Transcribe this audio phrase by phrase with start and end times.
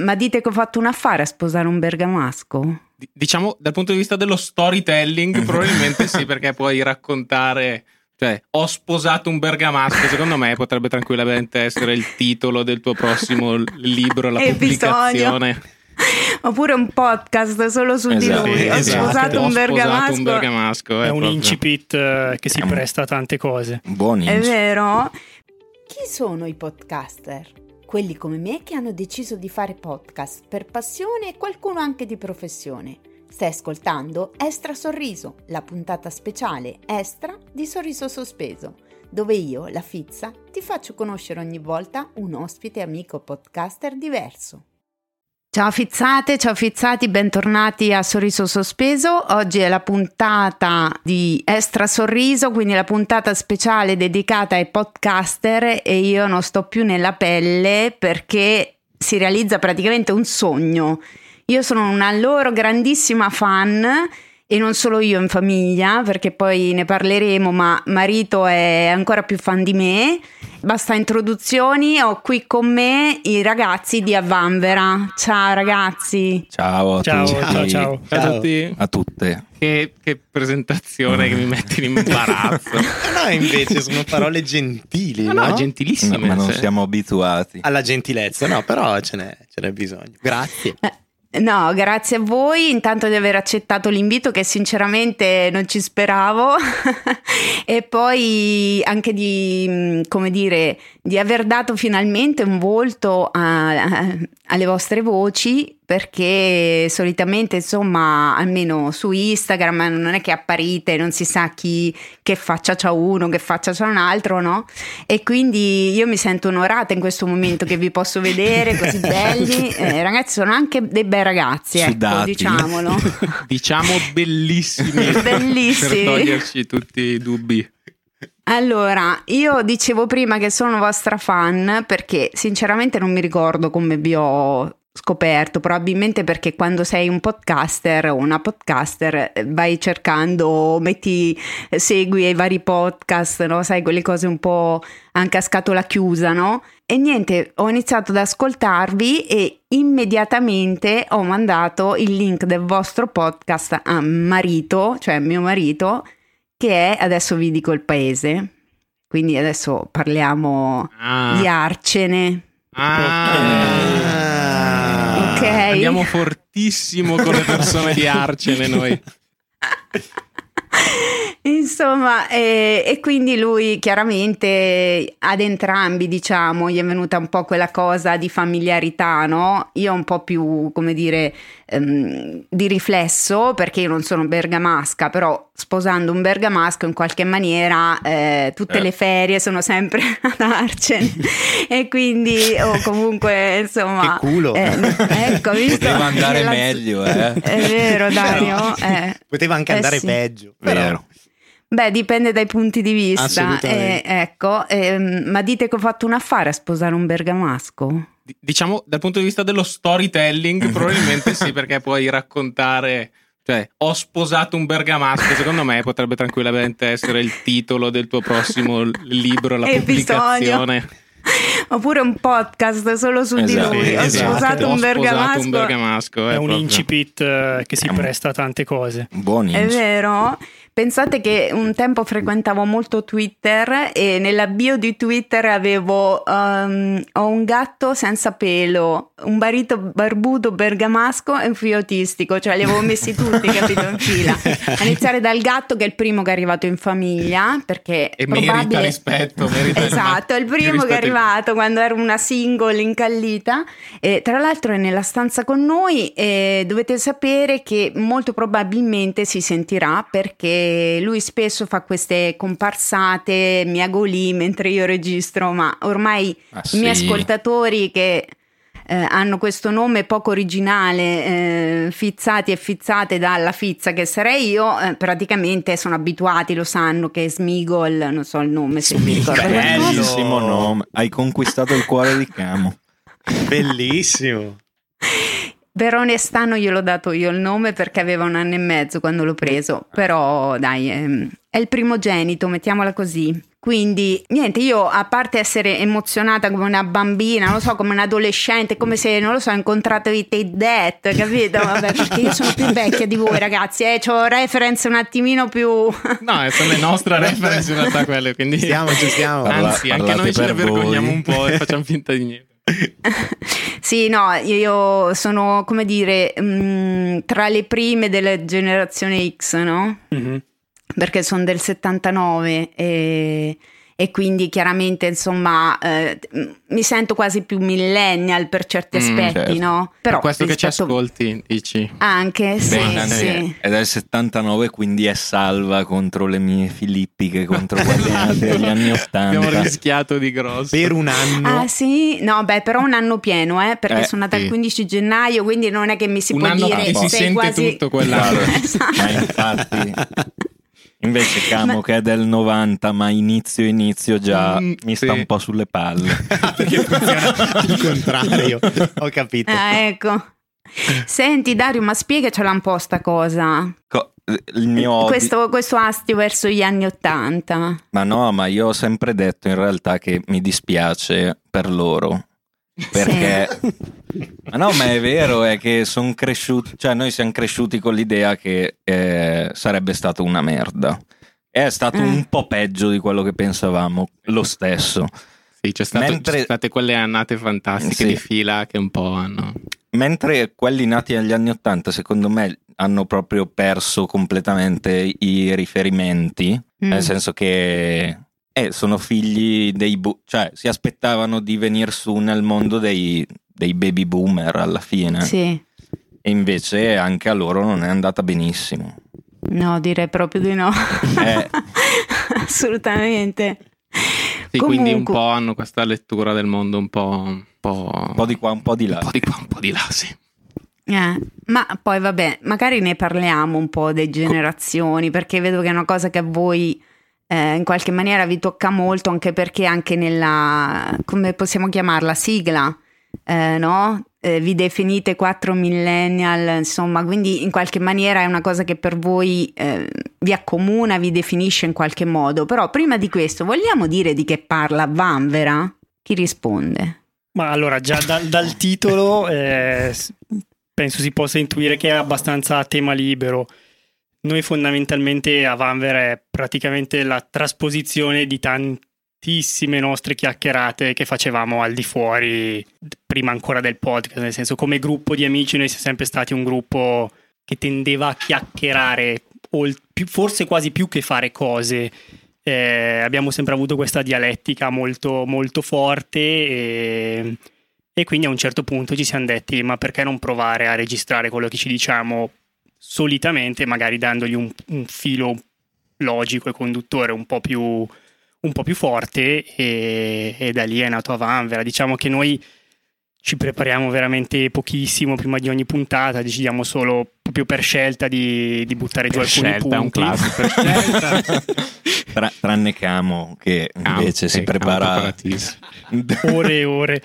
[0.00, 2.80] Ma dite che ho fatto un affare a sposare un bergamasco?
[2.94, 7.84] D- diciamo dal punto di vista dello storytelling, probabilmente sì, perché puoi raccontare.
[8.16, 13.56] Cioè, ho sposato un bergamasco, secondo me potrebbe tranquillamente essere il titolo del tuo prossimo
[13.76, 15.60] libro, la pubblicazione.
[16.42, 18.68] Oppure un podcast solo su Esatto, di lui.
[18.68, 19.02] Ho esatto.
[19.04, 20.12] sposato Ho un sposato bergamasco.
[20.12, 21.30] un bergamasco, È eh, un proprio.
[21.30, 23.80] incipit eh, che si presta a tante cose.
[23.84, 24.52] Buon È inizio.
[24.52, 25.10] vero?
[25.88, 27.57] Chi sono i podcaster?
[27.88, 32.18] Quelli come me che hanno deciso di fare podcast per passione e qualcuno anche di
[32.18, 32.98] professione.
[33.30, 38.74] Stai ascoltando Estra Sorriso, la puntata speciale Estra di Sorriso Sospeso,
[39.08, 44.64] dove io, la Fizza, ti faccio conoscere ogni volta un ospite amico podcaster diverso.
[45.50, 49.24] Ciao fizzate, ciao fizzati, bentornati a Sorriso Sospeso.
[49.34, 56.00] Oggi è la puntata di Extra Sorriso, quindi la puntata speciale dedicata ai podcaster e
[56.00, 61.00] io non sto più nella pelle perché si realizza praticamente un sogno.
[61.46, 64.06] Io sono una loro grandissima fan
[64.50, 69.36] e non solo io in famiglia, perché poi ne parleremo, ma marito è ancora più
[69.36, 70.18] fan di me.
[70.60, 75.12] Basta introduzioni, ho qui con me i ragazzi di Avvanvera.
[75.16, 76.46] Ciao ragazzi.
[76.48, 77.40] Ciao a Ciao, tutti.
[77.40, 78.00] ciao, ciao.
[78.08, 78.74] Ciao a tutti.
[78.78, 79.44] A tutte.
[79.58, 82.70] Che, che presentazione che mi metti in imbarazzo.
[83.18, 85.46] No, invece sono parole gentili, No, no?
[85.48, 86.16] no, gentilissime.
[86.16, 86.54] Ma non cioè.
[86.54, 87.58] siamo abituati.
[87.62, 90.12] Alla gentilezza, no, però ce n'è, ce n'è bisogno.
[90.22, 90.76] Grazie.
[91.30, 96.54] No, grazie a voi intanto di aver accettato l'invito che sinceramente non ci speravo.
[97.64, 104.16] E poi anche di, mh, come dire, di aver dato finalmente un volto a- a-
[104.50, 111.24] alle vostre voci perché solitamente insomma almeno su Instagram non è che apparite, non si
[111.24, 114.66] sa chi che faccia c'ha uno, che faccia c'ha un altro, no?
[115.06, 119.76] E quindi io mi sento onorata in questo momento che vi posso vedere così belli.
[119.88, 122.94] Eh, ragazzi, sono anche dei bei ragazzi, ecco, diciamolo.
[123.46, 125.12] Diciamo bellissimi.
[125.22, 125.88] Bellissimi.
[125.88, 127.66] Per toglierci tutti i dubbi.
[128.50, 134.14] Allora, io dicevo prima che sono vostra fan perché sinceramente non mi ricordo come vi
[134.14, 141.38] ho scoperto, probabilmente perché quando sei un podcaster o una podcaster eh, vai cercando, metti,
[141.68, 143.62] eh, segui i vari podcast, no?
[143.62, 144.82] sai quelle cose un po'
[145.12, 146.62] anche a scatola chiusa, no?
[146.86, 153.82] E niente, ho iniziato ad ascoltarvi e immediatamente ho mandato il link del vostro podcast
[153.84, 156.02] a marito, cioè mio marito,
[156.58, 158.48] che è, adesso vi dico il paese,
[159.06, 161.36] quindi adesso parliamo Ah.
[161.40, 162.42] di Arcene.
[162.72, 163.32] Ah.
[165.36, 165.42] Ok.
[165.44, 169.00] Andiamo fortissimo con le persone di Arcene noi.
[171.68, 177.70] Insomma, eh, e quindi lui chiaramente ad entrambi, diciamo, gli è venuta un po' quella
[177.70, 179.68] cosa di familiarità, no?
[179.74, 181.34] Io un po' più, come dire,
[181.66, 188.00] ehm, di riflesso, perché io non sono bergamasca, però sposando un bergamasco in qualche maniera
[188.00, 188.80] eh, tutte Eh.
[188.80, 191.06] le ferie sono sempre ad Arcen
[191.68, 194.18] e quindi, o comunque, insomma...
[194.18, 194.54] Che culo.
[194.54, 194.70] eh,
[195.34, 195.78] ecco, visto?
[195.80, 197.34] Poteva andare La- meglio, eh.
[197.34, 198.74] È vero, Dario.
[198.76, 199.14] eh.
[199.28, 200.06] Poteva anche Eh, andare sì.
[200.06, 200.54] peggio.
[200.58, 201.04] però- Vero.
[201.70, 203.60] Beh, dipende dai punti di vista.
[203.60, 208.06] Eh, ecco, ehm, ma dite che ho fatto un affare a sposare un bergamasco?
[208.22, 213.10] D- Diciamo dal punto di vista dello storytelling, probabilmente sì, perché puoi raccontare.
[213.42, 218.82] Cioè, ho sposato un bergamasco, secondo me potrebbe tranquillamente essere il titolo del tuo prossimo
[219.04, 220.18] libro, la Episodio.
[220.58, 220.88] pubblicazione.
[221.68, 223.94] Oppure un podcast solo su di Esatto, lui.
[223.96, 224.30] Ho esatto.
[224.30, 225.40] sposato Ho un sposato bergamasco.
[225.40, 226.28] un bergamasco.
[226.28, 226.56] È eh, un proprio.
[226.58, 229.08] incipit eh, che si presta a tante cose.
[229.10, 229.78] Buon È inizio.
[229.78, 230.38] vero?
[230.78, 237.26] Pensate che un tempo frequentavo molto Twitter e nella bio di Twitter avevo um, ho
[237.26, 242.80] un gatto senza pelo, un barito barbuto bergamasco e un figlio autistico, cioè li avevo
[242.82, 244.38] messi tutti, capito, in fila.
[244.78, 248.28] A iniziare dal gatto che è il primo che è arrivato in famiglia, perché E
[248.28, 249.48] merita probabile- rispetto.
[249.48, 253.64] Merita Esatto, è il primo che è arrivato quando ero una single incallita.
[253.98, 259.40] E tra l'altro è nella stanza con noi e dovete sapere che molto probabilmente si
[259.40, 260.66] sentirà perché
[261.02, 266.94] lui spesso fa queste comparsate, mi agolì mentre io registro, ma ormai Ah, i miei
[266.94, 267.04] sì.
[267.04, 268.26] ascoltatori che
[268.90, 274.80] eh, hanno questo nome poco originale, eh, fizzati e fizzate dalla fizza che sarei io,
[274.80, 279.46] eh, praticamente sono abituati, lo sanno che Smigol, non so il nome se mi ricordo.
[279.46, 280.86] Bellissimo nome.
[280.92, 282.76] Hai conquistato il cuore di Camo.
[283.46, 284.56] Bellissimo.
[285.78, 289.22] Per onestà non gliel'ho dato io il nome perché aveva un anno e mezzo quando
[289.22, 293.40] l'ho preso, però dai, ehm, è il primogenito, mettiamola così.
[293.60, 298.00] Quindi, niente, io a parte essere emozionata come una bambina, non lo so, come un
[298.00, 301.60] adolescente, come se, non lo so, incontrato i Tate Death, capito?
[301.60, 305.68] Vabbè, perché io sono più vecchia di voi, ragazzi, eh, ho reference un attimino più...
[306.22, 308.58] No, sono le nostre reference in realtà quelle, quindi...
[308.58, 309.44] Stiamo, ci stiamo.
[309.44, 310.72] Parla- Anzi, anche parlate noi ce ne per voi.
[310.72, 312.47] vergogniamo un po' e facciamo finta di niente.
[313.80, 320.00] Sì, no, io sono, come dire, mh, tra le prime della generazione X, no?
[320.08, 320.42] Mhm.
[320.96, 323.56] perché sono del 79 e,
[324.00, 326.20] e quindi chiaramente insomma eh,
[326.68, 329.58] mi sento quasi più millennial per certi Mm, aspetti, certo.
[329.58, 329.92] no?
[330.00, 331.90] Però per questo che ci rispetto- ascolti, dici...
[331.98, 333.14] Anche, sì, Beh, sì.
[333.14, 338.90] sì, È del 79, quindi è salva contro le mie filippiche, contro quelle degli anni
[338.90, 339.62] Abbiamo 80.
[339.62, 340.76] rischiato di grosso.
[340.76, 341.58] Per un anno.
[341.62, 342.22] Ah sì?
[342.22, 344.44] No, beh, però un anno pieno, eh, perché Eh, sono nata sì.
[344.44, 347.08] il 15 gennaio, quindi non è che mi si Un può anno dire che si
[347.08, 347.70] sente quasi...
[347.72, 348.38] tutto quell'anno.
[348.62, 348.96] Esatto.
[348.96, 349.92] Ma infatti,
[351.00, 355.18] invece Camo che è del 90, ma inizio inizio già Mm, mi sta sì.
[355.18, 356.26] un po' sulle palle.
[356.56, 358.58] Perché funziona al contrario.
[359.00, 359.50] Ho capito.
[359.50, 360.24] Ah, ecco.
[361.06, 363.72] Senti Dario, ma spiegacela un po' sta cosa.
[363.86, 364.12] Co-
[364.54, 367.74] il mio Questo, questo astio verso gli anni Ottanta.
[367.90, 372.26] Ma no, ma io ho sempre detto in realtà che mi dispiace per loro.
[372.90, 373.48] Perché,
[374.50, 378.36] ma no, ma è vero, è che sono cresciuti, cioè noi siamo cresciuti con l'idea
[378.36, 380.98] che eh, sarebbe stato una merda.
[381.50, 382.02] È stato Eh.
[382.02, 385.06] un po' peggio di quello che pensavamo, lo stesso.
[385.60, 388.06] Sì, c'è stato, Mentre- sono state quelle annate fantastiche Sì.
[388.06, 389.52] di fila che un po' hanno...
[389.90, 396.52] Mentre quelli nati negli anni Ottanta, secondo me, hanno proprio perso completamente i riferimenti,
[396.84, 396.90] Mm.
[396.90, 398.16] nel senso che
[398.66, 399.96] eh, sono figli dei...
[399.96, 405.20] bu- cioè si aspettavano di venire su nel mondo dei, dei baby boomer alla fine.
[405.22, 405.60] Sì,
[406.20, 408.96] E invece anche a loro non è andata benissimo.
[409.50, 410.70] no, direi proprio di no.
[411.24, 411.48] Eh.
[412.42, 413.58] Assolutamente.
[414.50, 417.22] Sì, quindi un Comunque- po' hanno questa lettura del mondo un po'...
[417.26, 418.98] Un po', Un po' di qua, un po' di là.
[418.98, 420.06] un po' di qua, un po' di là, sì.
[420.84, 425.72] Eh, ma poi vabbè, magari ne parliamo un po' delle generazioni, perché vedo che è
[425.72, 426.80] una cosa che a voi
[427.28, 432.76] eh, in qualche maniera vi tocca molto, anche perché anche nella, come possiamo chiamarla, sigla,
[433.24, 434.02] eh, no?
[434.20, 438.98] Eh, vi definite quattro millennial, insomma, quindi in qualche maniera è una cosa che per
[438.98, 439.88] voi eh,
[440.18, 442.46] vi accomuna, vi definisce in qualche modo.
[442.46, 445.72] Però prima di questo, vogliamo dire di che parla Vanvera?
[446.02, 447.02] Chi risponde?
[447.32, 449.94] Ma allora, già dal, dal titolo eh,
[450.74, 453.46] penso si possa intuire che è abbastanza tema libero.
[454.20, 461.72] Noi fondamentalmente a Vanver è praticamente la trasposizione di tantissime nostre chiacchierate che facevamo al
[461.72, 462.64] di fuori,
[463.06, 466.42] prima ancora del podcast, nel senso come gruppo di amici noi siamo sempre stati un
[466.42, 467.10] gruppo
[467.44, 469.22] che tendeva a chiacchierare,
[470.06, 471.90] forse quasi più che fare cose.
[472.42, 477.36] Eh, abbiamo sempre avuto questa dialettica molto, molto forte e,
[477.92, 481.28] e quindi a un certo punto ci siamo detti ma perché non provare a registrare
[481.28, 482.30] quello che ci diciamo
[482.90, 485.36] solitamente, magari dandogli un, un filo
[485.98, 490.88] logico e conduttore un po' più, un po' più forte e, e da lì è
[490.88, 491.62] nato Avanvera.
[491.62, 492.42] Diciamo che noi
[493.20, 498.74] ci prepariamo veramente pochissimo prima di ogni puntata, decidiamo solo proprio per scelta di, di
[498.74, 500.00] buttare giù Per alcuni scelta, è un punti.
[500.00, 501.44] classico, per scelta.
[502.14, 505.14] Tra- tranne Camo che Camo, invece si sì, Camo prepara...
[506.32, 507.02] ore e ore.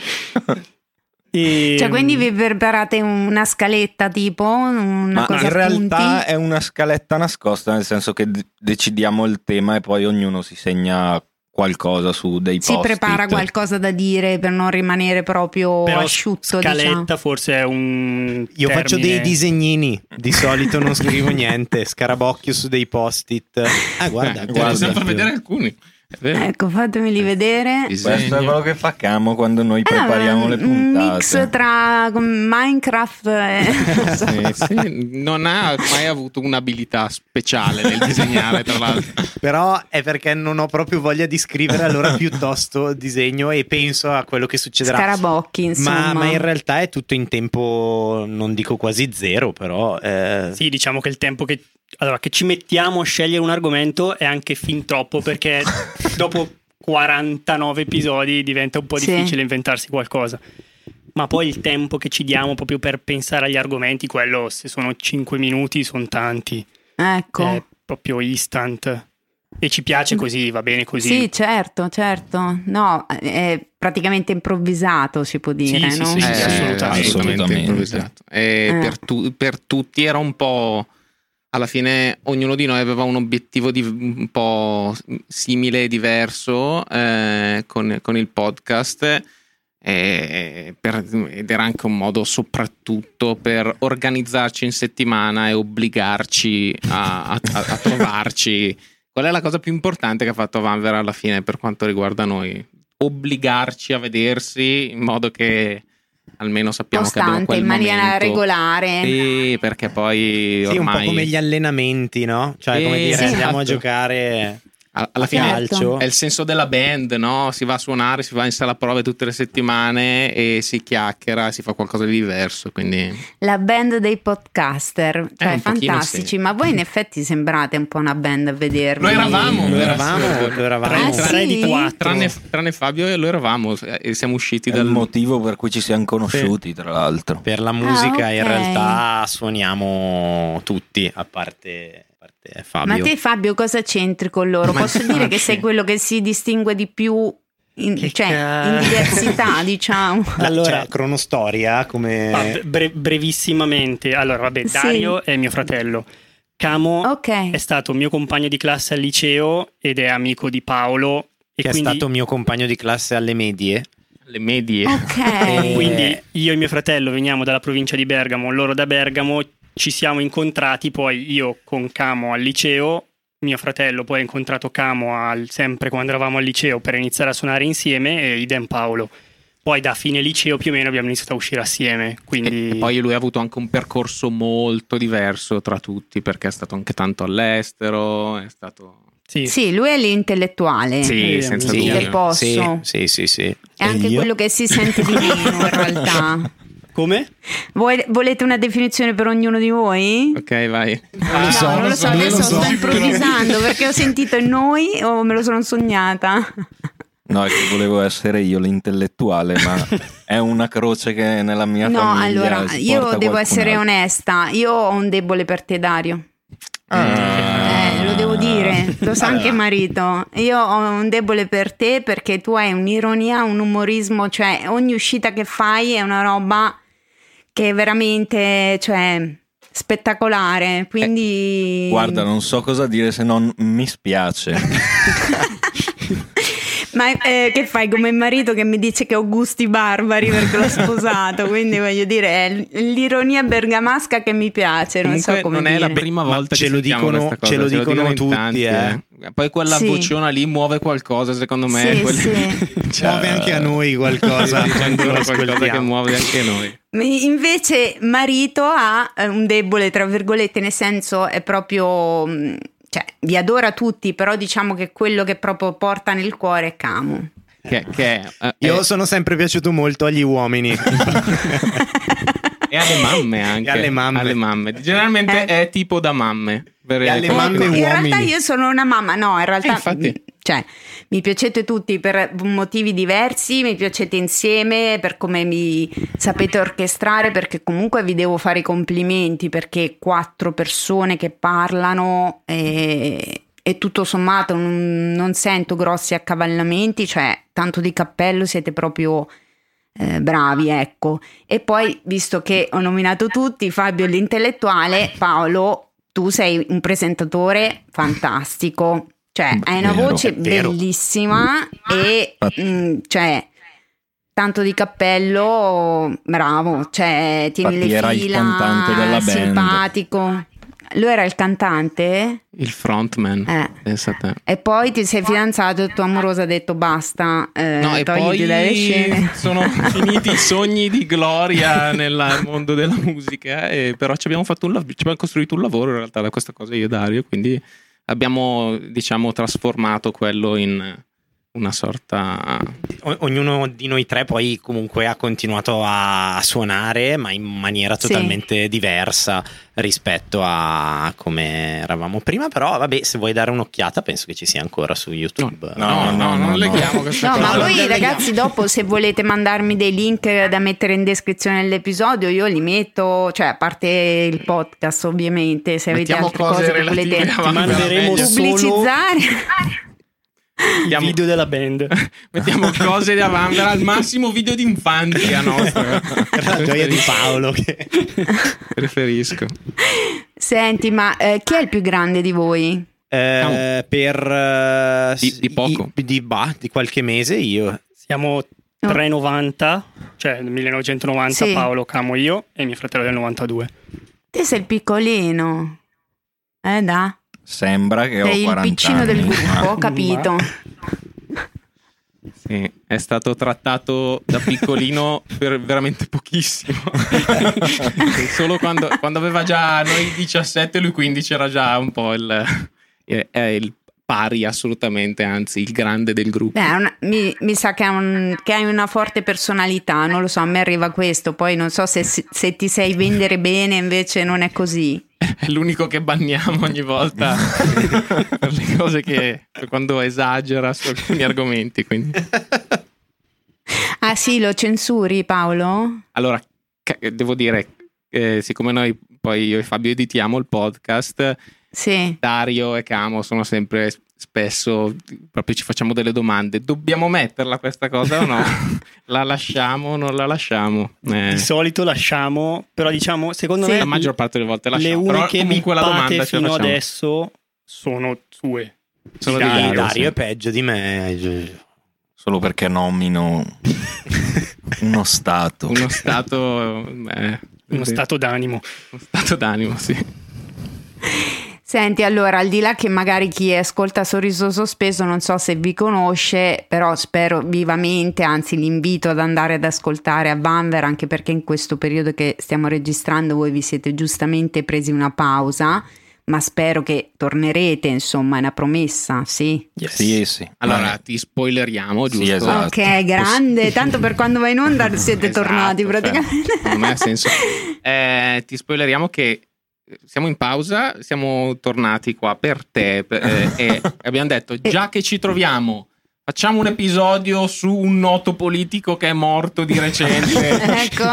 [1.35, 6.25] E, Cioè, quindi vi preparate una scaletta tipo, una Ma cosa in realtà punti?
[6.31, 10.55] è una scaletta nascosta, nel senso che d- decidiamo il tema e poi ognuno si
[10.55, 12.97] segna qualcosa su dei Si post-it.
[12.99, 17.17] prepara qualcosa da dire per non rimanere proprio però asciutto, scaletta diciamo.
[17.17, 22.85] forse è un Io faccio dei disegnini, di solito non scrivo niente, scarabocchio su dei
[22.87, 23.59] post-it.
[23.99, 24.69] Ah, guarda, Eh, guarda.
[24.69, 25.75] possiamo far vedere alcuni.
[26.21, 27.83] Ecco, fatemeli vedere.
[27.87, 28.35] Questo è Disegno.
[28.43, 31.13] quello che facciamo quando noi Ah, prepariamo le un puntate.
[31.13, 33.61] mix tra Minecraft e...
[34.15, 39.23] Sì, sì, non ha mai avuto un'abilità speciale nel disegnare, tra l'altro.
[39.39, 44.23] Però è perché non ho proprio voglia di scrivere, allora piuttosto disegno e penso a
[44.23, 44.97] quello che succederà.
[44.97, 46.13] Scarabocchi, insomma.
[46.13, 49.97] Ma, ma in realtà è tutto in tempo, non dico quasi zero, però...
[49.99, 51.61] eh, Sì, diciamo che il tempo che,
[51.97, 55.61] allora, che ci mettiamo a scegliere un argomento è anche fin troppo perché
[56.17, 59.13] dopo 49 episodi diventa un po' Sì.
[59.13, 60.39] difficile inventarsi qualcosa.
[61.13, 64.95] Ma poi il tempo che ci diamo proprio per pensare agli argomenti, quello se sono
[64.95, 67.47] 5 minuti sono tanti, Ecco.
[67.47, 69.07] è proprio instant.
[69.59, 71.07] E ci piace così, va bene così.
[71.07, 72.59] Sì, certo, certo.
[72.65, 76.05] No, è praticamente improvvisato, si può dire, Sì, no?
[76.05, 76.83] sì, sì, Eh, assolutamente.
[76.85, 77.59] assolutamente Assolutamente.
[77.59, 78.23] improvvisato.
[78.31, 78.77] E Eh.
[78.79, 80.87] per, tu- per tutti era un po'.
[81.53, 84.95] Alla fine ognuno di noi aveva un obiettivo un po'
[85.27, 89.23] simile e diverso eh, con, con, il podcast
[89.79, 97.25] e per, ed era anche un modo soprattutto per organizzarci in settimana e obbligarci a,
[97.25, 98.75] a, a, a trovarci.
[99.11, 102.25] Qual è la cosa più importante che ha fatto Vanver alla fine per quanto riguarda
[102.25, 102.65] noi?
[102.97, 105.83] Obbligarci a vedersi in modo che
[106.37, 108.25] almeno sappiamo Costante, che abbiamo quel in maniera momento.
[108.25, 109.01] regolare.
[109.03, 112.55] Sì, perché poi Sì, un ormai po' come gli allenamenti, no?
[112.59, 113.23] Cioè, come dire, sì.
[113.23, 113.63] andiamo a esatto.
[113.63, 114.59] giocare
[114.95, 115.97] alla fine calcio.
[115.97, 117.49] è il senso della band, no?
[117.51, 121.51] Si va a suonare, si va in sala prove tutte le settimane e si chiacchiera,
[121.51, 126.37] si fa qualcosa di diverso, quindi La band dei podcaster, cioè un pochino fantastici, sì.
[126.37, 129.01] ma voi in effetti sembrate un po' una band a vedervi.
[129.03, 131.07] Lo eravamo, Lo per eravamo, lo eravamo.
[131.07, 131.95] Ah, sì?
[131.97, 135.55] Tranne, tranne Fabio e lo eravamo eh, e siamo usciti È il dal motivo per
[135.55, 137.39] cui ci siamo conosciuti, tra l'altro.
[137.41, 138.33] Per la musica Ah, ok.
[138.35, 142.05] in realtà suoniamo tutti, a parte
[142.63, 142.97] Fabio.
[142.97, 144.73] Ma te Fabio cosa c'entri con loro?
[144.73, 145.37] Ma Posso dire che infatti.
[145.39, 147.33] sei quello che si distingue di più
[147.75, 150.23] in, cioè, ca- in diversità, diciamo.
[150.37, 152.31] La- Allora- cioè, cronostoria come...
[152.33, 154.13] Ah, bre- brevissimamente.
[154.13, 154.73] Allora, vabbè, Sì.
[154.81, 156.05] Dario è mio fratello.
[156.55, 157.51] Camo Ok.
[157.51, 161.29] è stato mio compagno di classe al liceo ed è amico di Paolo.
[161.55, 163.83] E che quindi, è stato mio compagno di classe alle medie.
[164.25, 164.85] le medie.
[164.87, 165.17] Ok.
[165.17, 169.41] Eh, quindi io e mio fratello veniamo dalla provincia di Bergamo, loro da Bergamo,
[169.73, 173.07] ci siamo incontrati, poi io con Camo al liceo,
[173.39, 177.33] mio fratello poi ha incontrato Camo al- sempre quando eravamo al liceo per iniziare a
[177.33, 179.09] suonare insieme e idem Paolo.
[179.63, 182.71] Poi da fine liceo più o meno abbiamo iniziato a uscire assieme, quindi...
[182.71, 186.75] E poi lui ha avuto anche un percorso molto diverso tra tutti perché è stato
[186.75, 189.03] anche tanto all'estero, è stato...
[189.25, 189.47] sì.
[189.47, 191.03] Sì, lui è l'intellettuale.
[191.03, 191.93] Sì, senza sì, dubbio.
[191.93, 192.79] del posto.
[192.83, 193.27] Sì, sì, sì.
[193.27, 193.55] sì.
[193.77, 194.17] È anche E io?
[194.17, 196.51] quello che si sente di meno in realtà.
[196.93, 197.27] Come?
[197.73, 200.33] Voi- volete una definizione per ognuno di voi?
[200.37, 200.99] Ok, vai.
[201.11, 202.61] no, so, non lo so, non lo adesso so.
[202.61, 206.53] sto improvvisando perché ho sentito noi o me lo sono sognata.
[207.25, 209.75] No, è che volevo essere io l'intellettuale, ma
[210.25, 213.81] è una croce che nella mia No, famiglia allora, si io devo qualcun essere altro.
[213.91, 216.23] onesta, io ho un debole per te Dario.
[216.89, 217.05] Ah.
[217.07, 220.27] Eh, lo devo dire, lo sa anche marito.
[220.35, 225.33] Io ho un debole per te perché tu hai un'ironia, un umorismo, cioè ogni uscita
[225.33, 226.77] che fai è una roba
[227.53, 229.35] che è veramente, cioè,
[229.71, 230.87] spettacolare.
[230.89, 231.87] Quindi...
[231.89, 234.55] Guarda, non so cosa dire se non mi spiace.
[236.93, 240.69] Ma eh, che fai come marito che mi dice che ho gusti barbari perché l'ho
[240.69, 241.47] sposato?
[241.47, 245.01] Quindi voglio dire, è l'ironia bergamasca che mi piace.
[245.01, 245.87] Non Comunque so come non è dire.
[245.87, 248.35] la prima Ma volta ce che lo sentiamo dicono- cosa, ce lo dicono in tutti,
[248.35, 248.99] tanti, eh.
[249.33, 249.85] Poi quella Sì.
[249.87, 251.95] vociona lì muove qualcosa, secondo me.
[251.95, 252.71] Sì, Quelli- sì.
[252.93, 256.79] Cioè, Muove anche a noi qualcosa C'è lo ancora qualcosa che muove anche noi.
[257.23, 262.25] Invece marito ha eh, un debole, tra virgolette, nel senso è proprio...
[262.93, 267.27] Cioè, vi adora tutti, però diciamo che quello che proprio porta nel cuore è Camu.
[267.67, 270.69] Che, che è, eh, Io è- sono sempre piaciuto molto agli uomini.
[272.69, 273.69] e alle mamme anche.
[273.69, 273.89] E alle
[274.35, 274.73] mamme.
[274.79, 275.61] Generalmente Eh.
[275.61, 276.63] è tipo da mamme.
[276.85, 278.25] Per- E alle mamme in realtà uomini.
[278.29, 280.23] io sono una mamma, no, in realtà Eh, infatti.
[280.43, 280.63] Cioè,
[281.07, 287.63] mi piacete tutti per motivi diversi, mi piacete insieme per come mi sapete orchestrare, perché
[287.63, 294.53] comunque vi devo fare i complimenti, perché quattro persone che parlano e, e tutto sommato
[294.53, 299.25] non, non sento grossi accavallamenti, cioè tanto di cappello siete proprio...
[299.93, 301.19] eh, bravi, ecco.
[301.45, 309.07] E poi, visto che ho nominato tutti, Fabio l'intellettuale, Paolo, tu sei un presentatore fantastico.
[309.33, 313.43] Cioè, hai una Vero, voce bellissima e mm, cioè
[314.31, 319.21] tanto di cappello, bravo, cioè tieni Infatti le era il fila, cantante della band.
[319.29, 320.45] simpatico.
[320.95, 322.45] Lui era il cantante?
[322.51, 323.45] Il frontman.
[323.47, 323.71] Eh.
[323.81, 324.33] Pensa a te.
[324.43, 328.03] E poi ti sei fidanzato e il tuo amoroso ha detto basta, eh, No, e
[328.03, 329.31] togliti dalle poi scene.
[329.33, 334.67] sono finiti i sogni di gloria nel mondo della musica, e però ci abbiamo, fatto
[334.67, 337.59] un ci abbiamo costruito un lavoro in realtà da questa cosa io e Dario, quindi
[338.05, 341.03] abbiamo diciamo trasformato quello in
[341.55, 342.57] una sorta...
[343.03, 348.07] O- ognuno di noi tre poi comunque ha continuato a suonare, ma in maniera Sì.
[348.07, 349.43] totalmente diversa
[349.75, 352.47] rispetto a come eravamo prima.
[352.47, 355.73] Però, vabbè, se vuoi dare un'occhiata, penso che ci sia ancora su YouTube.
[355.75, 356.55] No, no, no, non no.
[356.57, 357.47] leghiamo questa No, cosa.
[357.51, 362.47] ma voi ragazzi, dopo se volete mandarmi dei link da mettere in descrizione dell'episodio, io
[362.47, 366.83] li metto, cioè a parte il podcast ovviamente, se avete Mettiamo altre cose cose che
[366.83, 369.17] volete manderemo solo pubblicizzare.
[369.17, 369.91] il
[370.55, 371.87] Mettiamo- video della band.
[372.31, 375.99] Mettiamo cose da Vanvera al massimo video di infanzia nostra.
[376.43, 377.51] La gioia di Paolo.
[377.51, 377.87] Che...
[378.73, 379.45] Preferisco.
[380.35, 382.83] Senti, ma eh, chi è il più grande di voi?
[383.07, 385.91] Eh, per eh, Di- di poco.
[385.95, 387.79] i- di, bah, di qualche mese io.
[387.95, 388.43] Siamo
[388.79, 389.85] 390,
[390.17, 391.53] cioè nel 1990 Sì.
[391.53, 393.67] Paolo, Camo io e mio fratello del 92.
[394.29, 395.79] Te sei il piccolino.
[396.61, 400.35] Eh da, Sembra che ho sei il 40 piccino del anni, gruppo, ho capito.
[402.45, 406.81] Sì, è stato trattato da piccolino per veramente pochissimo.
[408.33, 412.45] Solo quando, quando aveva già noi 17 e lui 15 era già un po' il,
[413.05, 413.73] il
[414.13, 416.59] pari assolutamente, anzi il grande del gruppo.
[416.59, 420.39] Beh, una- mi, mi sa che, un- che hai una forte personalità, non lo so,
[420.39, 424.41] a me arriva questo, poi non so se, se ti sai vendere bene, invece non
[424.41, 425.03] è così.
[425.17, 427.35] È l'unico che banniamo ogni volta
[428.39, 431.83] per le cose che quando esagera su alcuni argomenti.
[431.83, 432.11] Quindi.
[433.99, 436.01] Ah sì, lo censuri Paolo?
[436.11, 436.39] Allora,
[437.13, 437.67] devo dire,
[438.09, 441.35] eh, siccome noi poi io e Fabio editiamo il podcast,
[441.75, 442.15] Sì.
[442.19, 444.95] Dario e Camo sono sempre spesso
[445.31, 446.61] proprio ci facciamo delle domande.
[446.61, 448.41] Dobbiamo metterla questa cosa o no?
[449.05, 450.91] la lasciamo o non la lasciamo?
[451.07, 453.71] Eh, Di solito lasciamo, però diciamo, secondo Sì.
[453.71, 455.01] me la maggior parte delle volte le lasciamo.
[455.03, 457.31] Però uniche comunque la domanda fino adesso
[457.65, 458.75] sono sue.
[459.17, 460.01] Sono Dario, Dario, Dario sì.
[460.03, 461.51] è peggio di me.
[462.13, 463.43] Solo perché nomino
[464.81, 465.69] uno stato.
[465.69, 466.87] Uno stato...
[467.09, 467.39] eh,
[467.69, 467.91] Uno sì.
[467.91, 468.61] stato d'animo.
[468.91, 470.21] Uno stato d'animo, sì.
[471.73, 475.73] Senti, allora, al di là che magari chi ascolta Sorriso Sospeso non so se vi
[475.73, 481.43] conosce, però spero vivamente, anzi l'invito ad andare ad ascoltare a Vanver, anche perché in
[481.43, 485.83] questo periodo che stiamo registrando voi vi siete giustamente presi una pausa,
[486.25, 489.67] ma spero che tornerete, insomma, è una promessa, sì?
[489.73, 489.95] Yes.
[489.95, 490.47] Sì, sì.
[490.59, 492.35] Allora, Ma- ti spoileriamo, Sì, giusto?
[492.35, 492.79] esatto.
[492.79, 496.51] Ok, grande, tanto per quando vai in onda siete Esatto, tornati cioè, praticamente.
[496.53, 497.29] secondo me ha senso.
[497.85, 499.41] Eh, ti spoileriamo che
[500.05, 505.19] siamo in pausa, siamo tornati qua per te eh, e abbiamo detto già che ci
[505.19, 505.89] troviamo,
[506.23, 511.03] facciamo un episodio su un noto politico che è morto di recente, ecco,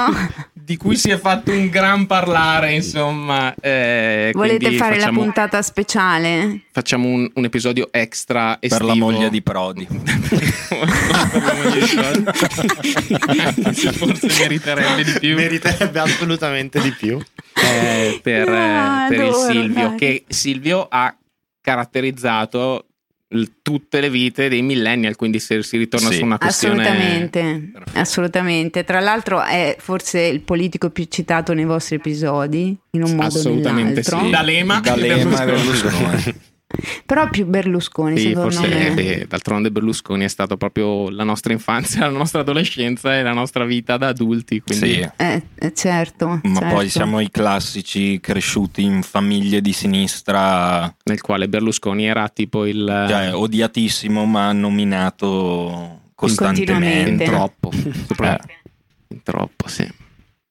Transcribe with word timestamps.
di 0.71 0.77
cui 0.77 0.95
si 0.97 1.11
è 1.11 1.19
fatto 1.19 1.51
un 1.51 1.69
gran 1.69 2.07
parlare, 2.07 2.73
insomma. 2.75 3.53
eh, 3.61 4.31
volete 4.33 4.71
fare 4.77 4.95
la 4.95 5.01
facciamo, 5.01 5.23
puntata 5.23 5.63
speciale? 5.63 6.61
Facciamo 6.71 7.09
un, 7.09 7.29
un 7.35 7.45
episodio 7.45 7.89
extra 7.91 8.57
Per 8.61 8.71
estivo. 8.71 8.87
la 8.87 8.95
moglie 8.95 9.31
di 9.31 9.43
Prodi. 9.43 9.85
per 9.91 11.43
la 11.43 11.55
moglie 11.55 11.81
di 11.81 11.95
Prodi. 11.97 12.23
Forse 13.91 14.27
meriterebbe 14.43 15.03
di 15.03 15.19
più. 15.19 15.35
Meriterebbe 15.35 15.99
assolutamente 15.99 16.81
di 16.81 16.93
più. 16.93 17.19
eh, 17.55 18.21
per, 18.23 18.49
Ah, 18.49 19.07
per 19.09 19.25
il 19.25 19.35
Silvio, 19.35 19.89
dai. 19.89 19.97
che 19.99 20.25
Silvio 20.29 20.87
ha 20.89 21.13
caratterizzato 21.61 22.87
tutte 23.63 24.01
le 24.01 24.11
vite 24.11 24.49
dei 24.49 24.61
millennial, 24.63 25.15
quindi 25.17 25.39
se 25.39 25.63
si 25.63 25.77
ritorna 25.77 26.11
Sì. 26.11 26.17
su 26.17 26.25
una 26.25 26.39
questione... 26.39 26.83
Assolutamente, 26.83 27.73
assolutamente. 27.95 28.85
Tra 28.85 29.01
l'altro 29.01 29.43
è 29.43 29.77
forse 29.79 30.21
il 30.23 30.41
politico 30.41 30.91
più 30.91 31.05
citato 31.09 31.53
nei 31.53 31.65
vostri 31.65 31.97
episodi, 31.97 32.77
in 32.91 33.03
un 33.05 33.11
modo 33.13 33.23
o 33.23 33.27
Assolutamente 33.27 34.03
nell'altro. 34.05 34.19
sì. 34.25 34.31
D'Alema, 34.31 34.81
D'Alema 34.81 35.43
e. 35.43 35.45
Berlusconi. 35.47 36.35
Però 37.05 37.29
più 37.29 37.47
Berlusconi, 37.47 38.17
Sì, 38.17 38.29
secondo 38.29 38.51
forse 38.53 38.69
me. 38.69 38.91
beh, 38.95 39.27
d'altronde 39.29 39.71
Berlusconi 39.73 40.25
è 40.25 40.29
stato 40.29 40.57
proprio 40.57 41.11
la 41.11 41.25
nostra 41.25 41.53
infanzia, 41.53 42.03
la 42.11 42.17
nostra 42.17 42.41
adolescenza 42.41 43.17
e 43.19 43.23
la 43.23 43.33
nostra 43.33 43.65
vita 43.65 43.97
da 43.97 44.09
adulti. 44.09 44.61
Quindi 44.61 44.93
Sì. 44.95 45.11
Eh, 45.17 45.43
eh, 45.57 45.73
certo. 45.75 46.41
Ma 46.43 46.59
certo. 46.61 46.75
poi 46.75 46.89
siamo 46.89 47.19
i 47.21 47.31
classici 47.31 48.21
cresciuti 48.21 48.83
in 48.83 49.03
famiglie 49.03 49.61
di 49.61 49.73
sinistra, 49.73 50.95
nel 51.05 51.21
quale 51.21 51.49
Berlusconi 51.49 52.07
era 52.07 52.29
tipo 52.29 52.65
il 52.67 52.87
cioè, 53.09 53.35
odiatissimo 53.35 54.25
ma 54.25 54.53
nominato 54.53 56.01
costantemente. 56.15 57.25
troppo, 57.25 57.71
Eh. 58.23 58.39
in 59.09 59.23
troppo, 59.25 59.67
sì. 59.69 59.89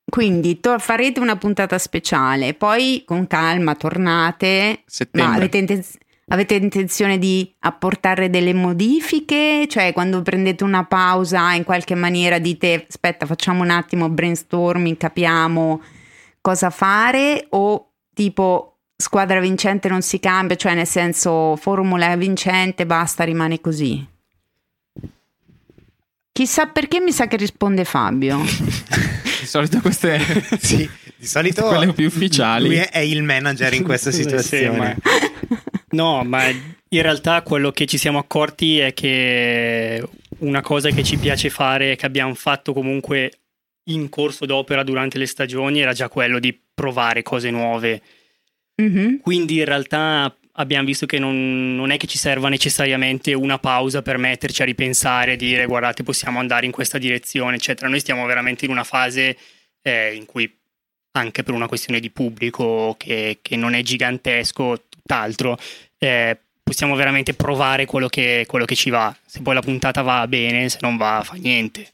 Quindi 0.10 0.60
to- 0.60 0.80
farete 0.80 1.20
una 1.20 1.38
puntata 1.38 1.78
speciale, 1.78 2.56
poi 2.56 3.04
con 3.06 3.28
calma 3.28 3.76
tornate. 3.76 4.82
Settembre. 4.86 5.32
Ma 5.32 5.38
avete, 5.38 5.58
intenz- 5.60 5.98
avete 6.30 6.56
intenzione 6.56 7.20
di 7.20 7.54
apportare 7.60 8.30
delle 8.30 8.54
modifiche? 8.54 9.68
Cioè, 9.70 9.94
quando 9.94 10.22
prendete 10.22 10.64
una 10.64 10.86
pausa, 10.86 11.54
in 11.54 11.64
qualche 11.64 11.96
maniera 11.96 12.40
dite: 12.40 12.86
aspetta, 12.88 13.26
facciamo 13.26 13.62
un 13.62 13.70
attimo 13.70 14.10
brainstorming, 14.10 14.98
capiamo 14.98 15.82
cosa 16.42 16.70
fare? 16.70 17.46
O 17.50 17.92
tipo 18.14 18.80
squadra 18.96 19.40
vincente 19.40 19.88
non 19.88 20.02
si 20.02 20.20
cambia, 20.20 20.56
cioè 20.56 20.74
nel 20.74 20.88
senso 20.88 21.56
formula 21.56 22.16
vincente, 22.16 22.86
basta, 22.86 23.24
rimane 23.24 23.62
così. 23.62 24.06
Chissà 26.32 26.68
perché 26.68 27.02
mi 27.02 27.12
sa 27.12 27.28
che 27.28 27.36
risponde 27.36 27.84
Fabio. 27.84 28.40
Di 28.40 29.46
solito 29.46 29.82
queste 29.82 30.20
Sì, 30.60 30.90
di 31.18 31.26
solito 31.26 31.66
Quelle 31.66 31.92
più 31.92 32.08
ufficiali. 32.08 32.68
Lui 32.68 32.78
è, 32.78 32.90
è 32.90 33.00
il 33.00 33.24
manager 33.24 33.74
in 33.74 33.84
questa 33.84 34.12
Sì, 34.12 34.22
situazione. 34.24 34.98
No, 35.92 36.24
ma 36.24 36.48
in 36.48 37.02
realtà 37.02 37.42
quello 37.42 37.72
che 37.72 37.86
ci 37.86 37.98
siamo 37.98 38.20
accorti 38.20 38.80
è 38.80 38.94
che 38.94 40.04
una 40.40 40.62
cosa 40.62 40.90
che 40.90 41.04
ci 41.04 41.18
piace 41.18 41.50
fare 41.50 41.92
e 41.92 41.96
che 41.96 42.06
abbiamo 42.06 42.34
fatto 42.36 42.74
comunque 42.74 43.32
in 43.90 44.10
corso 44.10 44.46
d'opera 44.46 44.84
durante 44.84 45.18
le 45.18 45.26
stagioni 45.26 45.80
era 45.80 45.94
già 45.94 46.10
quello 46.10 46.40
di 46.40 46.58
provare 46.74 47.24
cose 47.24 47.50
nuove. 47.50 48.02
Mhm. 48.76 49.20
Quindi 49.22 49.58
in 49.58 49.66
realtà 49.66 50.34
abbiamo 50.54 50.86
visto 50.86 51.06
che 51.06 51.20
non, 51.20 51.76
non 51.76 51.92
è 51.92 51.98
che 51.98 52.08
ci 52.08 52.18
serva 52.18 52.50
necessariamente 52.50 53.34
una 53.34 53.58
pausa 53.58 54.02
per 54.02 54.18
metterci 54.18 54.62
a 54.62 54.66
ripensare 54.66 55.34
e 55.34 55.38
dire 55.38 55.66
guardate 55.66 56.04
possiamo 56.04 56.40
andare 56.40 56.66
in 56.66 56.72
questa 56.72 56.98
direzione, 56.98 57.56
eccetera. 57.56 57.90
Noi 57.90 58.00
stiamo 58.00 58.26
veramente 58.26 58.66
in 58.66 58.72
una 58.72 58.84
fase 58.84 59.38
eh, 59.82 60.14
in 60.14 60.26
cui 60.26 60.52
anche 61.12 61.44
per 61.44 61.54
una 61.54 61.68
questione 61.68 62.00
di 62.00 62.12
pubblico 62.12 62.96
che, 62.98 63.40
che 63.42 63.56
non 63.56 63.74
è 63.74 63.82
gigantesco, 63.82 64.84
tutt'altro, 65.10 65.58
eh, 65.98 66.38
possiamo 66.64 66.96
veramente 66.96 67.34
provare 67.34 67.86
quello 67.86 68.08
che, 68.08 68.46
quello 68.48 68.66
che 68.66 68.76
ci 68.76 68.92
va. 68.92 69.16
Se 69.26 69.42
poi 69.42 69.56
la 69.56 69.62
puntata 69.62 70.04
va 70.04 70.28
bene, 70.28 70.70
se 70.70 70.78
non 70.82 70.98
va 70.98 71.22
fa 71.26 71.34
niente. 71.36 71.88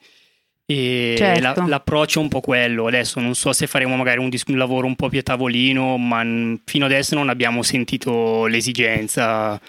E 0.68 1.14
Certo. 1.18 1.62
la- 1.62 1.68
l'approccio 1.68 2.20
è 2.20 2.24
un 2.24 2.28
po' 2.30 2.42
quello. 2.42 2.88
Adesso 2.88 3.20
non 3.22 3.36
so 3.36 3.54
se 3.54 3.68
faremo 3.68 3.96
magari 3.96 4.20
un, 4.20 4.30
un 4.48 4.58
lavoro 4.58 4.88
un 4.88 4.96
po' 4.96 5.08
più 5.10 5.20
a 5.20 5.24
tavolino, 5.24 5.98
ma 5.98 6.24
n- 6.24 6.60
fino 6.66 6.86
adesso 6.86 7.16
non 7.16 7.30
abbiamo 7.30 7.64
sentito 7.64 8.46
l'esigenza 8.48 9.60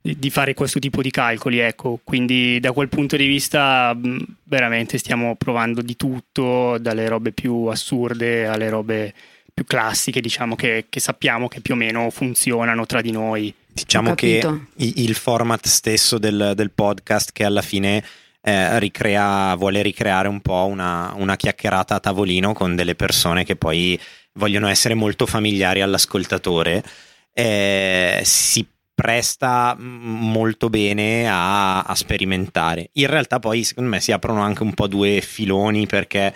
di 0.00 0.16
di 0.18 0.30
fare 0.30 0.54
questo 0.54 0.78
tipo 0.78 1.02
di 1.02 1.10
calcoli. 1.10 1.58
Ecco. 1.58 1.98
Quindi 2.02 2.60
da 2.60 2.70
quel 2.72 2.88
punto 2.88 3.16
di 3.16 3.26
vista 3.26 3.92
mh, 3.92 4.24
veramente 4.44 4.98
stiamo 4.98 5.34
provando 5.34 5.82
di 5.82 5.96
tutto, 5.96 6.78
dalle 6.78 7.08
robe 7.08 7.32
più 7.32 7.64
assurde 7.66 8.46
alle 8.46 8.68
robe 8.70 9.12
più 9.56 9.64
classiche, 9.64 10.20
diciamo 10.20 10.54
che, 10.54 10.84
che 10.90 11.00
sappiamo 11.00 11.48
che 11.48 11.62
più 11.62 11.72
o 11.72 11.76
meno 11.78 12.10
funzionano 12.10 12.84
tra 12.84 13.00
di 13.00 13.10
noi. 13.10 13.54
Diciamo 13.66 14.14
che 14.14 14.46
il 14.74 15.14
format 15.14 15.66
stesso 15.66 16.18
del, 16.18 16.52
del 16.54 16.70
podcast 16.72 17.32
che 17.32 17.42
alla 17.42 17.62
fine 17.62 18.04
eh, 18.42 18.78
ricrea, 18.78 19.54
vuole 19.54 19.80
ricreare 19.80 20.28
un 20.28 20.42
po' 20.42 20.66
una, 20.66 21.14
una 21.16 21.36
chiacchierata 21.36 21.94
a 21.94 22.00
tavolino 22.00 22.52
con 22.52 22.76
delle 22.76 22.94
persone 22.94 23.44
che 23.44 23.56
poi 23.56 23.98
vogliono 24.34 24.68
essere 24.68 24.92
molto 24.92 25.24
familiari 25.24 25.80
all'ascoltatore, 25.80 26.84
eh, 27.32 28.20
si 28.24 28.68
presta 28.94 29.74
molto 29.78 30.68
bene 30.68 31.30
a, 31.30 31.80
a, 31.80 31.94
sperimentare. 31.94 32.90
In 32.92 33.06
realtà 33.06 33.38
poi 33.38 33.64
secondo 33.64 33.88
me 33.88 34.00
si 34.00 34.12
aprono 34.12 34.42
anche 34.42 34.62
un 34.62 34.74
po' 34.74 34.86
due 34.86 35.22
filoni 35.22 35.86
perché 35.86 36.34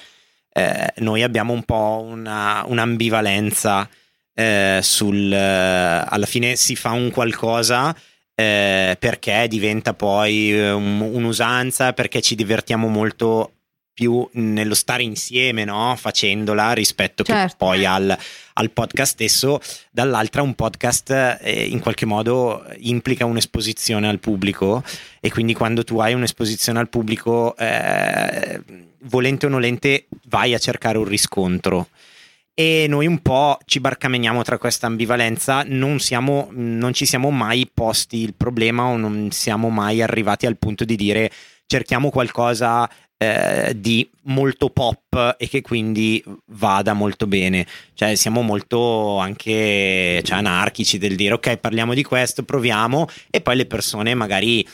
eh, 0.52 0.92
noi 0.96 1.22
abbiamo 1.22 1.52
un 1.52 1.62
po' 1.64 2.04
una, 2.06 2.64
un'ambivalenza 2.66 3.88
eh, 4.34 4.80
sul... 4.82 5.32
alla 5.32 6.26
fine 6.26 6.56
si 6.56 6.76
fa 6.76 6.90
un 6.90 7.10
qualcosa 7.10 7.94
eh, 8.40 8.96
perché 8.98 9.46
diventa 9.48 9.92
poi 9.92 10.50
eh, 10.52 10.70
un, 10.70 11.00
un'usanza, 11.00 11.92
perché 11.92 12.22
ci 12.22 12.34
divertiamo 12.34 12.88
molto 12.88 13.59
più 14.00 14.26
nello 14.32 14.72
stare 14.72 15.02
insieme, 15.02 15.66
no? 15.66 15.94
facendola 15.94 16.72
rispetto 16.72 17.22
certo. 17.22 17.56
poi 17.58 17.84
al, 17.84 18.16
al, 18.54 18.70
podcast 18.70 19.12
stesso. 19.12 19.60
Dall'altra, 19.90 20.40
un 20.40 20.54
podcast 20.54 21.38
eh, 21.42 21.66
in 21.66 21.80
qualche 21.80 22.06
modo 22.06 22.64
implica 22.78 23.26
un'esposizione 23.26 24.08
al 24.08 24.18
pubblico, 24.18 24.82
e 25.20 25.30
quindi 25.30 25.52
quando 25.52 25.84
tu 25.84 25.98
hai 25.98 26.14
un'esposizione 26.14 26.78
al 26.78 26.88
pubblico, 26.88 27.54
eh, 27.58 28.62
volente 29.02 29.44
o 29.44 29.50
nolente, 29.50 30.06
vai 30.28 30.54
a 30.54 30.58
cercare 30.58 30.96
un 30.96 31.04
riscontro 31.04 31.88
e 32.54 32.86
noi 32.88 33.06
un 33.06 33.18
po' 33.20 33.58
ci 33.66 33.80
barcameniamo 33.80 34.42
tra 34.42 34.58
questa 34.58 34.86
ambivalenza, 34.86 35.62
non, 35.66 35.98
siamo, 35.98 36.48
non 36.52 36.94
ci 36.94 37.04
siamo 37.04 37.30
mai 37.30 37.70
posti 37.72 38.18
il 38.18 38.34
problema 38.34 38.84
o 38.84 38.96
non 38.96 39.30
siamo 39.30 39.68
mai 39.68 40.02
arrivati 40.02 40.46
al 40.46 40.58
punto 40.58 40.84
di 40.84 40.96
dire 40.96 41.30
cerchiamo 41.66 42.10
qualcosa 42.10 42.90
eh, 43.22 43.74
di 43.76 44.08
molto 44.22 44.70
pop 44.70 45.36
e 45.38 45.46
che 45.46 45.60
quindi 45.60 46.24
vada 46.46 46.94
molto 46.94 47.26
bene. 47.26 47.66
Cioè, 47.92 48.14
siamo 48.14 48.40
molto 48.40 49.18
anche 49.18 50.22
cioè, 50.24 50.38
anarchici 50.38 50.96
del 50.96 51.16
dire 51.16 51.34
ok, 51.34 51.58
parliamo 51.58 51.92
di 51.92 52.02
questo, 52.02 52.44
proviamo, 52.44 53.06
e 53.28 53.42
poi 53.42 53.56
le 53.56 53.66
persone 53.66 54.14
magari 54.14 54.66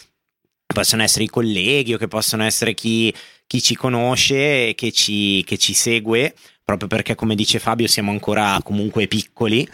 possono 0.64 1.02
essere 1.02 1.24
i 1.24 1.28
colleghi 1.28 1.94
o 1.94 1.98
che 1.98 2.06
possono 2.06 2.44
essere 2.44 2.74
chi, 2.74 3.12
chi 3.48 3.60
ci 3.60 3.74
conosce 3.74 4.68
e 4.68 4.74
che 4.76 4.92
ci, 4.92 5.42
che 5.44 5.58
ci 5.58 5.74
segue 5.74 6.32
proprio 6.62 6.88
perché 6.88 7.14
come 7.14 7.36
dice 7.36 7.60
Fabio 7.60 7.86
siamo 7.86 8.10
ancora 8.10 8.60
comunque 8.62 9.06
piccoli. 9.08 9.66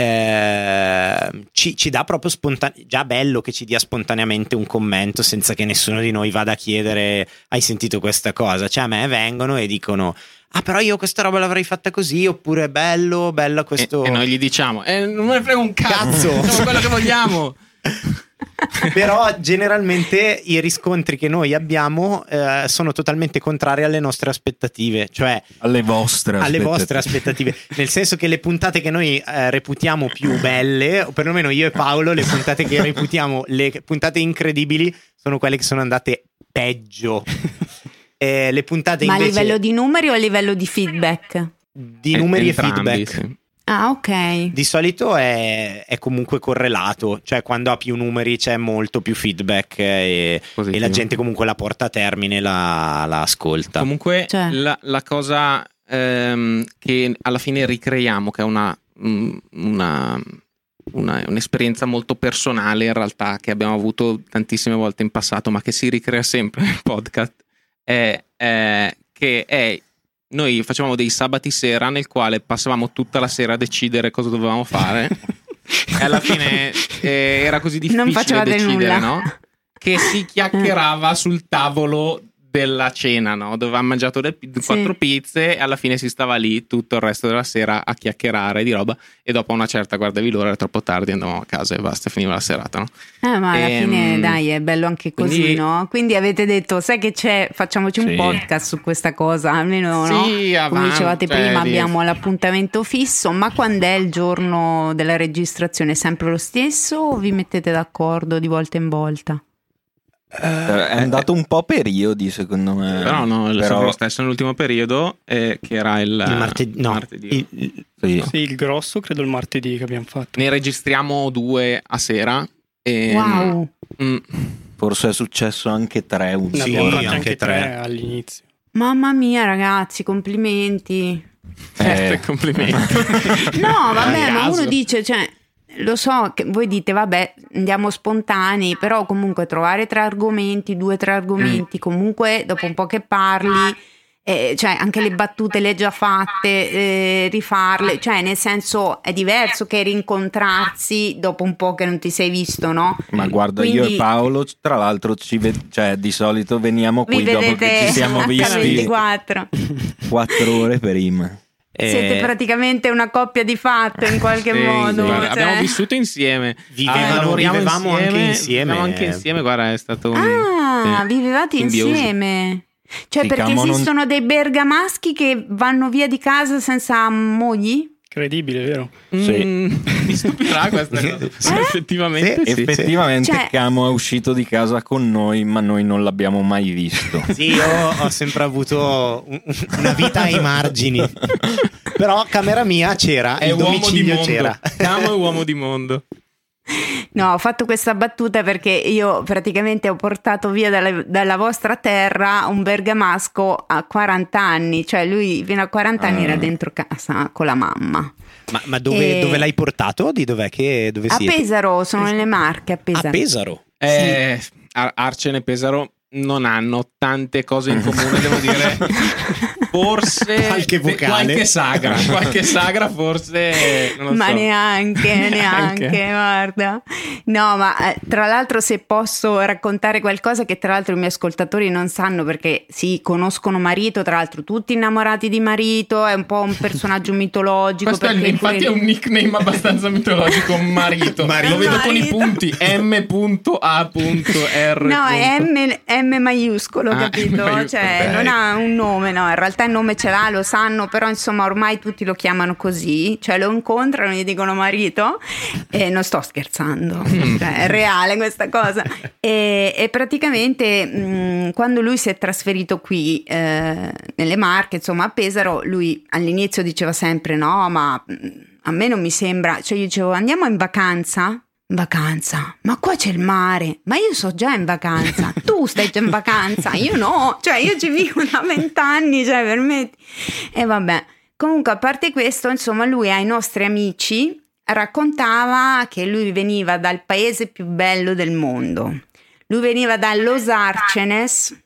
Eh, 0.00 1.30
ci, 1.52 1.76
ci, 1.76 1.90
dà 1.90 2.04
proprio 2.04 2.30
spontaneamente 2.30 2.86
già 2.88 3.04
bello 3.04 3.42
che 3.42 3.52
ci 3.52 3.66
dia 3.66 3.78
spontaneamente 3.78 4.56
un 4.56 4.64
commento 4.64 5.22
senza 5.22 5.52
che 5.52 5.66
nessuno 5.66 6.00
di 6.00 6.10
noi 6.10 6.30
vada 6.30 6.52
a 6.52 6.54
chiedere 6.54 7.28
hai 7.48 7.60
sentito 7.60 8.00
questa 8.00 8.32
cosa 8.32 8.66
cioè 8.66 8.84
a 8.84 8.86
me 8.86 9.06
vengono 9.08 9.58
e 9.58 9.66
dicono 9.66 10.16
ah 10.52 10.62
però 10.62 10.80
io 10.80 10.96
questa 10.96 11.20
roba 11.20 11.38
l'avrei 11.38 11.64
fatta 11.64 11.90
così 11.90 12.26
oppure 12.26 12.70
bello 12.70 13.30
bello 13.32 13.62
questo 13.64 14.04
e, 14.04 14.08
e 14.08 14.10
noi 14.10 14.26
gli 14.26 14.38
diciamo 14.38 14.84
eh, 14.84 15.04
non 15.04 15.26
me 15.26 15.34
ne 15.34 15.42
frega 15.42 15.58
un 15.58 15.74
cazzo, 15.74 16.30
cazzo. 16.40 16.62
quello 16.62 16.80
che 16.80 16.88
vogliamo 16.88 17.56
Però 18.92 19.34
generalmente 19.38 20.40
i 20.44 20.60
riscontri 20.60 21.16
che 21.16 21.28
noi 21.28 21.54
abbiamo 21.54 22.24
eh, 22.26 22.64
sono 22.66 22.92
totalmente 22.92 23.38
contrari 23.38 23.84
alle 23.84 24.00
nostre 24.00 24.30
aspettative, 24.30 25.08
cioè 25.10 25.42
alle 25.58 25.82
vostre 25.82 26.38
alle 26.38 26.58
aspettative. 26.58 26.64
vostre 26.64 26.98
aspettative. 26.98 27.54
Nel 27.76 27.88
senso 27.88 28.16
che 28.16 28.26
le 28.26 28.38
puntate 28.38 28.80
che 28.80 28.90
noi 28.90 29.18
eh, 29.18 29.50
reputiamo 29.50 30.08
più 30.08 30.38
belle, 30.40 31.02
o 31.02 31.12
perlomeno 31.12 31.50
io 31.50 31.66
e 31.66 31.70
Paolo, 31.70 32.12
le 32.12 32.24
puntate 32.24 32.64
che 32.64 32.80
reputiamo 32.82 33.44
le 33.46 33.82
puntate 33.84 34.18
incredibili 34.18 34.94
sono 35.14 35.38
quelle 35.38 35.56
che 35.56 35.62
sono 35.62 35.80
andate 35.80 36.24
peggio. 36.50 37.24
Eh, 38.22 38.52
le 38.52 38.62
puntate 38.64 39.06
Ma 39.06 39.14
invece... 39.14 39.30
a 39.30 39.40
livello 39.40 39.58
di 39.58 39.72
numeri 39.72 40.10
o 40.10 40.12
a 40.12 40.18
livello 40.18 40.52
di 40.52 40.66
feedback? 40.66 41.52
Di 41.72 42.16
numeri 42.16 42.50
e 42.50 42.52
feedback. 42.52 43.08
Sì. 43.08 43.38
Ah, 43.72 43.90
ok. 43.90 44.46
Di 44.46 44.64
solito 44.64 45.14
è, 45.14 45.84
è, 45.86 45.96
comunque 45.98 46.40
correlato, 46.40 47.20
cioè 47.22 47.40
quando 47.42 47.70
ha 47.70 47.76
più 47.76 47.94
numeri 47.94 48.36
c'è 48.36 48.56
molto 48.56 49.00
più 49.00 49.14
feedback 49.14 49.78
e, 49.78 50.42
e 50.56 50.78
la 50.80 50.90
gente 50.90 51.14
comunque 51.14 51.46
la 51.46 51.54
porta 51.54 51.84
a 51.84 51.88
termine, 51.88 52.40
la, 52.40 53.04
la 53.06 53.22
ascolta. 53.22 53.78
Comunque 53.78 54.26
cioè. 54.28 54.50
la, 54.50 54.76
la, 54.82 55.02
cosa 55.04 55.64
ehm, 55.86 56.64
che 56.80 57.14
alla 57.22 57.38
fine 57.38 57.64
ricreiamo, 57.64 58.32
che 58.32 58.42
è 58.42 58.44
una, 58.44 58.76
mm, 59.06 59.36
una, 59.52 60.20
una, 60.94 61.24
un'esperienza 61.28 61.86
molto 61.86 62.16
personale 62.16 62.86
in 62.86 62.92
realtà, 62.92 63.36
che 63.36 63.52
abbiamo 63.52 63.74
avuto 63.74 64.20
tantissime 64.28 64.74
volte 64.74 65.04
in 65.04 65.10
passato, 65.10 65.52
ma 65.52 65.62
che 65.62 65.70
si 65.70 65.88
ricrea 65.88 66.24
sempre 66.24 66.62
nel 66.62 66.80
podcast, 66.82 67.34
è, 67.84 68.20
è 68.34 68.96
che 69.12 69.44
è 69.44 69.80
noi 70.30 70.62
facevamo 70.62 70.94
dei 70.94 71.10
sabati 71.10 71.50
sera 71.50 71.90
nel 71.90 72.06
quale 72.06 72.40
passavamo 72.40 72.92
tutta 72.92 73.18
la 73.20 73.28
sera 73.28 73.54
a 73.54 73.56
decidere 73.56 74.10
cosa 74.10 74.28
dovevamo 74.28 74.64
fare. 74.64 75.08
e 75.98 76.04
alla 76.04 76.20
fine 76.20 76.72
eh, 77.00 77.42
era 77.44 77.60
così 77.60 77.78
difficile 77.78 78.42
decidere, 78.44 78.72
nulla. 78.72 78.98
no? 78.98 79.22
Che 79.72 79.98
si 79.98 80.24
chiacchierava 80.24 81.14
sul 81.14 81.48
tavolo 81.48 82.29
della 82.50 82.90
cena, 82.90 83.34
no? 83.34 83.50
Dove 83.50 83.66
avevamo 83.66 83.88
mangiato 83.88 84.20
le, 84.20 84.36
quattro 84.64 84.92
sì. 84.92 84.98
pizze 84.98 85.56
e 85.56 85.60
alla 85.60 85.76
fine 85.76 85.96
si 85.96 86.08
stava 86.08 86.34
lì 86.34 86.66
tutto 86.66 86.96
il 86.96 87.00
resto 87.00 87.28
della 87.28 87.44
sera 87.44 87.84
a 87.84 87.94
chiacchierare 87.94 88.64
di 88.64 88.72
roba 88.72 88.96
e 89.22 89.32
dopo 89.32 89.52
una 89.52 89.66
certa 89.66 89.96
guardavi 89.96 90.30
l'ora, 90.30 90.48
era 90.48 90.56
troppo 90.56 90.82
tardi, 90.82 91.12
andavamo 91.12 91.40
a 91.40 91.44
casa 91.46 91.76
e 91.76 91.80
basta, 91.80 92.10
finiva 92.10 92.32
la 92.32 92.40
serata, 92.40 92.80
no? 92.80 92.86
Eh, 93.20 93.38
ma 93.38 93.52
alla 93.52 93.68
e, 93.68 93.80
fine 93.82 94.14
um, 94.14 94.20
dai, 94.20 94.48
è 94.48 94.60
bello 94.60 94.86
anche 94.86 95.14
così, 95.14 95.40
quindi, 95.40 95.54
no? 95.54 95.86
Quindi 95.88 96.16
avete 96.16 96.44
detto, 96.44 96.80
sai 96.80 96.98
che 96.98 97.12
c'è, 97.12 97.48
facciamoci 97.52 98.00
un 98.00 98.08
sì. 98.08 98.14
podcast 98.16 98.66
su 98.66 98.80
questa 98.80 99.14
cosa, 99.14 99.52
almeno 99.52 100.06
no? 100.06 100.24
Sì, 100.24 100.54
avanti, 100.56 100.74
Come 100.74 100.88
dicevate 100.88 101.26
cioè, 101.28 101.36
prima, 101.36 101.60
abbiamo 101.60 102.02
l'appuntamento 102.02 102.82
fisso, 102.82 103.30
ma 103.30 103.52
quando 103.52 103.86
è 103.86 103.94
il 103.94 104.10
giorno 104.10 104.92
della 104.94 105.16
registrazione? 105.16 105.92
È 105.92 105.94
sempre 105.94 106.30
lo 106.30 106.38
stesso 106.38 106.96
o 106.96 107.16
vi 107.16 107.30
mettete 107.30 107.70
d'accordo 107.70 108.40
di 108.40 108.48
volta 108.48 108.76
in 108.76 108.88
volta? 108.88 109.40
Uh, 110.32 110.42
è 110.42 110.96
andato 110.96 111.32
un 111.32 111.44
po' 111.44 111.64
periodi 111.64 112.30
secondo 112.30 112.74
me 112.74 113.00
però 113.02 113.24
no 113.24 113.50
è 113.50 113.56
però... 113.56 113.82
lo 113.82 113.90
stesso 113.90 114.20
nell'ultimo 114.20 114.54
periodo 114.54 115.18
eh, 115.24 115.58
che 115.60 115.74
era 115.74 116.00
il, 116.00 116.10
il 116.10 116.36
martedì, 116.36 116.80
no, 116.80 116.92
martedì. 116.92 117.46
Il, 117.50 117.84
sì. 118.00 118.24
sì. 118.28 118.36
il 118.36 118.54
grosso 118.54 119.00
credo 119.00 119.22
il 119.22 119.26
martedì 119.26 119.76
che 119.76 119.82
abbiamo 119.82 120.04
fatto 120.06 120.38
ne 120.38 120.48
registriamo 120.48 121.30
due 121.30 121.82
a 121.84 121.98
sera 121.98 122.48
e, 122.80 123.12
wow 123.12 123.68
mm, 124.00 124.16
forse 124.76 125.08
è 125.08 125.12
successo 125.12 125.68
anche 125.68 126.06
tre 126.06 126.34
un 126.34 126.54
sì, 126.54 126.76
anche, 126.76 127.06
anche 127.06 127.34
tre. 127.34 127.58
tre 127.60 127.74
all'inizio 127.74 128.44
mamma 128.72 129.12
mia 129.12 129.44
ragazzi 129.44 130.04
complimenti 130.04 131.20
eh. 131.78 132.12
eh 132.12 132.20
complimenti 132.20 132.94
no 133.58 133.92
vabbè 133.92 134.30
ma 134.30 134.46
uno 134.46 134.64
dice 134.64 135.02
cioè 135.02 135.28
lo 135.78 135.96
so 135.96 136.32
che 136.34 136.44
voi 136.44 136.66
dite, 136.66 136.92
vabbè, 136.92 137.34
andiamo 137.54 137.90
spontanei, 137.90 138.76
però 138.76 139.06
comunque 139.06 139.46
trovare 139.46 139.86
tre 139.86 140.00
argomenti, 140.00 140.76
due 140.76 140.94
o 140.94 140.96
tre 140.96 141.12
argomenti, 141.12 141.76
mm. 141.76 141.80
comunque 141.80 142.44
dopo 142.46 142.66
un 142.66 142.74
po' 142.74 142.86
che 142.86 143.00
parli, 143.00 143.74
eh, 144.22 144.54
cioè 144.56 144.76
anche 144.78 145.00
le 145.00 145.12
battute 145.12 145.60
le 145.60 145.74
già 145.74 145.90
fatte, 145.90 146.70
eh, 146.70 147.28
rifarle, 147.32 147.98
cioè 147.98 148.20
nel 148.22 148.36
senso 148.36 149.02
è 149.02 149.12
diverso 149.12 149.66
che 149.66 149.82
rincontrarsi 149.82 151.16
dopo 151.18 151.44
un 151.44 151.56
po' 151.56 151.74
che 151.74 151.86
non 151.86 151.98
ti 151.98 152.10
sei 152.10 152.30
visto, 152.30 152.72
no? 152.72 152.96
Ma 153.10 153.26
guarda, 153.26 153.62
Quindi, 153.62 153.78
io 153.78 153.84
e 153.86 153.96
Paolo, 153.96 154.44
tra 154.60 154.76
l'altro, 154.76 155.14
ci 155.14 155.38
ved- 155.38 155.70
cioè, 155.70 155.96
di 155.96 156.12
solito 156.12 156.60
veniamo 156.60 157.04
qui 157.04 157.22
dopo 157.22 157.54
che 157.54 157.84
ci 157.86 157.92
siamo 157.92 158.22
visti 158.26 158.58
24 158.58 159.48
quattro 160.08 160.54
ore 160.54 160.78
prima. 160.78 161.39
Siete 161.72 162.18
eh, 162.18 162.20
praticamente 162.20 162.90
una 162.90 163.10
coppia 163.10 163.44
di 163.44 163.56
fatto 163.56 164.04
in 164.04 164.18
qualche 164.18 164.52
sì, 164.54 164.58
modo. 164.58 165.06
Cioè. 165.06 165.26
Abbiamo 165.26 165.60
vissuto 165.60 165.94
insieme. 165.94 166.56
Vivevano, 166.70 167.32
ah, 167.32 167.34
vivevamo 167.36 167.98
insieme, 167.98 168.08
anche 168.08 168.28
insieme. 168.28 168.78
anche 168.78 169.04
insieme, 169.04 169.40
guarda, 169.40 169.72
è 169.72 169.76
stato 169.76 170.10
un. 170.10 170.16
Ah, 170.16 171.02
eh, 171.02 171.06
vivevate 171.06 171.56
insieme. 171.58 172.64
Cioè, 173.08 173.26
perché 173.26 173.52
esistono 173.52 173.98
non... 173.98 174.08
dei 174.08 174.20
bergamaschi 174.20 175.12
che 175.12 175.46
vanno 175.48 175.88
via 175.88 176.08
di 176.08 176.18
casa 176.18 176.58
senza 176.58 177.08
mogli? 177.08 177.88
Credibile, 178.12 178.64
vero? 178.64 178.90
Sì. 179.10 179.40
Mm, 179.44 179.72
mi 180.04 180.16
stupirà 180.16 180.68
questa 180.68 181.00
cosa. 181.00 181.28
Sì, 181.38 181.52
eh? 181.52 181.60
Effettivamente, 181.60 182.42
sì, 182.44 182.60
effettivamente 182.62 183.30
cioè... 183.30 183.46
Camo 183.48 183.86
è 183.86 183.90
uscito 183.92 184.32
di 184.32 184.44
casa 184.44 184.82
con 184.82 185.08
noi, 185.12 185.44
ma 185.44 185.60
noi 185.60 185.84
non 185.84 186.02
l'abbiamo 186.02 186.42
mai 186.42 186.70
visto. 186.70 187.22
Sì, 187.32 187.52
io 187.52 187.64
ho 188.00 188.08
sempre 188.10 188.42
avuto 188.42 189.24
una 189.78 189.92
vita 189.92 190.22
ai 190.22 190.40
margini. 190.40 191.00
Però 191.96 192.26
camera 192.28 192.64
mia 192.64 192.96
c'era, 192.96 193.38
è 193.38 193.46
il 193.46 193.56
domicilio 193.56 194.18
c'era. 194.22 194.58
Camo 194.76 195.12
è 195.12 195.16
uomo 195.16 195.44
di 195.44 195.54
mondo. 195.54 196.02
No, 197.12 197.32
ho 197.32 197.38
fatto 197.38 197.64
questa 197.64 197.94
battuta 197.94 198.42
perché 198.42 198.70
io 198.70 199.22
praticamente 199.24 199.88
ho 199.88 199.96
portato 199.96 200.50
via 200.50 200.70
dalla, 200.70 201.02
dalla, 201.02 201.36
vostra 201.36 201.74
terra 201.76 202.46
un 202.46 202.62
bergamasco 202.62 203.64
a 203.66 203.82
40 203.82 204.38
anni, 204.38 204.86
cioè 204.86 205.04
lui 205.06 205.42
fino 205.44 205.62
a 205.62 205.68
40 205.68 206.06
anni 206.06 206.24
era 206.24 206.34
ah. 206.34 206.36
dentro 206.36 206.70
casa 206.72 207.30
con 207.32 207.46
la 207.46 207.54
mamma. 207.54 208.14
Ma, 208.52 208.62
ma 208.66 208.78
dove, 208.78 209.18
e... 209.18 209.20
dove, 209.20 209.38
l'hai 209.38 209.54
portato? 209.54 210.12
Di 210.12 210.24
dov'è 210.24 210.48
dove 210.92 211.08
a 211.08 211.16
Pesaro, 211.16 211.82
sono 211.84 212.04
nelle 212.04 212.24
Marche 212.24 212.74
a 212.74 212.76
Pesaro. 212.76 213.08
A 213.08 213.10
Pesaro? 213.10 213.64
Eh, 213.76 214.38
sì. 214.40 214.50
Arcene 214.72 215.40
Pesaro 215.42 215.92
non 216.12 216.44
hanno 216.44 216.88
tante 216.98 217.44
cose 217.44 217.70
in 217.70 217.82
comune, 217.82 218.18
devo 218.20 218.36
dire. 218.36 218.76
Forse 219.70 220.46
Qualche 220.48 220.80
vocale. 220.80 221.06
qualche 221.06 221.44
sagra, 221.44 221.94
qualche 222.10 222.42
sagra 222.42 222.88
forse 222.90 223.94
non 223.98 224.06
lo 224.06 224.12
ma 224.14 224.26
so. 224.26 224.32
neanche, 224.34 225.28
neanche, 225.30 225.88
guarda. 225.88 226.82
No, 227.26 227.56
ma 227.56 227.76
eh, 227.92 227.96
tra 228.08 228.26
l'altro 228.26 228.58
se 228.60 228.80
posso 228.80 229.38
raccontare 229.38 230.00
qualcosa 230.00 230.44
che 230.44 230.58
tra 230.58 230.72
l'altro 230.72 230.94
i 230.94 230.96
miei 230.96 231.10
ascoltatori 231.10 231.70
non 231.70 231.86
sanno 231.86 232.24
perché 232.24 232.66
sì, 232.68 232.98
conoscono 233.00 233.60
Marito, 233.60 234.02
tra 234.02 234.16
l'altro 234.16 234.42
tutti 234.42 234.72
innamorati 234.72 235.28
di 235.28 235.38
Marito, 235.38 236.04
è 236.04 236.14
un 236.14 236.26
po' 236.26 236.40
un 236.40 236.56
personaggio 236.56 237.12
mitologico. 237.12 237.90
Questo 237.96 238.06
è 238.08 238.26
infatti 238.26 238.56
poi- 238.56 238.64
è 238.64 238.68
un 238.70 238.80
nickname 238.80 239.30
abbastanza 239.36 239.88
mitologico, 239.88 240.56
Marito. 240.56 241.26
Marito. 241.26 241.52
Lo 241.52 241.58
vedo 241.58 241.78
con 241.78 241.94
i 241.94 241.98
Marito. 242.00 242.16
punti 242.16 242.52
M.A.R. 242.58 243.88
No, 244.82 245.06
è 245.06 245.38
M, 245.38 245.78
M 246.02 246.16
maiuscolo, 246.20 246.90
Ah, 246.90 246.96
capito? 246.96 247.34
M 247.36 247.38
maiuscolo, 247.50 247.68
cioè, 247.68 248.04
ok. 248.08 248.12
non 248.14 248.26
ha 248.26 248.56
un 248.56 248.74
nome, 248.74 249.12
no, 249.12 249.28
in 249.28 249.34
realtà 249.34 249.64
il 249.64 249.70
nome 249.70 249.94
ce 249.96 250.10
l'ha, 250.10 250.28
lo 250.30 250.42
sanno, 250.42 250.88
però 250.88 251.08
insomma 251.08 251.44
ormai 251.44 251.78
tutti 251.78 252.04
lo 252.04 252.14
chiamano 252.14 252.56
così, 252.56 253.18
cioè 253.20 253.38
lo 253.38 253.50
incontrano, 253.52 254.12
gli 254.12 254.24
dicono 254.24 254.54
marito 254.54 255.20
e 255.70 255.88
non 255.90 256.02
sto 256.04 256.20
scherzando, 256.20 257.02
Mm. 257.10 257.36
cioè, 257.38 257.64
è 257.64 257.66
reale 257.68 258.16
questa 258.16 258.48
cosa. 258.48 258.82
E, 259.20 259.74
e 259.76 259.88
praticamente 259.88 260.84
mh, 260.86 261.52
quando 261.52 261.80
lui 261.80 261.96
si 261.96 262.08
è 262.08 262.16
trasferito 262.18 262.78
qui 262.78 263.22
eh, 263.24 263.92
nelle 264.14 264.36
Marche, 264.36 264.76
insomma 264.76 265.04
a 265.04 265.08
Pesaro, 265.10 265.60
lui 265.64 266.04
all'inizio 266.10 266.62
diceva 266.62 266.92
sempre 266.92 267.36
no, 267.36 267.68
ma 267.68 268.02
a 268.64 268.70
me 268.70 268.88
non 268.88 269.00
mi 269.00 269.10
sembra, 269.10 269.60
cioè 269.62 269.78
io 269.78 269.84
dicevo 269.84 270.12
andiamo 270.12 270.44
in 270.46 270.56
vacanza? 270.56 271.42
Vacanza, 271.72 272.56
ma 272.62 272.78
qua 272.78 272.96
c'è 272.96 273.10
il 273.10 273.20
mare, 273.20 273.78
ma 273.84 273.96
io 273.96 274.12
sto 274.12 274.34
già 274.34 274.52
in 274.54 274.64
vacanza, 274.64 275.32
tu 275.44 275.66
stai 275.66 275.88
già 275.88 276.00
in 276.00 276.10
vacanza, 276.10 276.72
io 276.72 276.96
no, 276.96 277.38
cioè 277.40 277.58
io 277.58 277.78
ci 277.78 277.88
vivo 277.88 278.24
da 278.24 278.40
vent'anni, 278.40 279.24
cioè 279.24 279.44
permetti. 279.44 279.96
E 280.52 280.64
vabbè, 280.64 281.04
comunque 281.36 281.70
a 281.70 281.76
parte 281.76 282.10
questo, 282.10 282.48
insomma 282.48 282.86
lui 282.86 283.08
ai 283.08 283.24
nostri 283.24 283.64
amici 283.64 284.36
raccontava 284.64 285.86
che 285.88 286.06
lui 286.06 286.32
veniva 286.32 286.76
dal 286.76 287.04
paese 287.04 287.46
più 287.46 287.66
bello 287.66 288.14
del 288.14 288.32
mondo, 288.32 289.02
lui 289.46 289.60
veniva 289.60 289.96
da 289.96 290.12
Los 290.14 290.48
Arcenes, 290.48 291.56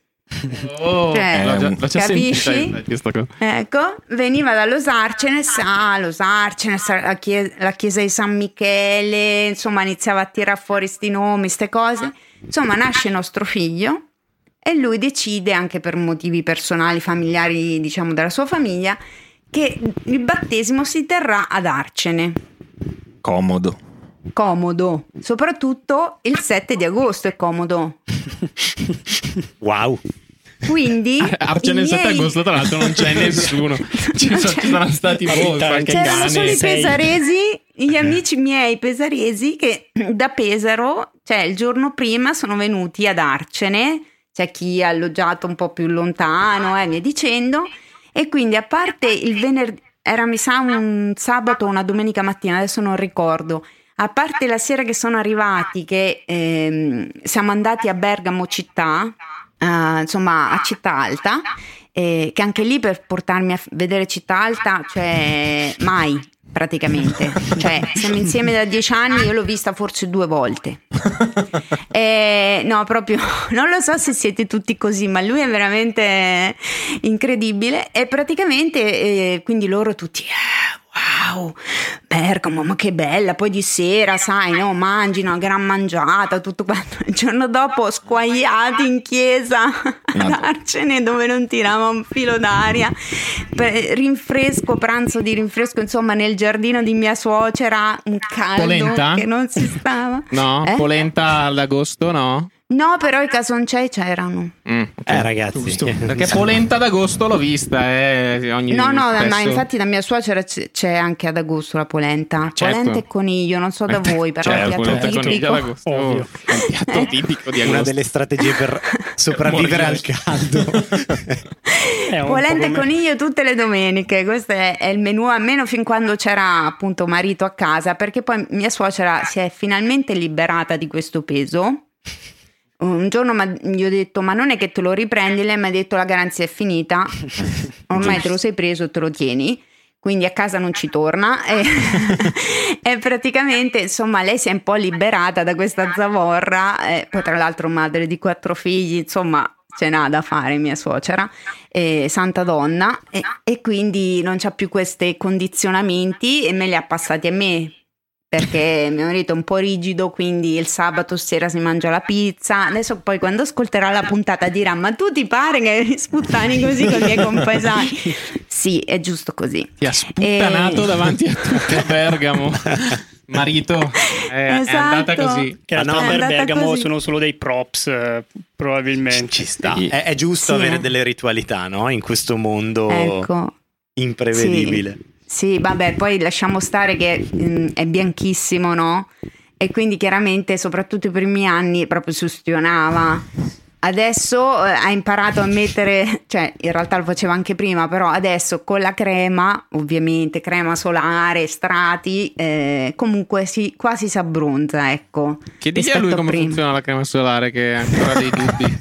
Oh, 0.80 1.14
Cioè, 1.14 1.44
l'ho 1.44 1.56
già, 1.58 1.68
l'ho 1.68 1.86
già 1.86 2.00
capisci? 2.00 2.42
sentita 2.42 3.10
cosa. 3.12 3.26
Ecco, 3.38 3.96
veniva 4.08 4.52
da 4.54 4.64
Los 4.64 4.86
Arcenes, 4.86 5.58
ah, 5.62 5.98
Los 5.98 6.18
Arcenes, 6.20 6.88
la 6.88 7.14
chiesa, 7.16 7.54
la 7.58 7.72
chiesa 7.72 8.00
di 8.00 8.08
San 8.08 8.36
Michele, 8.36 9.48
insomma 9.48 9.82
iniziava 9.82 10.20
a 10.20 10.24
tirare 10.26 10.60
fuori 10.62 10.88
sti 10.88 11.10
nomi, 11.10 11.48
ste 11.48 11.68
cose. 11.68 12.12
Insomma, 12.40 12.74
nasce 12.74 13.10
nostro 13.10 13.44
figlio 13.44 14.08
e 14.58 14.74
lui 14.74 14.98
decide, 14.98 15.52
anche 15.52 15.80
per 15.80 15.96
motivi 15.96 16.42
personali, 16.42 17.00
familiari, 17.00 17.80
diciamo, 17.80 18.12
della 18.12 18.30
sua 18.30 18.46
famiglia, 18.46 18.96
che 19.50 19.78
il 20.04 20.18
battesimo 20.20 20.84
si 20.84 21.06
terrà 21.06 21.48
ad 21.48 21.66
Arcene. 21.66 22.32
Comodo. 23.20 23.78
Comodo, 24.32 25.06
soprattutto 25.20 26.18
il 26.22 26.38
7 26.38 26.76
di 26.76 26.84
agosto 26.84 27.28
è 27.28 27.36
comodo. 27.36 27.98
Wow. 29.58 29.98
Quindi 30.66 31.18
Arcene 31.38 31.80
i 31.80 31.82
il 31.82 31.88
7 31.88 32.02
miei- 32.06 32.18
agosto, 32.18 32.42
tra 32.42 32.52
l'altro, 32.54 32.78
non 32.78 32.92
c'è 32.92 33.12
nessuno. 33.14 33.76
Ci, 34.14 34.28
Non 34.30 34.38
sono- 34.38 34.52
c'è- 34.54 34.60
ci 34.60 34.68
saranno 34.70 34.90
stati 34.90 35.26
C'erano 35.26 35.56
qualche 35.58 35.92
C'erano 35.92 36.28
solo 36.28 36.50
i 36.50 36.56
pesaresi, 36.56 37.36
gli 37.74 37.96
amici 37.96 38.36
miei 38.36 38.78
pesaresi 38.78 39.56
che 39.56 39.90
da 39.92 40.28
Pesaro, 40.30 41.10
cioè 41.22 41.38
il 41.42 41.54
giorno 41.56 41.92
prima, 41.92 42.32
sono 42.32 42.56
venuti 42.56 43.06
ad 43.06 43.18
Arcene. 43.18 44.00
C'è 44.32 44.50
chi 44.50 44.82
ha 44.82 44.88
alloggiato 44.88 45.46
un 45.46 45.54
po' 45.54 45.68
più 45.72 45.86
lontano 45.86 46.76
e 46.80 46.86
via 46.88 47.00
dicendo. 47.00 47.62
E 48.12 48.28
quindi, 48.28 48.56
a 48.56 48.62
parte 48.62 49.06
il 49.10 49.38
venerdì, 49.38 49.80
era 50.02 50.24
mi 50.26 50.36
sa 50.36 50.60
un 50.60 51.12
sabato 51.16 51.66
o 51.66 51.68
una 51.68 51.82
domenica 51.82 52.22
mattina, 52.22 52.56
adesso 52.56 52.80
non 52.80 52.96
ricordo. 52.96 53.64
A 53.96 54.08
parte 54.08 54.46
la 54.46 54.58
sera 54.58 54.82
che 54.82 54.92
sono 54.94 55.18
arrivati, 55.18 55.84
che 55.84 56.24
ehm, 56.26 57.08
siamo 57.22 57.52
andati 57.52 57.88
a 57.88 57.94
Bergamo 57.94 58.46
città, 58.48 59.14
eh, 59.56 60.00
insomma 60.00 60.50
a 60.50 60.60
Città 60.64 60.96
Alta, 60.96 61.40
eh, 61.92 62.32
che 62.34 62.42
anche 62.42 62.64
lì 62.64 62.80
per 62.80 63.04
portarmi 63.06 63.52
a 63.52 63.60
vedere 63.70 64.06
Città 64.06 64.40
Alta, 64.42 64.82
cioè 64.90 65.72
mai 65.80 66.20
praticamente, 66.52 67.32
cioè 67.58 67.80
siamo 67.94 68.16
insieme 68.16 68.50
da 68.52 68.64
dieci 68.64 68.92
anni, 68.92 69.24
io 69.24 69.32
l'ho 69.32 69.44
vista 69.44 69.72
forse 69.72 70.10
due 70.10 70.26
volte. 70.26 70.80
Eh, 71.94 72.62
no, 72.64 72.82
proprio 72.82 73.18
non 73.50 73.68
lo 73.68 73.78
so 73.78 73.96
se 73.98 74.12
siete 74.12 74.48
tutti 74.48 74.76
così, 74.76 75.06
ma 75.06 75.20
lui 75.20 75.38
è 75.40 75.48
veramente 75.48 76.56
incredibile. 77.02 77.90
E 77.92 78.08
praticamente, 78.08 78.80
eh, 78.80 79.42
quindi 79.44 79.68
loro 79.68 79.94
tutti. 79.94 80.22
"Eh, 80.22 80.80
Wow, 80.94 81.52
Bergamo, 82.06 82.62
ma 82.62 82.76
che 82.76 82.92
bella! 82.92 83.34
Poi 83.34 83.50
di 83.50 83.62
sera, 83.62 84.16
sai, 84.16 84.52
no, 84.52 84.72
mangi 84.74 85.20
una 85.22 85.38
gran 85.38 85.62
mangiata, 85.62 86.38
tutto 86.38 86.62
quanto. 86.64 86.98
Il 87.06 87.14
giorno 87.14 87.48
dopo, 87.48 87.90
squagliati 87.90 88.86
in 88.86 89.02
chiesa 89.02 89.64
ad 89.64 90.30
Arcene, 90.30 91.02
dove 91.02 91.26
non 91.26 91.48
tirava 91.48 91.88
un 91.88 92.04
filo 92.04 92.38
d'aria. 92.38 92.92
Rinfresco, 93.56 94.76
pranzo 94.76 95.20
di 95.20 95.34
rinfresco, 95.34 95.80
insomma, 95.80 96.14
nel 96.14 96.36
giardino 96.36 96.82
di 96.82 96.94
mia 96.94 97.14
suocera, 97.14 97.98
un 98.04 98.18
caldo 98.18 98.62
Polenta? 98.62 99.14
che 99.16 99.26
non 99.26 99.48
si 99.48 99.66
stava. 99.66 100.22
No, 100.30 100.64
Eh? 100.66 100.74
polenta 100.76 101.40
ad 101.46 101.58
agosto, 101.58 102.12
no? 102.12 102.50
No, 102.66 102.96
però 102.98 103.20
i 103.20 103.28
casoncei 103.28 103.90
c'erano. 103.90 104.50
Mm, 104.68 104.80
ok. 104.80 104.88
Eh, 105.04 105.22
ragazzi. 105.22 105.62
Giusto. 105.62 105.84
Perché 106.06 106.26
polenta 106.28 106.78
d'agosto 106.78 107.28
l'ho 107.28 107.36
vista, 107.36 107.82
eh, 107.90 108.50
ogni 108.52 108.72
No, 108.72 108.90
no, 108.90 109.10
spesso- 109.10 109.28
ma 109.28 109.40
infatti 109.40 109.76
da 109.76 109.84
mia 109.84 110.00
suocera 110.00 110.42
c- 110.42 110.70
c'è 110.72 110.94
anche 110.94 111.26
ad 111.28 111.36
agosto 111.36 111.76
la 111.76 111.84
polenta. 111.84 112.50
Certo. 112.54 112.74
Polenta 112.78 112.98
e 112.98 113.04
coniglio, 113.06 113.58
non 113.58 113.70
so 113.70 113.84
da 113.84 113.98
voi, 114.00 114.32
però 114.32 114.50
è 114.50 114.54
Certo, 114.56 114.70
un 114.70 114.76
polenta 114.82 115.06
piatto 115.08 115.28
tipico. 115.28 115.52
agosto. 115.52 115.90
Ovvio. 115.90 116.26
È 116.46 116.52
un 116.52 116.60
piatto 116.68 117.06
tipico 117.06 117.50
di 117.50 117.60
agosto. 117.60 117.70
Una 117.70 117.82
delle 117.82 118.02
strategie 118.02 118.52
per 118.54 118.80
sopravvivere 119.14 119.84
al 119.84 120.00
caldo. 120.00 120.64
È 122.10 122.20
un 122.20 122.26
Polenta 122.28 122.66
e 122.66 122.72
coniglio 122.72 123.16
tutte 123.16 123.42
le 123.42 123.54
domeniche, 123.54 124.24
questo 124.24 124.52
è, 124.52 124.76
è 124.78 124.86
il 124.86 124.98
menù, 125.00 125.24
almeno 125.26 125.66
fin 125.66 125.82
quando 125.82 126.14
c'era 126.16 126.64
appunto 126.64 127.06
marito 127.06 127.44
a 127.44 127.50
casa, 127.50 127.94
perché 127.94 128.22
poi 128.22 128.46
mia 128.50 128.70
suocera 128.70 129.22
si 129.24 129.38
è 129.40 129.50
finalmente 129.54 130.14
liberata 130.14 130.76
di 130.76 130.86
questo 130.86 131.22
peso. 131.22 131.86
Un 132.84 133.08
giorno 133.08 133.34
gli 133.62 133.82
ho 133.82 133.88
detto: 133.88 134.20
Ma 134.20 134.34
non 134.34 134.50
è 134.50 134.58
che 134.58 134.70
te 134.70 134.80
lo 134.80 134.92
riprendi? 134.92 135.42
Lei 135.42 135.56
mi 135.56 135.68
ha 135.68 135.70
detto: 135.70 135.96
La 135.96 136.04
garanzia 136.04 136.44
è 136.44 136.48
finita, 136.48 137.06
ormai 137.88 138.20
te 138.20 138.28
lo 138.28 138.36
sei 138.36 138.52
preso, 138.52 138.90
te 138.90 139.00
lo 139.00 139.10
tieni. 139.10 139.62
Quindi 139.98 140.26
a 140.26 140.30
casa 140.32 140.58
non 140.58 140.74
ci 140.74 140.90
torna 140.90 141.44
e, 141.46 141.62
e 142.82 142.98
praticamente 142.98 143.78
insomma 143.78 144.22
lei 144.22 144.36
si 144.36 144.50
è 144.50 144.52
un 144.52 144.62
po' 144.62 144.74
liberata 144.74 145.42
da 145.42 145.54
questa 145.54 145.92
zavorra, 145.96 146.86
eh, 146.86 147.06
poi 147.08 147.22
tra 147.22 147.36
l'altro 147.36 147.70
madre 147.70 148.06
di 148.06 148.18
quattro 148.18 148.54
figli, 148.54 148.96
insomma 148.98 149.50
ce 149.74 149.88
n'ha 149.88 150.10
da 150.10 150.20
fare 150.20 150.58
mia 150.58 150.74
suocera, 150.74 151.28
eh, 151.68 152.06
santa 152.10 152.44
donna, 152.44 153.00
e, 153.10 153.22
e 153.42 153.62
quindi 153.62 154.22
non 154.22 154.36
c'ha 154.36 154.50
più 154.50 154.68
questi 154.68 155.16
condizionamenti 155.16 156.44
e 156.46 156.52
me 156.52 156.66
li 156.66 156.76
ha 156.76 156.82
passati 156.82 157.28
a 157.28 157.32
me. 157.32 157.83
Perché 158.36 158.88
mio 158.90 159.04
marito 159.04 159.32
è 159.32 159.36
un 159.36 159.44
po' 159.44 159.58
rigido, 159.58 160.10
quindi 160.10 160.56
il 160.56 160.66
sabato 160.66 161.16
sera 161.16 161.48
si 161.48 161.58
mangia 161.58 161.88
la 161.90 162.00
pizza. 162.00 162.66
Adesso 162.66 162.98
poi 162.98 163.20
quando 163.20 163.42
ascolterà 163.42 163.90
la 163.90 164.02
puntata 164.02 164.48
dirà: 164.48 164.74
Ma 164.74 164.92
tu 164.92 165.12
ti 165.12 165.24
pare 165.26 165.60
che 165.60 165.94
sputtani 165.96 166.60
così 166.60 166.84
con 166.84 167.00
i 167.00 167.04
miei 167.04 167.16
compaesani? 167.16 167.88
Sì, 168.54 168.78
è 168.78 168.98
giusto 169.00 169.34
così. 169.34 169.68
Ti 169.76 169.84
ha 169.84 169.92
sputtanato 169.92 170.84
Eh. 170.84 170.86
davanti 170.86 171.26
a 171.26 171.34
tutto 171.34 171.82
Bergamo. 171.86 172.52
Marito, 173.26 173.90
è, 174.30 174.32
è 174.34 174.60
Esatto. 174.60 174.76
andata 174.76 175.14
così. 175.16 175.58
Che 175.64 175.82
no, 175.82 175.98
è 176.00 176.06
per 176.06 176.26
Bergamo 176.26 176.66
così. 176.66 176.80
sono 176.82 176.98
solo 177.00 177.18
dei 177.18 177.34
props, 177.34 177.88
eh, 177.88 178.24
probabilmente. 178.54 179.28
Ci 179.28 179.44
sta. 179.44 179.74
Sì. 179.76 179.88
È, 179.88 180.04
è 180.04 180.14
giusto 180.14 180.54
Sì, 180.54 180.60
avere 180.60 180.78
delle 180.80 181.02
ritualità, 181.02 181.66
no? 181.68 181.88
In 181.88 182.00
questo 182.00 182.36
mondo 182.36 182.88
Ecco. 182.90 183.54
imprevedibile. 183.94 184.92
Sì, 184.92 185.12
vabbè, 185.60 185.94
poi 185.94 186.18
lasciamo 186.20 186.60
stare 186.60 186.96
che 186.96 187.26
mm, 187.34 187.68
è 187.74 187.86
bianchissimo, 187.86 188.74
no? 188.74 189.08
E 189.56 189.70
quindi 189.70 189.96
chiaramente, 189.96 190.58
soprattutto 190.58 191.06
i 191.06 191.10
primi 191.10 191.46
anni, 191.46 191.86
proprio 191.86 192.12
sustionava. 192.12 193.22
Adesso 193.80 194.64
eh, 194.64 194.70
ha 194.70 194.90
imparato 194.90 195.40
a 195.40 195.46
mettere, 195.46 196.22
cioè 196.26 196.52
in 196.58 196.72
realtà 196.72 196.96
lo 196.96 197.04
faceva 197.04 197.34
anche 197.34 197.54
prima, 197.54 197.86
però 197.86 198.08
adesso 198.08 198.64
con 198.64 198.80
la 198.80 198.94
crema, 198.94 199.66
ovviamente 199.72 200.40
crema 200.40 200.74
solare, 200.74 201.46
strati, 201.46 202.32
eh, 202.34 202.94
comunque 202.96 203.44
si, 203.44 203.74
quasi 203.76 204.08
si 204.08 204.16
abbronza, 204.16 204.90
ecco. 204.90 205.38
Chiedi 205.58 205.88
a 205.90 205.98
lui 205.98 206.14
come 206.14 206.30
prima. 206.30 206.44
funziona 206.44 206.72
la 206.72 206.80
crema 206.80 207.04
solare 207.04 207.50
che 207.50 207.74
ha 207.74 207.80
ancora 207.80 208.14
dei 208.14 208.30
dubbi. 208.30 208.76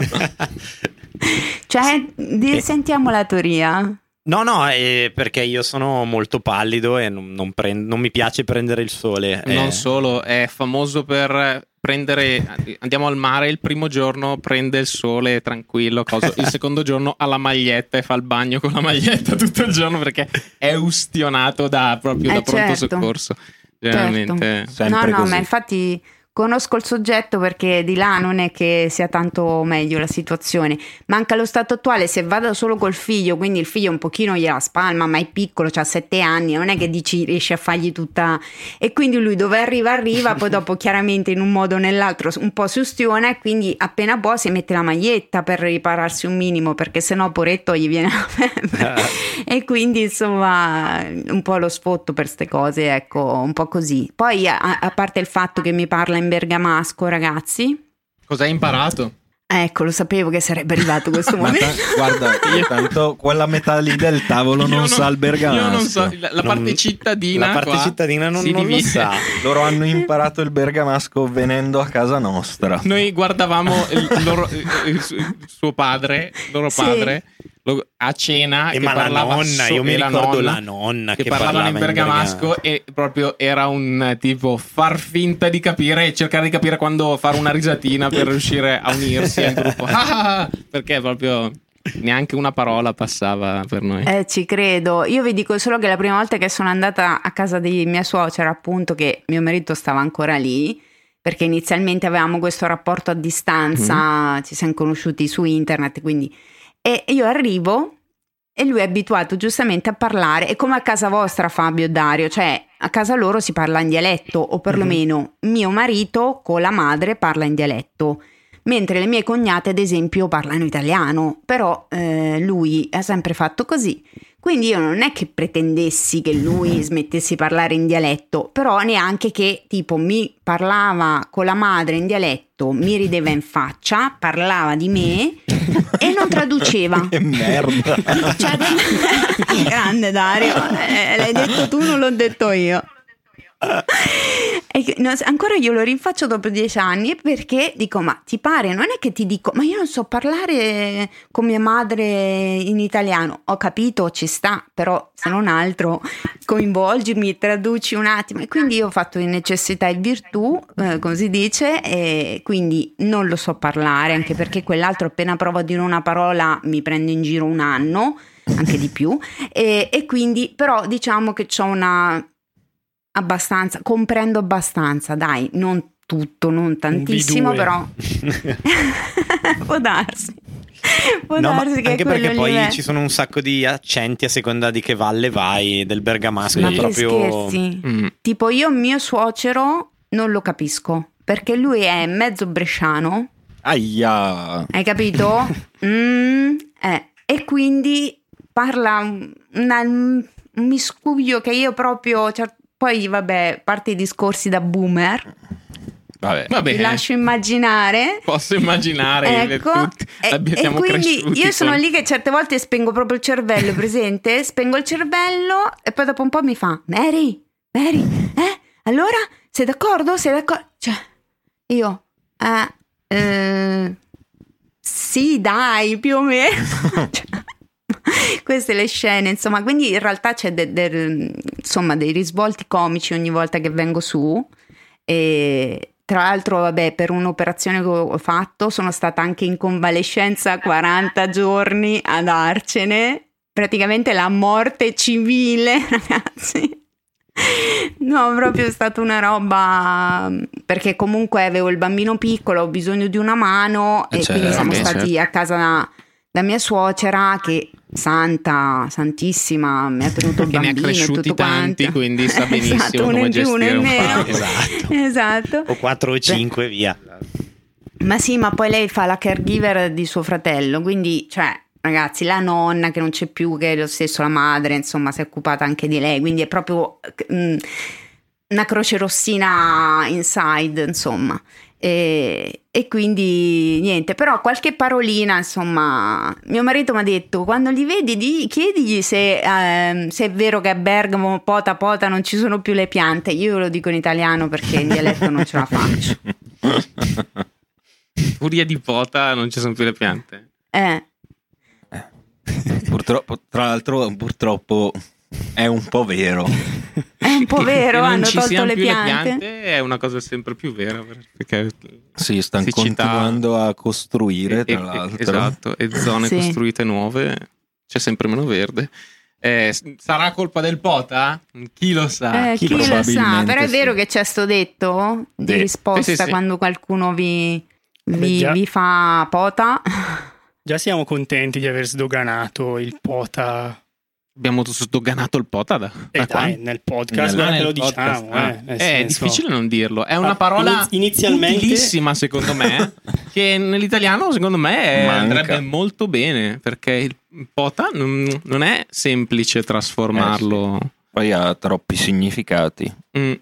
Cioè, 1.67 2.03
di- 2.15 2.57
Eh. 2.57 2.61
sentiamo 2.61 3.09
la 3.09 3.25
teoria. 3.25 3.97
No, 4.25 4.43
no, 4.43 4.65
è 4.67 5.11
perché 5.13 5.41
io 5.41 5.63
sono 5.63 6.05
molto 6.05 6.39
pallido 6.39 6.97
e 6.97 7.09
non, 7.09 7.33
non 7.33 7.51
prend- 7.51 7.87
non 7.87 7.99
mi 7.99 8.09
piace 8.09 8.43
prendere 8.45 8.81
il 8.81 8.89
sole. 8.89 9.43
Non 9.47 9.67
eh. 9.67 9.71
solo, 9.71 10.23
è 10.23 10.47
famoso 10.49 11.03
per 11.03 11.67
prendere, 11.77 12.55
andiamo 12.79 13.07
al 13.07 13.17
mare 13.17 13.49
il 13.49 13.59
primo 13.59 13.89
giorno, 13.89 14.37
prende 14.37 14.79
il 14.79 14.85
sole 14.87 15.41
tranquillo, 15.41 16.03
cosa. 16.03 16.31
il 16.37 16.47
secondo 16.47 16.81
giorno 16.83 17.13
ha 17.17 17.25
la 17.25 17.37
maglietta 17.37 17.97
e 17.97 18.01
fa 18.01 18.13
il 18.13 18.21
bagno 18.21 18.61
con 18.61 18.71
la 18.71 18.79
maglietta 18.79 19.35
tutto 19.35 19.63
il 19.63 19.73
giorno 19.73 19.99
perché 19.99 20.29
è 20.57 20.73
ustionato 20.75 21.67
da, 21.67 21.99
proprio 22.01 22.31
Eh, 22.31 22.33
da 22.35 22.41
pronto 22.41 22.75
certo. 22.75 22.95
soccorso. 22.95 23.35
Generalmente. 23.77 24.63
No, 24.65 24.71
Sempre 24.71 25.09
no, 25.11 25.17
così. 25.17 25.29
ma 25.31 25.35
infatti 25.37 26.01
conosco 26.33 26.77
il 26.77 26.83
soggetto 26.83 27.37
perché 27.37 27.83
di 27.83 27.95
là 27.95 28.17
non 28.17 28.39
è 28.39 28.51
che 28.51 28.87
sia 28.89 29.07
tanto 29.07 29.63
meglio 29.63 29.99
la 29.99 30.07
situazione. 30.07 30.77
Manca 31.05 31.35
lo 31.35 31.45
stato 31.45 31.75
attuale, 31.75 32.07
se 32.07 32.23
vado 32.23 32.53
solo 32.55 32.75
col 32.75 32.95
figlio, 32.95 33.37
quindi 33.37 33.59
il 33.59 33.67
figlio 33.67 33.91
un 33.91 33.99
pochino 33.99 34.35
gliela 34.35 34.59
spalma, 34.59 35.05
ma 35.05 35.19
è 35.19 35.27
piccolo, 35.27 35.69
ha 35.71 35.83
sette 35.83 36.21
anni, 36.21 36.53
non 36.53 36.69
è 36.69 36.77
che 36.77 36.89
dici 36.89 37.23
riesci 37.23 37.53
a 37.53 37.57
fargli 37.57 37.91
tutta... 37.91 38.39
E 38.79 38.93
quindi 38.93 39.17
lui 39.17 39.35
dove 39.35 39.59
arriva 39.59 39.91
arriva, 39.91 40.33
poi 40.33 40.49
dopo 40.51 40.75
chiaramente 40.75 41.29
in 41.29 41.39
un 41.39 41.51
modo 41.51 41.75
o 41.75 41.77
nell'altro 41.77 42.31
un 42.39 42.51
po' 42.51 42.65
si 42.65 42.79
ustiona 42.79 43.29
e 43.29 43.37
quindi 43.37 43.75
appena 43.77 44.17
può 44.17 44.35
si 44.35 44.49
mette 44.49 44.73
la 44.73 44.81
maglietta 44.81 45.43
per 45.43 45.59
ripararsi 45.59 46.25
un 46.25 46.35
minimo, 46.35 46.73
perché 46.73 46.99
sennò 46.99 47.31
poretto 47.31 47.75
gli 47.75 47.87
viene 47.87 48.09
la 48.09 48.25
febbre. 48.27 48.95
e 49.45 49.63
quindi 49.65 50.01
insomma 50.01 51.05
un 51.29 51.41
po' 51.43 51.57
lo 51.57 51.69
sfotto 51.69 52.11
per 52.11 52.27
ste 52.27 52.47
cose, 52.47 52.91
ecco, 52.91 53.23
un 53.33 53.53
po' 53.53 53.67
così. 53.67 54.11
Poi 54.15 54.47
a, 54.47 54.79
a 54.79 54.89
parte 54.89 55.19
il 55.19 55.27
fatto 55.27 55.61
che 55.61 55.71
mi 55.71 55.85
parla 55.85 56.17
in 56.17 56.22
bergamasco, 56.27 57.07
ragazzi, 57.07 57.91
Cosa 58.25 58.43
hai 58.45 58.49
imparato? 58.51 59.13
ecco, 59.45 59.83
lo 59.83 59.91
sapevo 59.91 60.31
che 60.31 60.39
sarebbe 60.39 60.73
arrivato 60.73 61.11
questo 61.11 61.37
momento. 61.37 61.59
ta- 61.59 61.73
guarda, 61.95 62.31
tanto 62.67 63.15
quella 63.15 63.45
metà 63.45 63.77
lì 63.79 63.95
del 63.95 64.25
tavolo 64.25 64.65
non 64.67 64.81
Io 64.81 64.87
sa 64.87 65.05
il 65.07 65.17
bergamasco. 65.17 65.63
Io 65.65 65.69
non 65.71 65.85
so, 65.87 65.99
la, 66.19 66.29
la 66.31 66.41
Non- 66.41 66.55
parte 66.55 66.75
cittadina. 66.75 67.47
la 67.47 67.53
parte 67.53 67.69
qua 67.69 67.79
cittadina 67.83 68.29
non, 68.29 68.41
si 68.41 68.49
non 68.51 68.67
lo 68.67 68.79
sa. 68.79 69.11
Loro 69.43 69.61
hanno 69.61 69.85
imparato 69.85 70.41
il 70.41 70.49
bergamasco 70.49 71.27
venendo 71.31 71.79
a 71.79 71.85
casa 71.85 72.17
nostra. 72.17 72.79
Noi 72.83 73.11
guardavamo 73.11 73.75
il, 73.91 74.23
loro- 74.23 74.49
il 74.85 74.99
su- 75.01 75.15
il 75.15 75.35
suo 75.45 75.71
padre, 75.73 76.33
loro 76.51 76.69
Sì. 76.69 76.81
Lo- 77.63 77.87
a 77.97 78.11
cena. 78.11 78.71
E 78.71 78.79
che 78.79 78.83
ma 78.83 78.93
la 78.93 79.01
parlava 79.03 79.35
nonna, 79.35 79.43
so- 79.43 79.73
io 79.73 79.83
mi 79.83 79.93
e 79.93 79.97
la 79.97 80.07
ricordo 80.07 80.41
nonna 80.41 80.51
la 80.51 80.59
nonna 80.59 81.15
che, 81.15 81.23
che, 81.23 81.29
parlavano 81.29 81.67
in 81.67 81.79
bergamasco 81.79 82.61
e 82.61 82.83
proprio 82.93 83.37
era 83.37 83.67
un 83.67 84.17
tipo 84.19 84.57
far 84.57 84.99
finta 84.99 85.49
di 85.49 85.59
capire 85.59 86.07
e 86.07 86.13
cercare 86.13 86.45
di 86.45 86.49
capire 86.49 86.77
quando 86.77 87.17
fare 87.17 87.37
una 87.37 87.51
risatina 87.51 88.09
per 88.09 88.27
riuscire 88.27 88.79
a 88.79 88.93
unirsi 88.93 89.43
al 89.43 89.53
gruppo. 89.53 89.85
Ah, 89.93 90.09
ah, 90.09 90.39
ah, 90.41 90.49
perché 90.69 90.99
proprio 91.01 91.51
neanche 91.95 92.35
una 92.35 92.51
parola 92.51 92.93
passava 92.93 93.63
per 93.67 93.81
noi. 93.83 94.03
Eh, 94.03 94.25
ci 94.27 94.45
credo. 94.45 95.05
Io 95.05 95.21
vi 95.21 95.33
dico 95.33 95.57
solo 95.57 95.77
che 95.77 95.87
la 95.87 95.97
prima 95.97 96.15
volta 96.15 96.37
che 96.37 96.49
sono 96.49 96.69
andata 96.69 97.21
a 97.21 97.31
casa 97.31 97.59
di 97.59 97.85
mia 97.85 98.03
suocera, 98.03 98.49
appunto, 98.49 98.95
che 98.95 99.23
mio 99.27 99.41
marito 99.41 99.75
stava 99.75 99.99
ancora 99.99 100.37
lì, 100.37 100.81
perché 101.21 101.43
inizialmente 101.43 102.05
avevamo 102.07 102.39
questo 102.39 102.65
rapporto 102.65 103.11
a 103.11 103.13
distanza, 103.13 104.41
ci 104.41 104.55
siamo 104.55 104.73
conosciuti 104.73 105.27
su 105.27 105.43
internet, 105.43 106.01
quindi... 106.01 106.33
E 106.85 107.05
io 107.07 107.25
arrivo 107.25 107.93
e 108.53 108.65
lui 108.65 108.79
è 108.79 108.83
abituato 108.83 109.37
giustamente 109.37 109.89
a 109.89 109.93
parlare, 109.93 110.47
è 110.47 110.57
come 110.57 110.75
a 110.75 110.81
casa 110.81 111.07
vostra 111.07 111.47
Fabio 111.47 111.85
e 111.85 111.89
Dario, 111.89 112.27
cioè 112.27 112.61
a 112.77 112.89
casa 112.89 113.15
loro 113.15 113.39
si 113.39 113.53
parla 113.53 113.79
in 113.79 113.87
dialetto, 113.87 114.39
o 114.39 114.59
perlomeno 114.59 115.35
mio 115.43 115.69
marito 115.69 116.41
con 116.43 116.59
la 116.59 116.71
madre 116.71 117.15
parla 117.15 117.45
in 117.45 117.55
dialetto. 117.55 118.21
Mentre 118.63 118.99
le 118.99 119.07
mie 119.07 119.23
cognate, 119.23 119.69
ad 119.69 119.77
esempio, 119.77 120.27
parlano 120.27 120.65
italiano, 120.65 121.39
però 121.45 121.87
eh, 121.89 122.39
lui 122.41 122.89
ha 122.91 123.01
sempre 123.01 123.33
fatto 123.33 123.63
così. 123.63 124.03
Quindi 124.43 124.67
io 124.67 124.79
non 124.79 125.01
è 125.01 125.13
che 125.13 125.25
pretendessi 125.25 126.21
che 126.21 126.33
lui 126.33 126.83
smettesse 126.83 127.29
di 127.29 127.35
parlare 127.37 127.75
in 127.75 127.87
dialetto, 127.87 128.49
però 128.51 128.81
neanche 128.81 129.31
che 129.31 129.63
tipo 129.69 129.95
mi 129.95 130.35
parlava 130.43 131.25
con 131.29 131.45
la 131.45 131.53
madre 131.53 131.95
in 131.95 132.07
dialetto, 132.07 132.73
mi 132.73 132.97
rideva 132.97 133.29
in 133.29 133.41
faccia, 133.41 134.13
parlava 134.19 134.75
di 134.75 134.89
me 134.89 135.35
e 135.97 136.13
non 136.13 136.27
traduceva. 136.27 137.07
Che 137.07 137.21
merda. 137.21 137.95
Cioè, 138.37 138.57
grande 139.63 140.11
Dario, 140.11 140.55
eh, 140.55 141.15
l'hai 141.15 141.31
detto 141.31 141.69
tu, 141.69 141.81
non 141.81 141.99
l'ho 141.99 142.11
detto 142.11 142.51
io. 142.51 142.83
E 144.75 144.95
no, 144.97 145.13
ancora 145.25 145.53
io 145.53 145.71
lo 145.71 145.81
rinfaccio 145.81 146.25
dopo 146.25 146.49
dieci 146.49 146.79
anni 146.79 147.15
perché 147.15 147.73
dico: 147.75 148.01
Ma 148.01 148.19
ti 148.25 148.39
pare? 148.39 148.73
Non 148.73 148.85
è 148.85 148.97
che 148.97 149.11
ti 149.11 149.27
dico, 149.27 149.51
ma 149.53 149.61
io 149.61 149.77
non 149.77 149.85
so 149.85 150.03
parlare 150.03 151.11
con 151.29 151.45
mia 151.45 151.59
madre 151.59 152.55
in 152.55 152.79
italiano. 152.79 153.41
Ho 153.45 153.57
capito, 153.57 154.09
ci 154.09 154.25
sta, 154.25 154.65
però 154.73 155.11
se 155.13 155.29
non 155.29 155.47
altro 155.47 156.01
coinvolgimi, 156.43 157.37
traduci 157.37 157.93
un 157.93 158.07
attimo. 158.07 158.39
E 158.39 158.47
quindi 158.47 158.77
io 158.77 158.87
ho 158.87 158.89
fatto 158.89 159.19
di 159.19 159.27
necessità 159.27 159.87
e 159.87 159.93
virtù, 159.93 160.59
eh, 160.77 160.97
come 160.97 161.15
si 161.15 161.29
dice, 161.29 161.79
e 161.83 162.41
quindi 162.43 162.95
non 162.97 163.27
lo 163.27 163.35
so 163.35 163.53
parlare, 163.53 164.13
anche 164.13 164.33
perché 164.33 164.63
quell'altro 164.63 165.05
appena 165.05 165.35
provo 165.35 165.59
a 165.59 165.61
dire 165.61 165.81
una 165.81 166.01
parola 166.01 166.59
mi 166.63 166.81
prendo 166.81 167.11
in 167.11 167.21
giro 167.21 167.45
un 167.45 167.59
anno, 167.59 168.17
anche 168.57 168.79
di 168.79 168.87
più. 168.87 169.15
E, 169.51 169.87
e 169.91 170.05
quindi, 170.07 170.51
però, 170.55 170.87
diciamo 170.87 171.31
che 171.31 171.45
ho 171.59 171.65
una 171.65 172.27
abbastanza, 173.13 173.79
comprendo 173.81 174.39
abbastanza, 174.39 175.15
dai, 175.15 175.49
non 175.53 175.91
tutto, 176.05 176.49
non 176.49 176.77
tantissimo, 176.77 177.51
B2. 177.53 177.55
però 177.55 177.87
può 179.65 179.79
darsi. 179.79 180.33
Può 181.25 181.39
No, 181.39 181.53
ma 181.53 181.63
darsi 181.63 181.81
che 181.81 181.89
anche 181.91 182.03
perché 182.03 182.31
poi 182.31 182.53
è- 182.55 182.69
ci 182.69 182.81
sono 182.81 182.99
un 182.99 183.09
sacco 183.09 183.39
di 183.41 183.65
accenti 183.65 184.25
a 184.25 184.29
seconda 184.29 184.69
di 184.69 184.81
che 184.81 184.95
valle 184.95 185.29
vai 185.29 185.85
del 185.85 186.01
bergamasco. 186.01 186.59
Ma 186.59 186.71
proprio 186.71 187.09
scherzi? 187.49 187.81
Mm. 187.85 188.07
Tipo 188.21 188.49
io 188.49 188.69
mio 188.69 188.99
suocero 188.99 189.91
non 190.09 190.31
lo 190.31 190.41
capisco, 190.41 191.11
perché 191.23 191.55
lui 191.55 191.81
è 191.81 192.05
mezzo 192.05 192.45
bresciano, 192.45 193.29
Aia. 193.61 194.65
hai 194.69 194.83
capito? 194.83 195.47
Mm, 195.83 196.55
eh, 196.81 197.07
E 197.25 197.43
quindi 197.43 198.17
parla 198.53 198.99
un, 198.99 199.33
una- 199.55 199.81
un 199.81 200.23
miscuglio 200.53 201.41
che 201.41 201.51
io 201.51 201.73
proprio... 201.73 202.31
cioè, 202.31 202.47
poi 202.83 203.07
vabbè, 203.07 203.61
parte 203.63 203.91
i 203.91 203.95
discorsi 203.95 204.49
da 204.49 204.59
boomer, 204.59 205.35
Vabbè. 206.19 206.47
Va 206.49 206.57
vi 206.57 206.71
bene, 206.71 206.81
lascio 206.81 207.13
immaginare. 207.13 208.19
posso 208.25 208.55
immaginare 208.55 209.45
che 209.47 209.53
Ecco, 209.53 209.71
tutti 209.71 210.05
e, 210.21 210.29
abbi- 210.29 210.51
e 210.51 210.57
siamo 210.57 210.79
quindi 210.79 211.23
io 211.39 211.51
sono 211.51 211.71
con- 211.71 211.79
lì 211.79 211.89
che 211.91 212.03
certe 212.03 212.29
volte 212.29 212.59
spengo 212.59 212.91
proprio 212.91 213.17
il 213.17 213.23
cervello, 213.23 213.71
presente? 213.75 214.43
Spengo 214.43 214.75
il 214.75 214.83
cervello 214.83 215.71
e 215.81 215.93
poi 215.93 216.03
dopo 216.05 216.23
un 216.23 216.29
po' 216.29 216.41
mi 216.43 216.55
fa 216.57 216.81
Mary, 216.87 217.41
Mary, 217.71 218.01
eh? 218.35 218.59
Allora, 218.83 219.17
sei 219.49 219.65
d'accordo? 219.65 220.17
Sei 220.17 220.33
d'accordo? 220.33 220.65
Cioè, 220.77 220.93
io, 221.67 222.03
eh, 222.37 223.15
eh, 223.15 223.95
sì, 224.79 225.39
dai, 225.39 225.97
più 225.99 226.17
o 226.17 226.21
meno. 226.21 226.51
Cioè, 227.11 227.42
Queste 228.43 228.73
le 228.73 228.87
scene, 228.87 229.29
insomma, 229.29 229.63
quindi 229.63 229.91
in 229.91 229.99
realtà 229.99 230.33
c'è 230.33 230.53
de- 230.53 230.71
de- 230.73 231.31
insomma, 231.57 231.95
dei 231.95 232.11
risvolti 232.11 232.65
comici 232.67 233.13
ogni 233.13 233.29
volta 233.29 233.59
che 233.59 233.69
vengo 233.69 233.99
su. 233.99 234.45
E 235.05 235.95
tra 236.05 236.23
l'altro, 236.23 236.59
vabbè, 236.59 236.93
per 236.93 237.11
un'operazione 237.11 237.79
che 237.81 237.87
ho 237.87 238.17
fatto 238.17 238.69
sono 238.69 238.91
stata 238.91 239.21
anche 239.21 239.45
in 239.45 239.57
convalescenza 239.57 240.59
40 240.59 241.29
giorni 241.29 241.99
ad 242.03 242.27
Arcene, 242.27 243.29
praticamente 243.51 244.13
la 244.13 244.29
morte 244.29 244.93
civile, 244.95 245.77
ragazzi. 245.89 246.81
No, 247.99 248.31
proprio 248.35 248.67
è 248.67 248.71
stata 248.71 249.01
una 249.01 249.17
roba 249.19 250.31
perché 250.67 250.95
comunque 250.95 251.43
avevo 251.45 251.69
il 251.69 251.77
bambino 251.77 252.17
piccolo, 252.17 252.61
ho 252.61 252.67
bisogno 252.67 253.07
di 253.07 253.17
una 253.17 253.33
mano 253.33 254.07
Eh, 254.11 254.19
e 254.19 254.25
quindi 254.25 254.51
certo, 254.51 254.53
siamo 254.53 254.73
stati 254.73 255.17
a 255.17 255.27
casa 255.29 255.89
da, 256.33 256.41
da 256.41 256.41
mia 256.41 256.57
suocera 256.57 257.39
che 257.41 257.69
santa, 257.93 258.87
santissima, 258.89 259.87
mi 259.89 260.05
ha 260.05 260.09
tenuto 260.09 260.43
il 260.43 260.49
Che 260.49 260.57
ne 260.57 260.69
ha 260.69 260.73
bambino 260.73 260.87
e 260.87 260.91
cresciuti 260.91 261.33
tanti, 261.33 261.83
quanto. 261.83 261.99
quindi 261.99 262.27
sa 262.27 262.45
benissimo 262.47 262.83
esatto, 262.83 263.03
come 263.03 263.29
gestire 263.29 263.71
un 263.77 263.83
meno. 263.83 264.25
Esatto. 264.25 264.87
esatto. 264.93 265.63
O 265.67 265.75
4 265.75 266.11
o 266.11 266.19
5 266.19 266.67
via. 266.67 266.97
Ma 267.99 268.17
sì, 268.17 268.37
ma 268.37 268.51
poi 268.51 268.69
lei 268.69 268.89
fa 268.89 269.05
la 269.05 269.17
caregiver 269.17 269.93
di 269.93 270.05
suo 270.05 270.23
fratello, 270.23 270.81
quindi, 270.81 271.27
cioè, 271.29 271.57
ragazzi, 271.79 272.25
la 272.25 272.39
nonna 272.39 272.91
che 272.91 272.99
non 272.99 273.11
c'è 273.11 273.27
più, 273.27 273.57
che 273.57 273.73
è 273.73 273.75
lo 273.77 273.87
stesso 273.87 274.21
la 274.21 274.27
madre, 274.27 274.75
insomma, 274.75 275.11
si 275.11 275.21
è 275.21 275.23
occupata 275.23 275.63
anche 275.63 275.87
di 275.87 275.99
lei, 275.99 276.19
quindi 276.19 276.41
è 276.41 276.47
proprio 276.47 276.99
mm, 277.31 277.57
una 278.47 278.65
croce 278.65 278.97
rossina 278.97 280.05
inside, 280.09 280.83
insomma. 280.83 281.41
E, 281.83 282.61
e 282.71 282.87
quindi 282.87 283.81
niente, 283.81 284.15
però 284.15 284.39
qualche 284.39 284.71
parolina, 284.71 285.35
insomma, 285.35 286.33
mio 286.45 286.63
marito 286.63 286.93
mi 286.93 286.99
ha 287.01 287.03
detto 287.03 287.43
quando 287.43 287.71
li 287.71 287.83
vedi 287.83 288.15
di, 288.15 288.47
chiedigli 288.47 289.01
se, 289.01 289.39
ehm, 289.39 290.07
se 290.07 290.23
è 290.23 290.31
vero 290.31 290.61
che 290.61 290.69
a 290.69 290.75
Bergamo, 290.75 291.41
pota 291.41 291.75
pota, 291.75 292.07
non 292.07 292.23
ci 292.23 292.37
sono 292.37 292.61
più 292.61 292.71
le 292.71 292.87
piante. 292.87 293.31
Io 293.31 293.59
lo 293.59 293.67
dico 293.67 293.89
in 293.89 293.95
italiano 293.95 294.47
perché 294.47 294.79
in 294.79 294.87
dialetto 294.87 295.29
non 295.29 295.43
ce 295.43 295.57
la 295.57 295.65
faccio. 295.65 296.17
Furia 298.37 298.63
di 298.63 298.79
pota, 298.79 299.33
non 299.33 299.49
ci 299.49 299.59
sono 299.59 299.73
più 299.73 299.83
le 299.83 299.91
piante. 299.91 300.51
Eh, 300.69 301.07
Purtroppo, 302.85 303.41
tra 303.49 303.65
l'altro, 303.65 304.09
purtroppo 304.15 304.93
È 305.53 305.65
un 305.65 305.83
po' 305.85 306.03
vero. 306.03 306.45
È 307.17 307.27
un 307.27 307.45
po' 307.45 307.63
vero, 307.63 308.01
hanno 308.01 308.27
tolto 308.29 308.65
le 308.65 308.73
più 308.73 308.83
piante. 308.83 309.61
è 309.63 309.79
una 309.79 309.97
cosa 309.97 310.19
sempre 310.19 310.55
più 310.55 310.73
vera 310.73 311.03
perché 311.03 311.69
Sì, 312.13 312.41
stanno 312.41 312.65
continuando 312.69 313.55
a 313.57 313.73
costruire, 313.73 314.61
e- 314.61 314.65
tra 314.65 314.73
e- 314.79 314.83
l'altro. 314.83 315.17
esatto, 315.19 315.77
e 315.77 315.89
zone 315.95 316.27
Sì. 316.27 316.35
costruite 316.35 316.83
nuove 316.83 317.35
c'è 317.87 317.99
sempre 317.99 318.27
meno 318.27 318.45
verde. 318.45 318.89
Eh, 319.39 319.75
sarà 319.97 320.31
colpa 320.31 320.61
del 320.61 320.79
pota? 320.79 321.39
Chi 321.73 321.91
lo 321.93 322.07
sa? 322.07 322.53
Eh, 322.53 322.57
chi 322.57 322.67
chi 322.67 322.77
lo 322.77 322.83
sa, 323.03 323.43
però 323.45 323.61
è 323.61 323.67
vero 323.67 323.91
sì. 323.91 323.97
che 323.97 324.05
c'è 324.05 324.23
sto 324.23 324.45
detto 324.45 325.25
di 325.35 325.51
Sì. 325.53 325.59
risposta 325.59 326.01
Sì, 326.03 326.15
sì, 326.15 326.23
sì. 326.23 326.29
quando 326.29 326.57
qualcuno 326.57 327.13
vi, 327.13 327.61
Beh, 328.05 328.17
vi, 328.17 328.37
già. 328.37 328.51
vi 328.53 328.65
fa 328.65 329.27
pota. 329.29 329.81
Già 330.61 330.77
siamo 330.77 331.03
contenti 331.03 331.59
di 331.59 331.67
aver 331.67 331.85
sdoganato 331.85 332.77
il 332.77 332.97
pota 333.01 333.82
Abbiamo 334.35 334.63
sdoganato 334.65 335.37
il 335.37 335.45
pota 335.45 335.77
da, 335.77 335.91
e 336.09 336.17
da 336.19 336.25
dai, 336.25 336.57
nel 336.57 336.81
podcast, 336.83 337.35
Nel- 337.35 337.45
guarda 337.45 337.57
che 337.57 337.61
lo 337.63 337.71
nel 337.71 337.77
podcast, 337.77 338.23
diciamo. 338.23 338.31
ah. 338.41 338.49
eh, 338.49 338.61
nel 338.65 338.77
è 338.77 338.81
senso- 338.81 339.23
difficile 339.25 339.49
non 339.49 339.67
dirlo. 339.67 340.05
È 340.05 340.15
una 340.15 340.29
Ah, 340.31 340.35
parola 340.35 340.71
iniz- 340.71 340.87
inizialmente- 340.91 341.57
utilissima, 341.57 342.13
secondo 342.15 342.53
me, 342.55 342.93
che 343.31 343.57
nell'italiano, 343.59 344.31
secondo 344.31 344.57
me, 344.57 345.05
Manca. 345.05 345.19
andrebbe 345.21 345.59
molto 345.59 346.07
bene 346.07 346.57
perché 346.57 346.93
il 346.93 347.15
pota 347.53 347.89
non, 347.93 348.27
non 348.45 348.63
è 348.63 348.83
semplice 348.89 349.61
trasformarlo. 349.61 350.79
Poi 351.11 351.31
ha 351.31 351.53
troppi 351.53 351.95
significati. 351.95 352.91
Mm. 353.15 353.33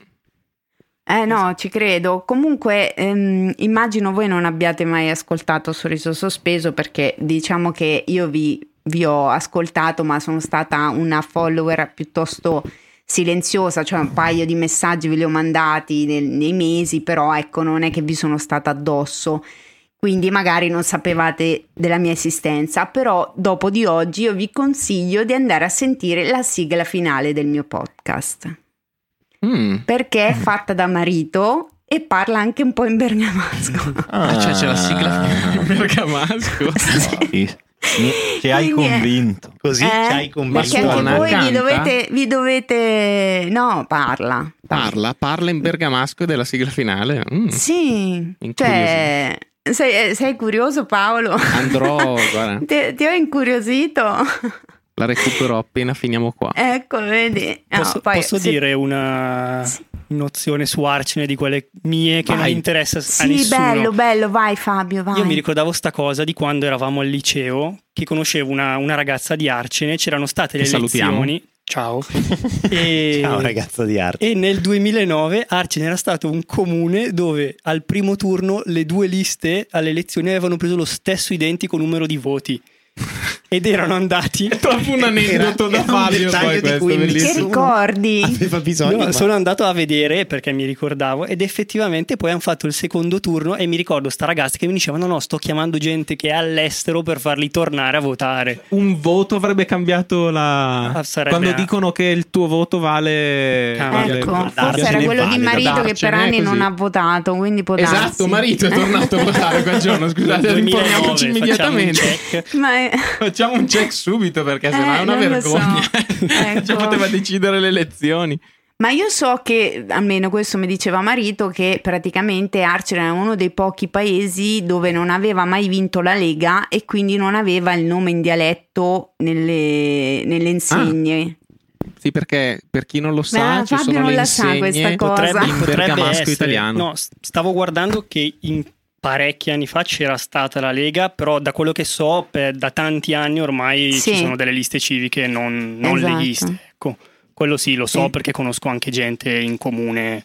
Eh 1.03 1.25
no, 1.25 1.55
ci 1.55 1.69
credo. 1.69 2.23
Comunque 2.25 2.93
ehm, 2.93 3.53
immagino 3.59 4.11
voi 4.11 4.27
non 4.27 4.43
abbiate 4.43 4.83
mai 4.83 5.09
ascoltato 5.09 5.71
Sorriso 5.71 6.11
Sospeso 6.11 6.73
perché 6.73 7.15
diciamo 7.17 7.71
che 7.71 8.03
io 8.07 8.27
vi, 8.27 8.59
vi 8.83 9.05
ho 9.05 9.29
ascoltato 9.29 10.03
ma 10.03 10.19
sono 10.19 10.39
stata 10.39 10.89
una 10.89 11.21
follower 11.21 11.91
piuttosto 11.93 12.63
silenziosa, 13.05 13.83
cioè 13.83 13.99
un 13.99 14.13
paio 14.13 14.45
di 14.45 14.55
messaggi 14.55 15.07
ve 15.07 15.15
li 15.15 15.23
ho 15.23 15.29
mandati 15.29 16.05
nel- 16.05 16.23
nei 16.23 16.53
mesi, 16.53 17.01
però 17.01 17.35
ecco 17.35 17.61
non 17.61 17.83
è 17.83 17.91
che 17.91 18.01
vi 18.01 18.15
sono 18.15 18.37
stata 18.37 18.69
addosso. 18.69 19.43
Quindi 19.97 20.31
magari 20.31 20.67
non 20.69 20.81
sapevate 20.83 21.65
della 21.73 21.97
mia 21.99 22.11
esistenza, 22.11 22.85
però 22.87 23.31
dopo 23.35 23.69
di 23.69 23.85
oggi 23.85 24.23
io 24.23 24.33
vi 24.33 24.49
consiglio 24.51 25.23
di 25.23 25.33
andare 25.33 25.65
a 25.65 25.69
sentire 25.69 26.27
la 26.27 26.41
sigla 26.41 26.83
finale 26.83 27.33
del 27.33 27.45
mio 27.47 27.63
podcast 27.65 28.55
Mm. 29.45 29.77
perché 29.85 30.27
è 30.27 30.33
fatta 30.33 30.73
da 30.73 30.85
marito 30.85 31.69
e 31.85 31.99
parla 32.01 32.39
anche 32.39 32.61
un 32.63 32.73
po' 32.73 32.85
in 32.85 32.95
bergamasco. 32.95 33.93
Ah, 34.09 34.39
cioè 34.39 34.53
c'è 34.53 34.65
la 34.67 34.75
sigla 34.75 35.23
finale 35.27 35.55
in 35.61 35.67
bergamasco. 35.67 36.71
Sì. 37.31 37.49
Mi- 37.99 38.39
Ci 38.39 38.49
hai 38.51 38.69
Quindi 38.71 38.91
convinto. 38.91 39.53
Così 39.59 39.83
Eh, 39.83 39.87
ci 39.87 40.13
hai 40.13 40.29
convinto. 40.29 40.59
Perché 40.59 40.77
anche 40.87 41.15
voi 41.15 41.35
vi 41.35 41.51
dovete, 41.51 42.07
vi 42.11 42.27
dovete... 42.27 43.47
No, 43.49 43.85
parla. 43.87 44.51
Parla, 44.65 45.15
parla 45.17 45.49
in 45.49 45.61
bergamasco 45.61 46.25
della 46.25 46.45
sigla 46.45 46.69
finale. 46.69 47.23
Mm. 47.33 47.47
Sì, 47.47 48.33
cioè... 48.53 49.37
Sei, 49.63 50.15
sei 50.15 50.35
curioso 50.35 50.85
Paolo? 50.85 51.35
Andrò, 51.53 52.15
guarda, 52.31 52.59
Ti, 52.65 52.95
ti 52.95 53.05
ho 53.05 53.11
incuriosito? 53.11 54.03
La 54.95 55.05
recupero 55.05 55.57
appena 55.57 55.93
finiamo 55.93 56.31
qua. 56.31 56.51
ecco, 56.53 56.99
vedi. 57.01 57.63
No, 57.69 57.77
Posso, 57.79 57.99
poi 58.01 58.15
posso 58.15 58.37
se- 58.37 58.49
dire 58.49 58.73
una 58.73 59.63
Sì. 59.65 59.83
nozione 60.07 60.65
su 60.65 60.83
Arcine 60.83 61.25
di 61.25 61.35
quelle 61.35 61.69
mie 61.83 62.21
che 62.23 62.31
non 62.33 62.41
Vai. 62.41 62.51
interessa 62.51 62.97
a 62.99 63.01
Sì, 63.01 63.27
nessuno? 63.27 63.57
bello, 63.63 63.91
bello, 63.91 64.29
vai 64.29 64.55
Fabio, 64.55 65.03
vai. 65.03 65.17
Io 65.17 65.25
mi 65.25 65.33
ricordavo 65.33 65.71
sta 65.71 65.91
cosa 65.91 66.23
di 66.23 66.33
quando 66.33 66.65
eravamo 66.65 66.99
al 67.01 67.07
liceo, 67.07 67.77
che 67.93 68.03
conoscevo 68.05 68.51
una, 68.51 68.77
una 68.77 68.95
ragazza 68.95 69.35
di 69.35 69.47
Arcine, 69.49 69.95
c'erano 69.97 70.25
state 70.25 70.57
le 70.57 70.65
salutiamo. 70.65 71.11
lezioni. 71.23 71.43
Ciao. 71.63 72.01
e, 72.69 73.19
Ciao 73.21 73.39
ragazzo 73.39 73.85
di 73.85 73.97
arte. 73.97 74.29
e 74.29 74.33
nel 74.33 74.59
2009 74.59 75.45
Arcine 75.47 75.85
era 75.85 75.95
stato 75.95 76.29
un 76.29 76.43
comune 76.45 77.11
dove 77.13 77.55
al 77.63 77.85
primo 77.85 78.17
turno 78.17 78.61
le 78.65 78.85
due 78.85 79.07
liste 79.07 79.67
alle 79.71 79.91
elezioni 79.91 80.29
avevano 80.29 80.57
preso 80.57 80.75
lo 80.75 80.83
stesso 80.85 81.33
identico 81.33 81.77
numero 81.77 82.05
di 82.05 82.17
voti. 82.17 82.61
Ed 83.53 83.65
erano 83.65 83.95
andati. 83.95 84.47
È 84.47 84.57
troppo 84.57 84.93
un 84.93 85.03
aneddoto 85.03 85.67
da 85.67 85.83
Fabio 85.83 86.29
poi 86.31 86.61
di 86.61 86.77
questo, 86.77 87.33
Che 87.33 87.39
ricordi? 87.41 88.21
Aveva 88.23 88.59
bisogno. 88.61 88.95
No, 88.95 89.03
ma- 89.03 89.11
sono 89.11 89.33
andato 89.33 89.65
a 89.65 89.73
vedere 89.73 90.25
perché 90.25 90.53
mi 90.53 90.63
ricordavo 90.63 91.25
ed 91.25 91.41
effettivamente 91.41 92.15
poi 92.15 92.31
hanno 92.31 92.39
fatto 92.39 92.65
il 92.65 92.71
secondo 92.71 93.19
turno 93.19 93.57
e 93.57 93.65
mi 93.67 93.75
ricordo 93.75 94.09
sta 94.09 94.25
ragazza 94.25 94.57
che 94.57 94.67
mi 94.67 94.73
diceva 94.73 94.97
no 94.97 95.05
no 95.05 95.19
sto 95.19 95.35
chiamando 95.35 95.77
gente 95.77 96.15
che 96.15 96.29
è 96.29 96.31
all'estero 96.31 97.01
per 97.03 97.19
farli 97.19 97.49
tornare 97.51 97.97
a 97.97 97.99
votare 97.99 98.61
Un 98.69 99.01
voto 99.01 99.35
avrebbe 99.35 99.65
cambiato 99.65 100.29
la... 100.29 100.91
Ah, 100.91 101.03
Quando 101.27 101.51
dicono 101.51 101.91
che 101.91 102.05
il 102.05 102.29
tuo 102.29 102.47
voto 102.47 102.79
vale... 102.79 103.77
Ah, 103.77 103.89
vale- 103.89 104.19
Ecco, 104.19 104.31
Darcene 104.31 104.71
forse 104.71 104.87
era 104.87 105.03
quello 105.03 105.23
di 105.25 105.29
vale, 105.29 105.43
marito 105.43 105.81
che 105.81 105.95
per 105.99 106.13
anni 106.13 106.39
non 106.39 106.61
ha 106.61 106.69
votato, 106.69 107.35
quindi 107.35 107.63
può 107.63 107.75
darsi. 107.75 107.93
Esatto, 107.95 108.27
marito 108.27 108.65
è 108.67 108.69
tornato 108.69 109.17
a 109.17 109.23
votare 109.23 109.61
quel 109.63 109.79
giorno, 109.79 110.07
scusate, 110.09 110.47
2009, 110.53 110.59
informiamoci 110.59 111.09
facciamo 111.09 111.29
un 111.31 111.35
immediatamente. 111.81 112.45
Ma 112.53 112.80
Facciamo 113.19 113.53
un 113.55 113.65
check 113.65 113.91
subito 113.93 114.43
perché 114.43 114.71
sennò 114.71 114.93
Eh, 114.93 114.97
è 114.97 115.01
una 115.01 115.15
non 115.15 115.29
lo 115.29 115.41
so. 115.41 115.53
vergogna. 115.57 115.89
Ecco. 116.53 116.65
Cioè, 116.65 116.75
poteva 116.77 117.07
decidere 117.07 117.59
le 117.59 117.67
elezioni. 117.67 118.39
Ma 118.77 118.89
io 118.89 119.09
so 119.09 119.41
che, 119.43 119.85
almeno 119.89 120.31
questo 120.31 120.57
mi 120.57 120.65
diceva 120.65 121.01
marito, 121.01 121.49
che 121.49 121.79
praticamente 121.83 122.63
Arcer 122.63 122.97
era 122.97 123.11
uno 123.11 123.35
dei 123.35 123.51
pochi 123.51 123.87
paesi 123.87 124.63
dove 124.65 124.91
non 124.91 125.11
aveva 125.11 125.45
mai 125.45 125.67
vinto 125.67 126.01
la 126.01 126.15
Lega 126.15 126.67
e 126.67 126.83
quindi 126.85 127.15
non 127.15 127.35
aveva 127.35 127.73
il 127.73 127.85
nome 127.85 128.09
in 128.09 128.21
dialetto 128.21 129.13
nelle, 129.17 130.23
nelle 130.25 130.49
insegne. 130.49 131.37
Sì, 131.99 132.09
perché 132.11 132.59
per 132.67 132.87
chi 132.87 132.99
non 132.99 133.13
lo 133.13 133.21
sa, 133.21 133.57
Ah, 133.57 133.65
ci 133.65 133.75
Fabio 133.75 133.83
sono 133.91 133.99
non 133.99 134.09
le 134.09 134.15
la 134.15 134.25
sa 134.25 134.57
questa 134.57 134.95
cosa. 134.95 135.13
potrebbe, 135.13 135.45
in 135.45 135.57
potrebbe 135.59 135.75
bergamasco 135.85 136.09
essere. 136.09 136.31
italiano. 136.31 136.77
No, 136.77 136.93
stavo 137.19 137.53
guardando 137.53 138.05
che 138.07 138.37
in 138.41 138.63
parecchi 139.01 139.49
anni 139.49 139.65
fa 139.65 139.81
c'era 139.81 140.15
stata 140.15 140.59
la 140.61 140.71
Lega, 140.71 141.09
però 141.09 141.39
da 141.39 141.51
quello 141.51 141.71
che 141.73 141.83
so 141.83 142.27
per- 142.29 142.55
da 142.55 142.69
tanti 142.69 143.13
anni 143.15 143.41
ormai 143.41 143.91
Sì. 143.93 144.11
ci 144.11 144.17
sono 144.19 144.35
delle 144.35 144.51
liste 144.51 144.79
civiche 144.79 145.25
non, 145.27 145.77
non 145.79 145.97
Esatto. 145.97 146.13
leghiste. 146.13 146.57
Ecco, 146.73 146.97
quello 147.33 147.57
sì, 147.57 147.73
lo 147.73 147.87
so 147.87 148.03
Sì. 148.03 148.09
perché 148.11 148.31
conosco 148.31 148.69
anche 148.69 148.91
gente 148.91 149.35
in 149.39 149.57
comune 149.57 150.23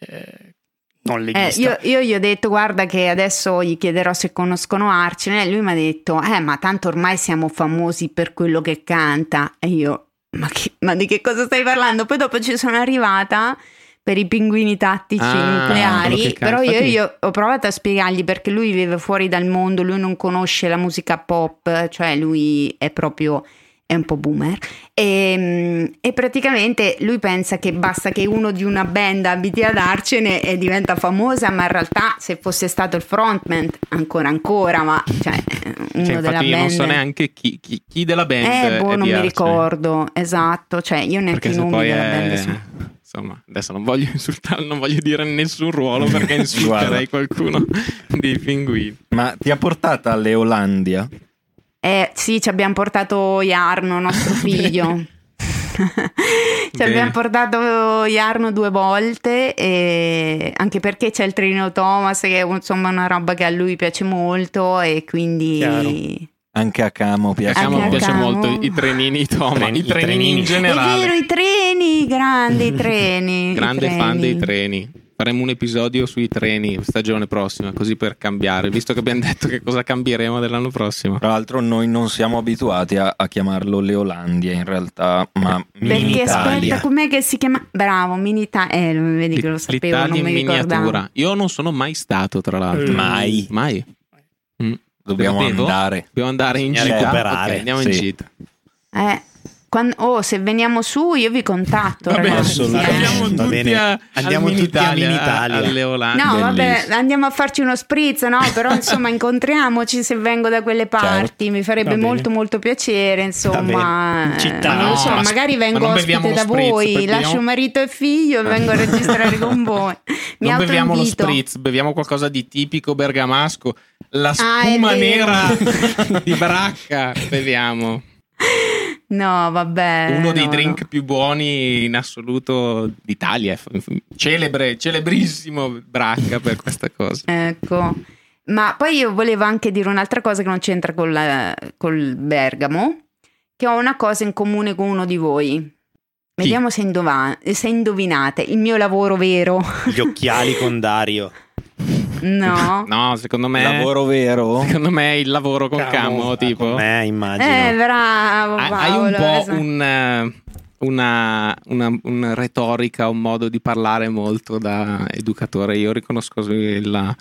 eh, 0.00 0.54
non 1.02 1.20
Eh, 1.20 1.24
leghista. 1.32 1.60
io, 1.60 1.78
io 1.82 2.00
gli 2.00 2.12
ho 2.14 2.18
detto 2.18 2.48
guarda 2.48 2.84
che 2.86 3.08
adesso 3.08 3.62
gli 3.62 3.78
chiederò 3.78 4.12
se 4.12 4.32
conoscono 4.32 4.90
Arcine 4.90 5.44
e 5.44 5.50
lui 5.50 5.60
mi 5.62 5.70
ha 5.70 5.74
detto 5.74 6.20
eh 6.20 6.40
ma 6.40 6.56
tanto 6.56 6.88
ormai 6.88 7.16
siamo 7.16 7.48
famosi 7.48 8.08
per 8.08 8.34
quello 8.34 8.60
che 8.60 8.82
canta 8.82 9.54
e 9.60 9.68
io 9.68 10.06
ma, 10.38 10.48
che- 10.48 10.72
ma 10.80 10.94
di 10.96 11.06
che 11.06 11.20
cosa 11.20 11.44
stai 11.44 11.62
parlando? 11.62 12.06
Poi 12.06 12.16
dopo 12.16 12.40
ci 12.40 12.56
sono 12.56 12.76
arrivata 12.76 13.56
per 14.10 14.18
i 14.18 14.26
pinguini 14.26 14.76
tattici 14.76 15.22
Ah, 15.22 15.66
nucleari 15.68 16.22
canta. 16.32 16.38
però 16.46 16.62
io, 16.62 16.80
io 16.80 17.14
ho 17.20 17.30
provato 17.30 17.68
a 17.68 17.70
spiegargli 17.70 18.24
perché 18.24 18.50
lui 18.50 18.72
vive 18.72 18.98
fuori 18.98 19.28
dal 19.28 19.46
mondo 19.46 19.84
lui 19.84 20.00
non 20.00 20.16
conosce 20.16 20.66
la 20.66 20.76
musica 20.76 21.16
pop 21.16 21.88
cioè 21.90 22.16
lui 22.16 22.74
è 22.76 22.90
proprio 22.90 23.44
è 23.86 23.94
un 23.94 24.04
po' 24.04 24.16
boomer 24.16 24.56
e, 24.94 25.34
mm, 25.36 25.84
e 26.00 26.12
praticamente 26.12 26.96
lui 27.00 27.20
pensa 27.20 27.58
che 27.58 27.72
basta 27.72 28.10
che 28.10 28.26
uno 28.26 28.50
di 28.50 28.64
una 28.64 28.84
band 28.84 29.26
abiti 29.26 29.62
ad 29.62 29.76
Arcene 29.76 30.42
e 30.42 30.58
diventa 30.58 30.96
famosa 30.96 31.50
ma 31.50 31.62
in 31.64 31.68
realtà 31.70 32.16
se 32.18 32.36
fosse 32.40 32.66
stato 32.66 32.96
il 32.96 33.02
frontman 33.02 33.68
ancora 33.90 34.28
ancora 34.28 34.82
ma 34.82 35.02
cioè 35.22 35.34
uno 35.94 36.04
Cioè, 36.04 36.16
della 36.20 36.38
band 36.38 36.50
non 36.52 36.70
so 36.70 36.84
neanche 36.84 37.32
chi, 37.32 37.58
chi- 37.60 37.82
chi 37.88 38.04
della 38.04 38.26
band 38.26 38.44
eh 38.44 38.78
boh 38.80 38.92
è 38.92 38.96
non 38.96 39.08
mi 39.08 39.20
ricordo 39.20 40.06
esatto 40.12 40.80
cioè 40.80 40.98
io 40.98 41.20
neanche 41.20 41.48
i 41.48 41.54
nomi 41.54 41.78
della 41.82 42.12
è... 42.12 42.18
band 42.28 42.34
so. 42.34 42.69
Insomma, 43.12 43.42
adesso 43.48 43.72
non 43.72 43.82
voglio 43.82 44.08
insultare, 44.12 44.64
non 44.64 44.78
voglio 44.78 45.00
dire 45.00 45.24
nessun 45.24 45.72
ruolo 45.72 46.04
perché 46.06 46.34
insulterei 46.38 47.08
qualcuno 47.08 47.64
dei 48.06 48.38
pinguini. 48.38 48.96
Ma 49.08 49.34
ti 49.36 49.50
ha 49.50 49.56
portata 49.56 50.12
alle 50.12 50.34
Olandia? 50.34 51.08
Eh 51.80 52.12
sì, 52.14 52.40
ci 52.40 52.48
abbiamo 52.48 52.72
portato 52.72 53.40
Jarno, 53.42 53.98
nostro 53.98 54.32
figlio. 54.38 55.04
ci 55.36 56.76
Bene. 56.76 56.90
abbiamo 56.90 57.10
portato 57.10 58.04
Jarno 58.04 58.52
due 58.52 58.70
volte, 58.70 59.54
e 59.54 60.52
anche 60.56 60.78
perché 60.78 61.10
c'è 61.10 61.24
il 61.24 61.32
trenino 61.32 61.72
Thomas, 61.72 62.20
che 62.20 62.40
è 62.40 62.46
insomma 62.46 62.90
una 62.90 63.08
roba 63.08 63.34
che 63.34 63.42
a 63.44 63.50
lui 63.50 63.74
piace 63.74 64.04
molto, 64.04 64.80
e 64.80 65.04
quindi. 65.04 65.56
Chiaro. 65.56 66.28
Anche 66.52 66.82
a 66.82 66.90
Camo 66.90 67.30
A 67.30 67.34
piace 67.34 67.60
Camo 67.60 67.76
Anche 67.76 67.78
a 67.78 67.88
molto. 67.90 67.96
piace 67.96 68.12
Camo. 68.12 68.30
molto 68.30 68.64
i 68.66 68.72
trenini 68.72 69.24
Treni- 69.26 69.78
i 69.78 69.80
i 69.80 69.84
trenini 69.84 70.30
in 70.30 70.38
È 70.40 70.42
generale. 70.42 71.00
vero, 71.00 71.12
i 71.14 71.26
treni, 71.26 72.06
grandi 72.06 72.66
i 72.66 72.74
treni. 72.74 73.50
i 73.50 73.54
Grande 73.54 73.88
fan 73.90 73.98
treni. 73.98 74.20
dei 74.20 74.36
treni. 74.36 74.90
Faremo 75.20 75.42
un 75.42 75.50
episodio 75.50 76.06
sui 76.06 76.28
treni 76.28 76.78
stagione 76.82 77.26
prossima, 77.26 77.74
così 77.74 77.94
per 77.94 78.16
cambiare, 78.16 78.70
visto 78.70 78.94
che 78.94 79.00
abbiamo 79.00 79.20
detto 79.20 79.48
che 79.48 79.60
cosa 79.62 79.82
cambieremo 79.82 80.40
dell'anno 80.40 80.70
prossimo. 80.70 81.18
Tra 81.18 81.28
l'altro 81.28 81.60
noi 81.60 81.86
non 81.86 82.08
siamo 82.08 82.38
abituati 82.38 82.96
a, 82.96 83.12
a 83.16 83.28
chiamarlo 83.28 83.80
Leolandia 83.80 84.52
in 84.52 84.64
realtà, 84.64 85.28
ma 85.34 85.62
Perché 85.70 85.94
Mini 85.94 86.22
aspetta, 86.22 86.80
com'è 86.80 87.06
che 87.08 87.20
si 87.20 87.36
chiama? 87.36 87.62
Bravo, 87.70 88.14
Mini 88.14 88.40
Italia. 88.40 88.72
Eh, 88.72 88.94
vedi 88.98 89.38
che 89.42 89.48
lo 89.48 89.58
sapevo, 89.58 89.84
L'Italia 89.86 90.06
non 90.08 90.16
in 90.16 90.24
mi 90.24 90.32
ricordavo. 90.32 90.64
miniatura. 90.84 91.10
Io 91.12 91.34
non 91.34 91.48
sono 91.50 91.70
mai 91.70 91.92
stato, 91.92 92.40
tra 92.40 92.56
l'altro. 92.58 92.86
Eh, 92.90 92.90
Mai. 92.96 93.46
Mai. 93.50 93.84
Mm. 94.62 94.72
Dobbiamo 95.14 95.44
Devo? 95.44 95.62
andare. 95.64 96.04
Dobbiamo 96.06 96.28
andare 96.28 96.60
in 96.60 96.72
gita. 96.72 96.84
recuperare, 96.98 97.52
Ok, 97.52 97.58
andiamo 97.58 97.80
sì. 97.80 97.86
in 97.88 97.92
gita. 97.92 98.30
Eh, 98.92 99.22
Quan- 99.70 99.94
oh, 99.98 100.20
se 100.20 100.40
veniamo 100.40 100.82
su 100.82 101.14
io 101.14 101.30
vi 101.30 101.44
contatto. 101.44 102.10
Vabbè, 102.10 102.28
ragazzi, 102.28 102.60
assolutamente. 102.60 102.90
eh. 102.90 102.98
Andiamo 103.20 103.28
Va 103.36 103.44
tutti 103.44 103.72
a, 103.74 104.00
Andiamo 104.14 104.46
al 104.48 104.54
tutti 104.56 104.78
a 104.78 104.92
Minitalia, 104.94 105.56
alle 105.58 105.82
Olande. 105.84 106.22
No, 106.24 106.38
vabbè, 106.40 106.86
andiamo 106.90 107.26
a 107.26 107.30
farci 107.30 107.60
uno 107.60 107.76
spritz, 107.76 108.22
no? 108.22 108.40
Però 108.52 108.72
insomma 108.74 109.10
incontriamoci 109.10 110.02
se 110.02 110.16
vengo 110.16 110.48
da 110.48 110.64
quelle 110.64 110.86
parti, 110.86 111.50
mi 111.50 111.62
farebbe 111.62 111.90
Va 111.90 111.94
bene. 111.94 112.04
molto 112.08 112.30
molto 112.30 112.58
piacere, 112.58 113.22
insomma. 113.22 114.34
Città. 114.38 114.74
non 114.74 114.88
lo 114.88 114.96
so, 114.96 115.08
No, 115.10 115.14
ma- 115.14 115.22
magari 115.22 115.52
ma 115.52 115.58
vengo 115.66 115.78
non 115.78 115.90
ospite 115.92 116.32
da 116.32 116.40
spritz, 116.40 116.46
voi, 116.68 116.92
beviamo- 116.94 117.20
lascio 117.20 117.40
marito 117.40 117.80
e 117.80 117.86
figlio 117.86 118.40
e 118.40 118.42
vengo 118.42 118.72
a 118.72 118.74
registrare 118.74 119.38
con 119.38 119.62
voi. 119.62 119.94
Mi 120.40 120.48
non 120.48 120.58
beviamo 120.58 120.96
lo 120.96 121.04
spritz, 121.04 121.58
beviamo 121.58 121.92
qualcosa 121.92 122.28
di 122.28 122.48
tipico 122.48 122.96
bergamasco. 122.96 123.72
La 124.14 124.30
Ah, 124.30 124.34
spuma 124.34 124.94
vero. 124.96 125.26
nera 125.26 125.56
di 126.24 126.34
bracca, 126.34 127.12
beviamo. 127.28 128.02
No, 129.10 129.50
vabbè. 129.50 130.16
Uno 130.18 130.32
dei 130.32 130.44
no, 130.44 130.50
drink 130.50 130.80
no. 130.82 130.86
più 130.86 131.02
buoni 131.02 131.84
in 131.84 131.96
assoluto 131.96 132.90
d'Italia. 133.02 133.58
Celebre, 134.14 134.78
celebrissimo 134.78 135.68
bracca 135.84 136.38
per 136.38 136.56
questa 136.56 136.88
cosa. 136.90 137.22
Ecco. 137.26 137.94
Ma 138.46 138.74
poi 138.78 138.96
io 138.98 139.12
volevo 139.12 139.44
anche 139.44 139.72
dire 139.72 139.88
un'altra 139.88 140.20
cosa 140.20 140.42
che 140.42 140.48
non 140.48 140.58
c'entra 140.58 140.94
con 140.94 141.12
la- 141.12 141.54
col 141.76 142.14
Bergamo, 142.16 142.98
che 143.56 143.66
ho 143.66 143.76
una 143.76 143.96
cosa 143.96 144.24
in 144.24 144.32
comune 144.32 144.74
con 144.74 144.88
uno 144.88 145.04
di 145.04 145.16
voi. 145.16 145.78
Vediamo 146.34 146.70
se, 146.70 146.80
indova- 146.80 147.36
se 147.52 147.68
indovinate. 147.68 148.42
Il 148.42 148.58
mio 148.58 148.76
lavoro 148.76 149.16
vero. 149.16 149.60
Gli 149.92 150.00
occhiali 150.00 150.56
con 150.56 150.78
Dario. 150.80 151.30
No. 152.22 152.84
No, 152.88 153.16
secondo 153.16 153.48
me. 153.48 153.62
Lavoro 153.62 154.04
vero? 154.04 154.62
Secondo 154.66 154.90
me 154.90 155.18
il 155.18 155.28
lavoro 155.30 155.68
con 155.68 155.78
Camo, 155.90 156.18
Camo, 156.20 156.36
tipo. 156.36 156.64
Con 156.64 156.74
me, 156.74 157.06
immagino. 157.06 157.44
Eh, 157.68 157.74
bravo. 157.76 158.56
Hai- 158.56 158.70
Hai 158.72 158.90
un 158.90 159.10
Paolo, 159.12 159.16
po' 159.16 159.40
esatto. 159.40 159.58
un, 159.58 159.82
eh, 159.82 160.34
una, 160.78 161.56
una- 161.66 161.98
una 162.04 162.34
retorica, 162.34 163.08
un 163.08 163.20
modo 163.20 163.48
di 163.48 163.60
parlare 163.60 164.08
molto 164.08 164.58
da 164.58 165.06
educatore. 165.10 165.76
Io 165.76 165.92
riconosco 165.92 166.42
la. 166.46 167.14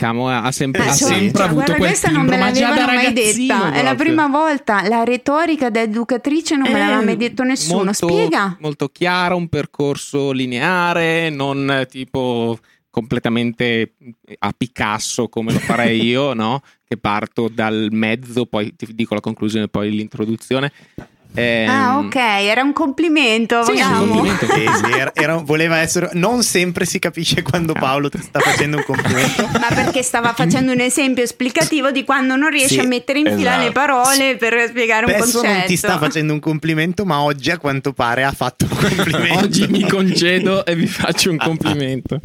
Camo 0.00 0.28
ha 0.28 0.52
sempre, 0.52 0.84
Eh, 0.84 0.88
ha 0.90 0.94
cioè, 0.94 1.08
sempre 1.08 1.38
cioè, 1.38 1.42
avuto 1.46 1.54
guarda, 1.54 1.74
quel 1.74 1.88
questa 1.88 2.08
non 2.10 2.18
timbro, 2.20 2.36
me 2.36 2.42
ma 2.44 2.50
già 2.52 2.68
da 2.68 2.74
l'avevano 2.86 3.02
mai 3.02 3.12
detta. 3.12 3.72
È 3.72 3.82
la 3.82 3.82
proprio. 3.82 3.94
prima 3.96 4.26
volta. 4.28 4.88
La 4.88 5.02
retorica 5.02 5.70
da 5.70 5.80
educatrice 5.80 6.54
non 6.54 6.70
me 6.70 6.76
Eh, 6.76 6.78
l'aveva 6.78 7.02
mai 7.02 7.16
detto 7.16 7.42
nessuno. 7.42 7.82
molto- 7.82 8.06
Spiega. 8.08 8.56
Molto 8.60 8.88
chiaro, 8.92 9.34
un 9.34 9.48
percorso 9.48 10.30
lineare, 10.30 11.30
non 11.30 11.68
eh, 11.68 11.86
tipo 11.86 12.56
completamente 12.90 13.92
a 14.38 14.52
Picasso 14.56 15.28
come 15.28 15.52
lo 15.52 15.58
farei 15.58 16.00
io, 16.06 16.32
no? 16.34 16.62
Che 16.86 16.96
parto 16.96 17.48
dal 17.52 17.88
mezzo, 17.90 18.46
poi 18.46 18.74
ti 18.74 18.86
dico 18.94 19.14
la 19.14 19.20
conclusione, 19.20 19.68
poi 19.68 19.90
l'introduzione. 19.90 20.72
Ehm, 21.34 21.68
Ah, 21.68 21.98
ok, 21.98 22.14
era 22.16 22.62
un 22.62 22.72
complimento. 22.72 23.62
Sì, 23.62 23.72
un 23.72 23.98
complimento. 23.98 24.46
Sì, 24.46 24.90
era- 24.90 25.14
era- 25.14 25.36
voleva 25.36 25.76
essere. 25.76 26.08
Non 26.14 26.42
sempre 26.42 26.86
si 26.86 26.98
capisce 26.98 27.42
quando 27.42 27.74
Paolo 27.74 28.08
ti 28.08 28.18
sta 28.18 28.40
facendo 28.40 28.78
un 28.78 28.82
complimento. 28.84 29.46
Ma 29.60 29.68
perché 29.68 30.02
stava 30.02 30.32
facendo 30.32 30.72
un 30.72 30.80
esempio 30.80 31.22
esplicativo 31.22 31.90
di 31.90 32.02
quando 32.04 32.34
non 32.34 32.48
riesce 32.48 32.74
Sì, 32.74 32.80
a 32.80 32.84
mettere 32.86 33.18
in 33.18 33.26
fila 33.26 33.50
esatto. 33.50 33.62
le 33.64 33.72
parole 33.72 34.36
per 34.38 34.68
spiegare 34.68 35.04
un 35.04 35.12
Spesso 35.12 35.32
concetto. 35.40 35.58
non 35.58 35.66
ti 35.66 35.76
sta 35.76 35.98
facendo 35.98 36.32
un 36.32 36.40
complimento, 36.40 37.04
ma 37.04 37.20
oggi 37.20 37.50
a 37.50 37.58
quanto 37.58 37.92
pare 37.92 38.24
ha 38.24 38.32
fatto 38.32 38.64
un 38.64 38.70
complimento. 38.96 39.38
Oggi 39.44 39.66
mi 39.68 39.86
concedo 39.86 40.64
e 40.64 40.74
vi 40.74 40.86
faccio 40.86 41.30
un 41.30 41.36
complimento. 41.36 42.18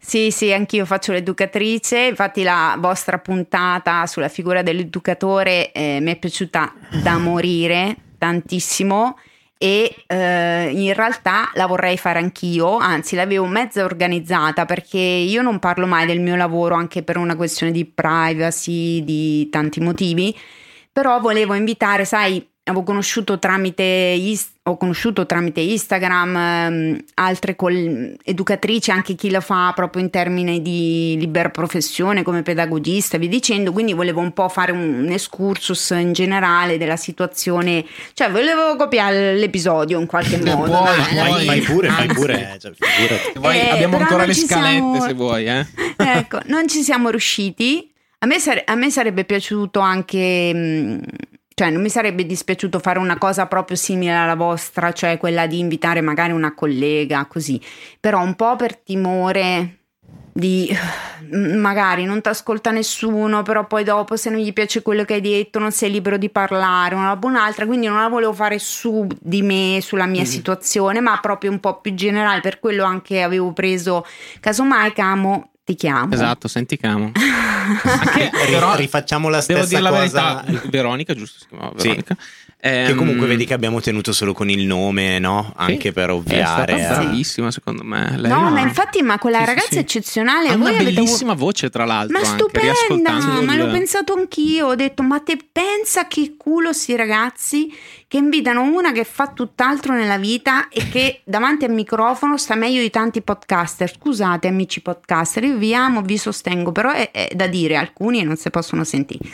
Sì, 0.00 0.30
sì, 0.30 0.52
anch'io 0.52 0.86
faccio 0.86 1.12
l'educatrice, 1.12 1.98
infatti 2.06 2.42
la 2.42 2.76
vostra 2.78 3.18
puntata 3.18 4.06
sulla 4.06 4.28
figura 4.28 4.62
dell'educatore 4.62 5.72
eh, 5.72 5.98
mi 6.00 6.12
è 6.12 6.16
piaciuta 6.16 6.72
da 7.02 7.18
morire 7.18 7.96
tantissimo 8.16 9.18
e 9.58 10.04
eh, 10.06 10.70
in 10.72 10.94
realtà 10.94 11.50
la 11.54 11.66
vorrei 11.66 11.98
fare 11.98 12.20
anch'io, 12.20 12.76
anzi 12.76 13.16
l'avevo 13.16 13.46
mezza 13.46 13.84
organizzata 13.84 14.64
perché 14.64 14.98
io 14.98 15.42
non 15.42 15.58
parlo 15.58 15.86
mai 15.86 16.06
del 16.06 16.20
mio 16.20 16.36
lavoro 16.36 16.76
anche 16.76 17.02
per 17.02 17.16
una 17.16 17.34
questione 17.34 17.72
di 17.72 17.84
privacy, 17.84 19.02
di 19.02 19.48
tanti 19.50 19.80
motivi, 19.80 20.34
però 20.92 21.20
volevo 21.20 21.54
invitare, 21.54 22.04
sai, 22.04 22.48
avevo 22.68 22.84
conosciuto 22.84 23.38
tramite, 23.38 24.16
ho 24.62 24.76
conosciuto 24.76 25.24
tramite 25.24 25.60
Instagram 25.60 26.36
ehm, 26.36 27.04
altre 27.14 27.56
col- 27.56 28.14
educatrici, 28.22 28.90
anche 28.90 29.14
chi 29.14 29.30
lo 29.30 29.40
fa 29.40 29.72
proprio 29.74 30.02
in 30.02 30.10
termini 30.10 30.60
di 30.60 31.16
libera 31.18 31.48
professione 31.48 32.22
come 32.22 32.42
pedagogista 32.42 33.16
via 33.18 33.28
dicendo, 33.28 33.72
quindi 33.72 33.94
volevo 33.94 34.20
un 34.20 34.32
po' 34.32 34.48
fare 34.48 34.72
un, 34.72 35.04
un 35.04 35.10
excursus 35.10 35.90
in 35.90 36.12
generale 36.12 36.76
della 36.78 36.96
situazione, 36.96 37.84
cioè 38.12 38.30
volevo 38.30 38.76
copiare 38.76 39.34
l'episodio 39.36 39.98
in 39.98 40.06
qualche 40.06 40.36
modo. 40.36 40.70
puoi, 40.70 41.14
dai, 41.14 41.14
puoi. 41.14 41.16
Fai, 41.16 41.46
fai 41.46 41.60
pure, 41.60 41.88
fai 41.88 42.06
pure. 42.08 42.58
cioè, 42.60 42.72
vuoi, 43.36 43.56
Eh, 43.58 43.68
abbiamo 43.70 43.96
ancora 43.98 44.26
le 44.26 44.34
scalette 44.34 44.70
siamo- 44.74 45.00
se 45.00 45.12
vuoi, 45.14 45.46
eh. 45.46 45.66
ecco, 45.96 46.40
non 46.46 46.68
ci 46.68 46.82
siamo 46.82 47.08
riusciti. 47.08 47.90
A 48.20 48.26
me, 48.26 48.38
sare- 48.40 48.64
a 48.66 48.74
me 48.74 48.90
sarebbe 48.90 49.24
piaciuto 49.24 49.78
anche, 49.80 50.52
mh, 50.52 51.00
cioè 51.58 51.70
non 51.70 51.82
mi 51.82 51.88
sarebbe 51.88 52.24
dispiaciuto 52.24 52.78
fare 52.78 53.00
una 53.00 53.18
cosa 53.18 53.46
proprio 53.46 53.76
simile 53.76 54.12
alla 54.12 54.36
vostra, 54.36 54.92
cioè 54.92 55.18
quella 55.18 55.48
di 55.48 55.58
invitare 55.58 56.00
magari 56.00 56.30
una 56.30 56.54
collega, 56.54 57.26
così. 57.26 57.60
Però 57.98 58.22
un 58.22 58.36
po' 58.36 58.54
per 58.54 58.76
timore 58.76 59.78
di 60.32 60.72
magari 61.32 62.04
non 62.04 62.20
ti 62.20 62.28
ascolta 62.28 62.70
nessuno, 62.70 63.42
però 63.42 63.66
poi 63.66 63.82
dopo 63.82 64.14
se 64.14 64.30
non 64.30 64.38
gli 64.38 64.52
piace 64.52 64.82
quello 64.82 65.04
che 65.04 65.14
hai 65.14 65.20
detto 65.20 65.58
non 65.58 65.72
sei 65.72 65.90
libero 65.90 66.16
di 66.16 66.30
parlare, 66.30 66.94
una 66.94 67.08
roba 67.08 67.26
o 67.26 67.30
un'altra, 67.30 67.66
quindi 67.66 67.88
non 67.88 68.00
la 68.00 68.08
volevo 68.08 68.32
fare 68.32 68.60
su 68.60 69.04
di 69.20 69.42
me, 69.42 69.80
sulla 69.82 70.06
mia 70.06 70.24
situazione, 70.24 71.00
ma 71.00 71.18
proprio 71.20 71.50
un 71.50 71.58
po' 71.58 71.80
più 71.80 71.92
generale, 71.92 72.40
per 72.40 72.60
quello 72.60 72.84
anche 72.84 73.20
avevo 73.20 73.52
preso, 73.52 74.06
casomai 74.38 74.92
Camo, 74.92 75.54
ti 75.68 75.74
chiamo. 75.74 76.14
Esatto, 76.14 76.48
senti 76.48 76.78
Camo. 76.78 77.12
Anche, 77.84 78.30
Ri- 78.32 78.52
però, 78.52 78.74
rifacciamo 78.74 79.28
la 79.28 79.44
devo 79.46 79.60
stessa 79.64 79.66
dire 79.68 79.80
la 79.82 79.90
cosa. 79.90 80.42
verità, 80.46 80.68
Veronica, 80.70 81.14
giusto? 81.14 81.44
Chiamava 81.46 81.72
Sì. 81.76 81.88
Veronica. 81.88 82.16
Che 82.16 82.26
Ehm, 82.60 82.96
comunque 82.96 83.28
vedi 83.28 83.44
che 83.44 83.54
abbiamo 83.54 83.80
tenuto 83.80 84.12
solo 84.12 84.32
con 84.32 84.50
il 84.50 84.64
nome, 84.66 85.20
no? 85.20 85.52
Anche 85.54 85.88
sì, 85.88 85.92
per 85.92 86.08
È 86.08 86.12
ovviare. 86.12 86.76
stata 86.76 86.94
a- 86.94 86.98
bravissima, 87.02 87.50
secondo 87.52 87.84
me. 87.84 88.14
Lei 88.16 88.30
No, 88.32 88.46
ha- 88.46 88.50
ma 88.50 88.60
infatti, 88.60 89.00
ma 89.02 89.16
quella 89.18 89.38
Sì, 89.40 89.44
ragazza 89.44 89.68
sì. 89.68 89.76
è 89.76 89.80
eccezionale. 89.80 90.48
Ha 90.48 90.56
voi 90.56 90.70
una 90.72 90.80
avete 90.80 90.92
bellissima 90.94 91.34
voce, 91.34 91.70
tra 91.70 91.84
l'altro. 91.84 92.18
Ma 92.18 92.26
anche, 92.28 92.42
stupenda, 92.42 93.12
ma 93.42 93.52
il- 93.54 93.58
l'ho 93.60 93.70
pensato 93.70 94.14
anch'io. 94.14 94.66
Ho 94.68 94.74
detto, 94.74 95.02
ma 95.04 95.20
te 95.20 95.36
pensa 95.52 96.08
che 96.08 96.34
culo 96.36 96.72
sti 96.72 96.96
ragazzi 96.96 97.72
che 98.08 98.16
invitano 98.16 98.62
una 98.62 98.90
che 98.92 99.04
fa 99.04 99.28
tutt'altro 99.28 99.92
nella 99.92 100.16
vita 100.16 100.68
e 100.68 100.88
che 100.88 101.20
davanti 101.24 101.66
al 101.66 101.72
microfono 101.72 102.38
sta 102.38 102.54
meglio 102.54 102.80
di 102.80 102.88
tanti 102.88 103.20
podcaster. 103.20 103.92
Scusate, 103.92 104.48
amici 104.48 104.80
podcaster, 104.80 105.44
io 105.44 105.58
vi 105.58 105.74
amo, 105.74 106.00
vi 106.00 106.16
sostengo, 106.16 106.72
però 106.72 106.90
è, 106.90 107.10
è 107.10 107.28
da 107.34 107.46
dire 107.46 107.76
alcuni 107.76 108.22
non 108.22 108.36
si 108.36 108.48
possono 108.48 108.82
sentire. 108.84 109.28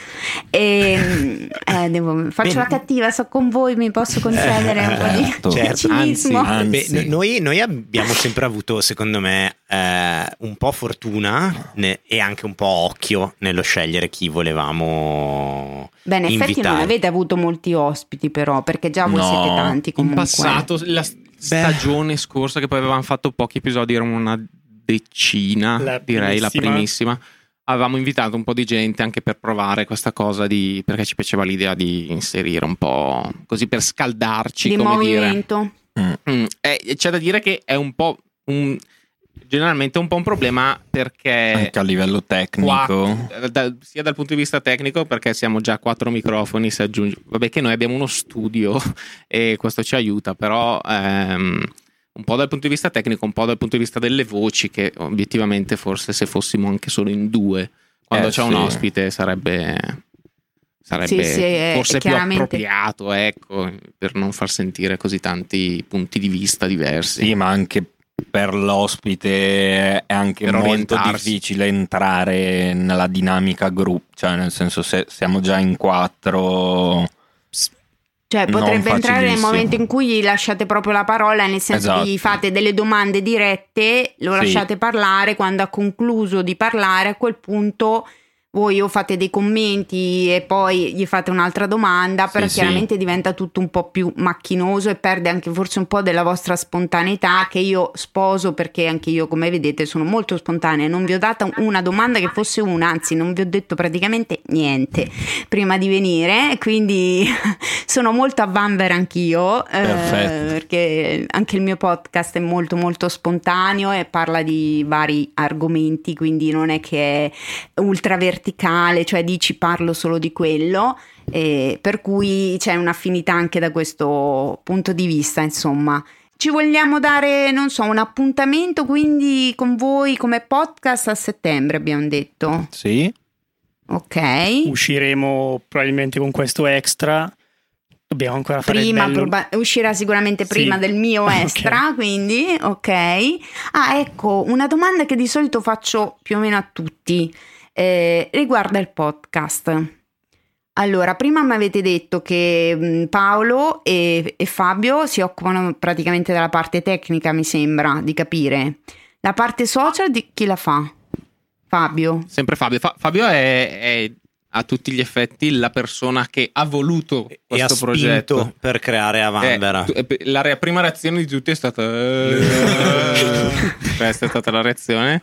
E, 0.49 1.47
eh, 1.63 1.89
devo- 1.89 2.29
faccio 2.31 2.49
Bene. 2.49 2.59
la 2.59 2.67
cattiva, 2.67 3.11
so 3.11 3.27
con 3.27 3.49
voi, 3.49 3.75
mi 3.77 3.91
posso 3.91 4.19
concedere 4.19 4.79
un 4.85 4.97
po' 4.99 5.17
di 5.17 5.23
certo. 5.23 5.51
Certo, 5.51 5.75
cinismo. 5.77 6.39
anzi, 6.39 6.67
Beh, 6.67 6.77
Anzi. 6.79 7.07
no- 7.07 7.15
noi, 7.15 7.39
noi 7.39 7.61
abbiamo 7.61 8.11
sempre 8.11 8.43
avuto, 8.43 8.81
secondo 8.81 9.21
me, 9.21 9.55
eh, 9.69 10.25
un 10.39 10.55
po' 10.57 10.73
fortuna 10.73 11.71
ne- 11.75 12.01
e 12.05 12.19
anche 12.19 12.45
un 12.45 12.55
po' 12.55 12.65
occhio 12.65 13.35
nello 13.37 13.61
scegliere 13.61 14.09
chi 14.09 14.27
volevamo 14.27 15.89
Beh, 16.03 16.17
in 16.17 16.25
effetti 16.25 16.49
invitare. 16.51 16.75
non 16.75 16.83
avete 16.83 17.07
avuto 17.07 17.37
molti 17.37 17.73
ospiti, 17.73 18.29
però, 18.29 18.61
perché 18.65 18.89
già 18.89 19.05
voi 19.05 19.19
No, 19.21 19.29
siete 19.29 19.55
tanti 19.55 19.89
In 19.89 19.95
comunque. 19.95 20.23
passato, 20.23 20.77
la 20.85 21.05
stagione 21.37 22.17
scorsa, 22.17 22.59
che 22.59 22.67
poi 22.67 22.79
avevamo 22.79 23.01
fatto 23.03 23.31
pochi 23.31 23.59
episodi, 23.59 23.93
erano 23.93 24.15
una 24.15 24.43
decina, 24.85 25.79
La 25.79 25.99
direi 25.99 26.39
la 26.39 26.49
primissima. 26.49 27.17
Avevamo 27.67 27.97
invitato 27.97 28.35
un 28.35 28.43
po' 28.43 28.53
di 28.53 28.63
gente 28.63 29.01
anche 29.01 29.21
per 29.21 29.39
provare 29.39 29.85
questa 29.85 30.13
cosa 30.13 30.45
di. 30.45 30.83
perché 30.85 31.03
ci 31.05 31.15
piaceva 31.15 31.43
l'idea 31.43 31.73
di 31.73 32.11
inserire 32.11 32.63
un 32.65 32.75
po' 32.75 33.31
così 33.47 33.67
per 33.67 33.81
scaldarci, 33.81 34.69
di 34.69 34.75
come 34.75 34.97
dire. 35.03 35.19
movimento. 35.21 35.71
Mm, 35.99 36.45
eh, 36.61 36.93
c'è 36.95 37.09
da 37.09 37.17
dire 37.17 37.39
che 37.39 37.61
è 37.65 37.73
un 37.75 37.93
po' 37.93 38.17
un, 38.45 38.77
generalmente 39.47 39.99
un 39.99 40.07
po' 40.07 40.15
un 40.15 40.23
problema 40.23 40.79
perché 40.89 41.51
Anche 41.55 41.79
a 41.79 41.83
livello 41.83 42.23
tecnico. 42.23 43.27
qua- 43.29 43.47
da- 43.49 43.75
sia 43.81 44.01
dal 44.01 44.15
punto 44.15 44.33
di 44.33 44.39
vista 44.39 44.61
tecnico 44.61 45.05
perché 45.05 45.33
siamo 45.33 45.61
già 45.61 45.73
a 45.73 45.79
quattro 45.79 46.09
microfoni 46.11 46.71
si 46.71 46.81
aggiunge 46.81 47.17
vabbè 47.25 47.49
che 47.49 47.61
noi 47.61 47.71
abbiamo 47.73 47.93
uno 47.95 48.07
studio 48.07 48.79
e 49.27 49.55
questo 49.57 49.83
ci 49.83 49.95
aiuta 49.95 50.33
però 50.35 50.79
ehm, 50.83 51.63
un 52.13 52.23
po' 52.23 52.35
dal 52.35 52.47
punto 52.47 52.67
di 52.67 52.73
vista 52.73 52.89
tecnico 52.89 53.25
un 53.25 53.33
po' 53.33 53.45
dal 53.45 53.57
punto 53.57 53.75
di 53.75 53.83
vista 53.83 53.99
delle 53.99 54.23
voci 54.23 54.69
che 54.69 54.91
obiettivamente 54.97 55.75
forse 55.75 56.13
se 56.13 56.25
fossimo 56.25 56.67
anche 56.67 56.89
solo 56.89 57.09
in 57.09 57.29
due 57.29 57.69
quando 58.07 58.27
Eh, 58.27 58.31
c'è 58.31 58.41
un 58.41 58.49
sì. 58.51 58.55
ospite 58.55 59.09
sarebbe 59.11 59.77
sarebbe 60.81 61.23
Sì, 61.23 61.33
sì, 61.33 61.41
è- 61.41 61.71
forse 61.75 61.97
più 61.97 62.15
appropriato 62.15 63.11
ecco 63.11 63.71
per 63.97 64.15
non 64.15 64.31
far 64.31 64.49
sentire 64.49 64.97
così 64.97 65.19
tanti 65.19 65.83
punti 65.87 66.19
di 66.19 66.27
vista 66.29 66.67
diversi 66.67 67.23
Sì, 67.25 67.35
ma 67.35 67.47
anche 67.47 67.83
per 68.29 68.53
l'ospite 68.53 70.03
è 70.05 70.13
anche 70.13 70.45
Per 70.45 70.53
molto 70.53 70.67
orientarsi. 70.95 71.11
difficile 71.29 71.67
entrare 71.67 72.73
nella 72.73 73.07
dinamica 73.07 73.69
gruppo, 73.69 74.13
cioè 74.15 74.35
nel 74.35 74.51
senso 74.51 74.81
se 74.81 75.05
siamo 75.07 75.39
già 75.39 75.57
in 75.59 75.77
quattro 75.77 77.07
Cioè, 78.27 78.47
potrebbe 78.47 78.89
entrare 78.89 79.27
nel 79.29 79.39
momento 79.39 79.75
in 79.75 79.85
cui 79.87 80.07
gli 80.07 80.23
lasciate 80.23 80.65
proprio 80.65 80.91
la 80.93 81.03
parola, 81.03 81.45
nel 81.45 81.61
senso 81.61 81.87
Esatto. 81.89 82.03
che 82.03 82.09
gli 82.09 82.17
fate 82.17 82.51
delle 82.51 82.73
domande 82.73 83.21
dirette, 83.21 84.15
lo 84.19 84.33
Sì. 84.33 84.39
lasciate 84.39 84.77
parlare, 84.77 85.35
quando 85.35 85.61
ha 85.63 85.67
concluso 85.67 86.41
di 86.41 86.55
parlare, 86.55 87.09
a 87.09 87.15
quel 87.15 87.35
punto 87.35 88.07
voi 88.55 88.79
o 88.79 88.87
fate 88.87 89.17
dei 89.17 89.29
commenti 89.29 90.33
e 90.33 90.41
poi 90.41 90.93
gli 90.93 91.05
fate 91.05 91.29
un'altra 91.29 91.67
domanda, 91.67 92.27
però 92.27 92.45
Sì, 92.45 92.53
sì. 92.53 92.59
chiaramente 92.59 92.95
diventa 92.95 93.33
tutto 93.33 93.59
un 93.59 93.69
po' 93.69 93.89
più 93.89 94.11
macchinoso 94.15 94.89
e 94.89 94.95
perde 94.95 95.27
anche 95.27 95.51
forse 95.51 95.79
un 95.79 95.87
po' 95.87 96.01
della 96.01 96.23
vostra 96.23 96.55
spontaneità 96.55 97.47
che 97.49 97.59
io 97.59 97.91
sposo 97.95 98.53
perché 98.53 98.87
anche 98.87 99.09
io, 99.09 99.27
come 99.27 99.49
vedete, 99.49 99.85
sono 99.85 100.05
molto 100.05 100.37
spontanea. 100.37 100.87
Non 100.87 101.03
vi 101.03 101.13
ho 101.13 101.19
data 101.19 101.49
una 101.57 101.81
domanda 101.81 102.19
che 102.19 102.29
fosse 102.29 102.61
una, 102.61 102.87
anzi 102.87 103.13
non 103.13 103.33
vi 103.33 103.41
ho 103.41 103.45
detto 103.45 103.75
praticamente 103.75 104.39
niente 104.47 105.09
prima 105.49 105.77
di 105.77 105.89
venire, 105.89 106.57
quindi 106.57 107.27
sono 107.85 108.13
molto 108.13 108.41
a 108.41 108.45
vanvera 108.45 108.93
anch'io, 108.93 109.65
eh, 109.67 109.81
perché 110.47 111.25
anche 111.29 111.57
il 111.57 111.61
mio 111.61 111.75
podcast 111.75 112.37
è 112.37 112.39
molto 112.39 112.77
molto 112.77 113.09
spontaneo 113.09 113.91
e 113.91 114.05
parla 114.05 114.41
di 114.43 114.85
vari 114.87 115.29
argomenti, 115.33 116.15
quindi 116.15 116.51
non 116.51 116.69
è 116.69 116.79
che 116.79 117.25
è 117.25 117.31
ultra 117.81 118.15
verticale, 118.55 119.05
cioè 119.05 119.23
dici 119.23 119.55
parlo 119.57 119.93
solo 119.93 120.19
di 120.19 120.31
quello, 120.31 120.97
e 121.31 121.79
per 121.81 122.01
cui 122.01 122.55
c'è 122.59 122.75
un'affinità 122.75 123.33
anche 123.33 123.59
da 123.59 123.71
questo 123.71 124.59
punto 124.63 124.93
di 124.93 125.07
vista, 125.07 125.41
insomma. 125.41 126.03
Ci 126.37 126.49
vogliamo 126.49 126.99
dare, 126.99 127.51
non 127.51 127.69
so, 127.69 127.83
un 127.83 127.97
appuntamento 127.97 128.85
quindi 128.85 129.53
con 129.55 129.75
voi 129.77 130.17
come 130.17 130.41
podcast 130.41 131.07
a 131.07 131.15
settembre, 131.15 131.77
abbiamo 131.77 132.07
detto. 132.07 132.67
Sì? 132.69 133.11
Ok. 133.87 134.17
Usciremo 134.67 135.61
probabilmente 135.67 136.19
con 136.19 136.31
questo 136.31 136.65
extra. 136.67 137.31
Dobbiamo 138.07 138.35
ancora 138.35 138.61
fare 138.61 138.79
Prima, 138.79 139.09
proba- 139.09 139.47
uscirà 139.53 139.93
sicuramente 139.93 140.45
prima 140.45 140.75
Sì. 140.75 140.81
del 140.81 140.93
mio 140.95 141.27
extra, 141.31 141.93
quindi 141.95 142.45
ok. 142.61 142.89
Ah, 143.71 143.97
ecco, 143.97 144.43
una 144.47 144.67
domanda 144.67 145.05
che 145.05 145.15
di 145.15 145.27
solito 145.27 145.61
faccio 145.61 146.17
più 146.21 146.35
o 146.35 146.39
meno 146.39 146.57
a 146.57 146.67
tutti 146.71 147.33
eh, 147.77 148.29
riguarda 148.31 148.79
il 148.79 148.87
podcast. 148.89 149.83
Allora, 150.77 151.15
prima 151.15 151.43
mi 151.43 151.53
avete 151.53 151.81
detto 151.81 152.21
che 152.21 152.75
mh, 152.75 153.05
Paolo 153.07 153.83
e, 153.83 154.33
e 154.37 154.45
Fabio 154.45 155.05
si 155.05 155.19
occupano 155.21 155.73
praticamente 155.73 156.31
della 156.33 156.49
parte 156.49 156.81
tecnica, 156.81 157.31
mi 157.33 157.43
sembra 157.43 157.99
di 158.01 158.13
capire. 158.13 158.77
La 159.19 159.33
parte 159.33 159.65
social 159.65 160.09
di 160.11 160.29
chi 160.33 160.45
la 160.45 160.55
fa? 160.55 160.89
Fabio. 161.67 162.23
Sempre 162.27 162.55
Fabio. 162.55 162.79
Fa- 162.79 162.95
Fabio 162.97 163.25
è, 163.25 163.79
è 163.79 164.11
a 164.57 164.63
tutti 164.63 164.91
gli 164.93 164.99
effetti 165.01 165.51
la 165.51 165.69
persona 165.69 166.27
che 166.29 166.49
ha 166.53 166.63
voluto 166.63 167.27
e 167.29 167.33
ha 167.33 167.67
questo 167.67 167.75
spinto 167.75 167.85
progetto. 167.85 168.53
per 168.59 168.79
creare 168.79 169.17
Eh, 169.17 169.21
Avanvera. 169.21 169.83
tu- 169.83 169.93
eh, 169.95 170.05
la 170.25 170.41
re- 170.41 170.55
prima 170.57 170.79
reazione 170.81 171.19
di 171.19 171.25
tutti 171.27 171.51
è 171.51 171.55
stata 171.55 171.81
eh, 171.83 173.49
questa 173.97 174.25
è 174.25 174.29
stata 174.29 174.51
la 174.51 174.61
reazione 174.61 175.21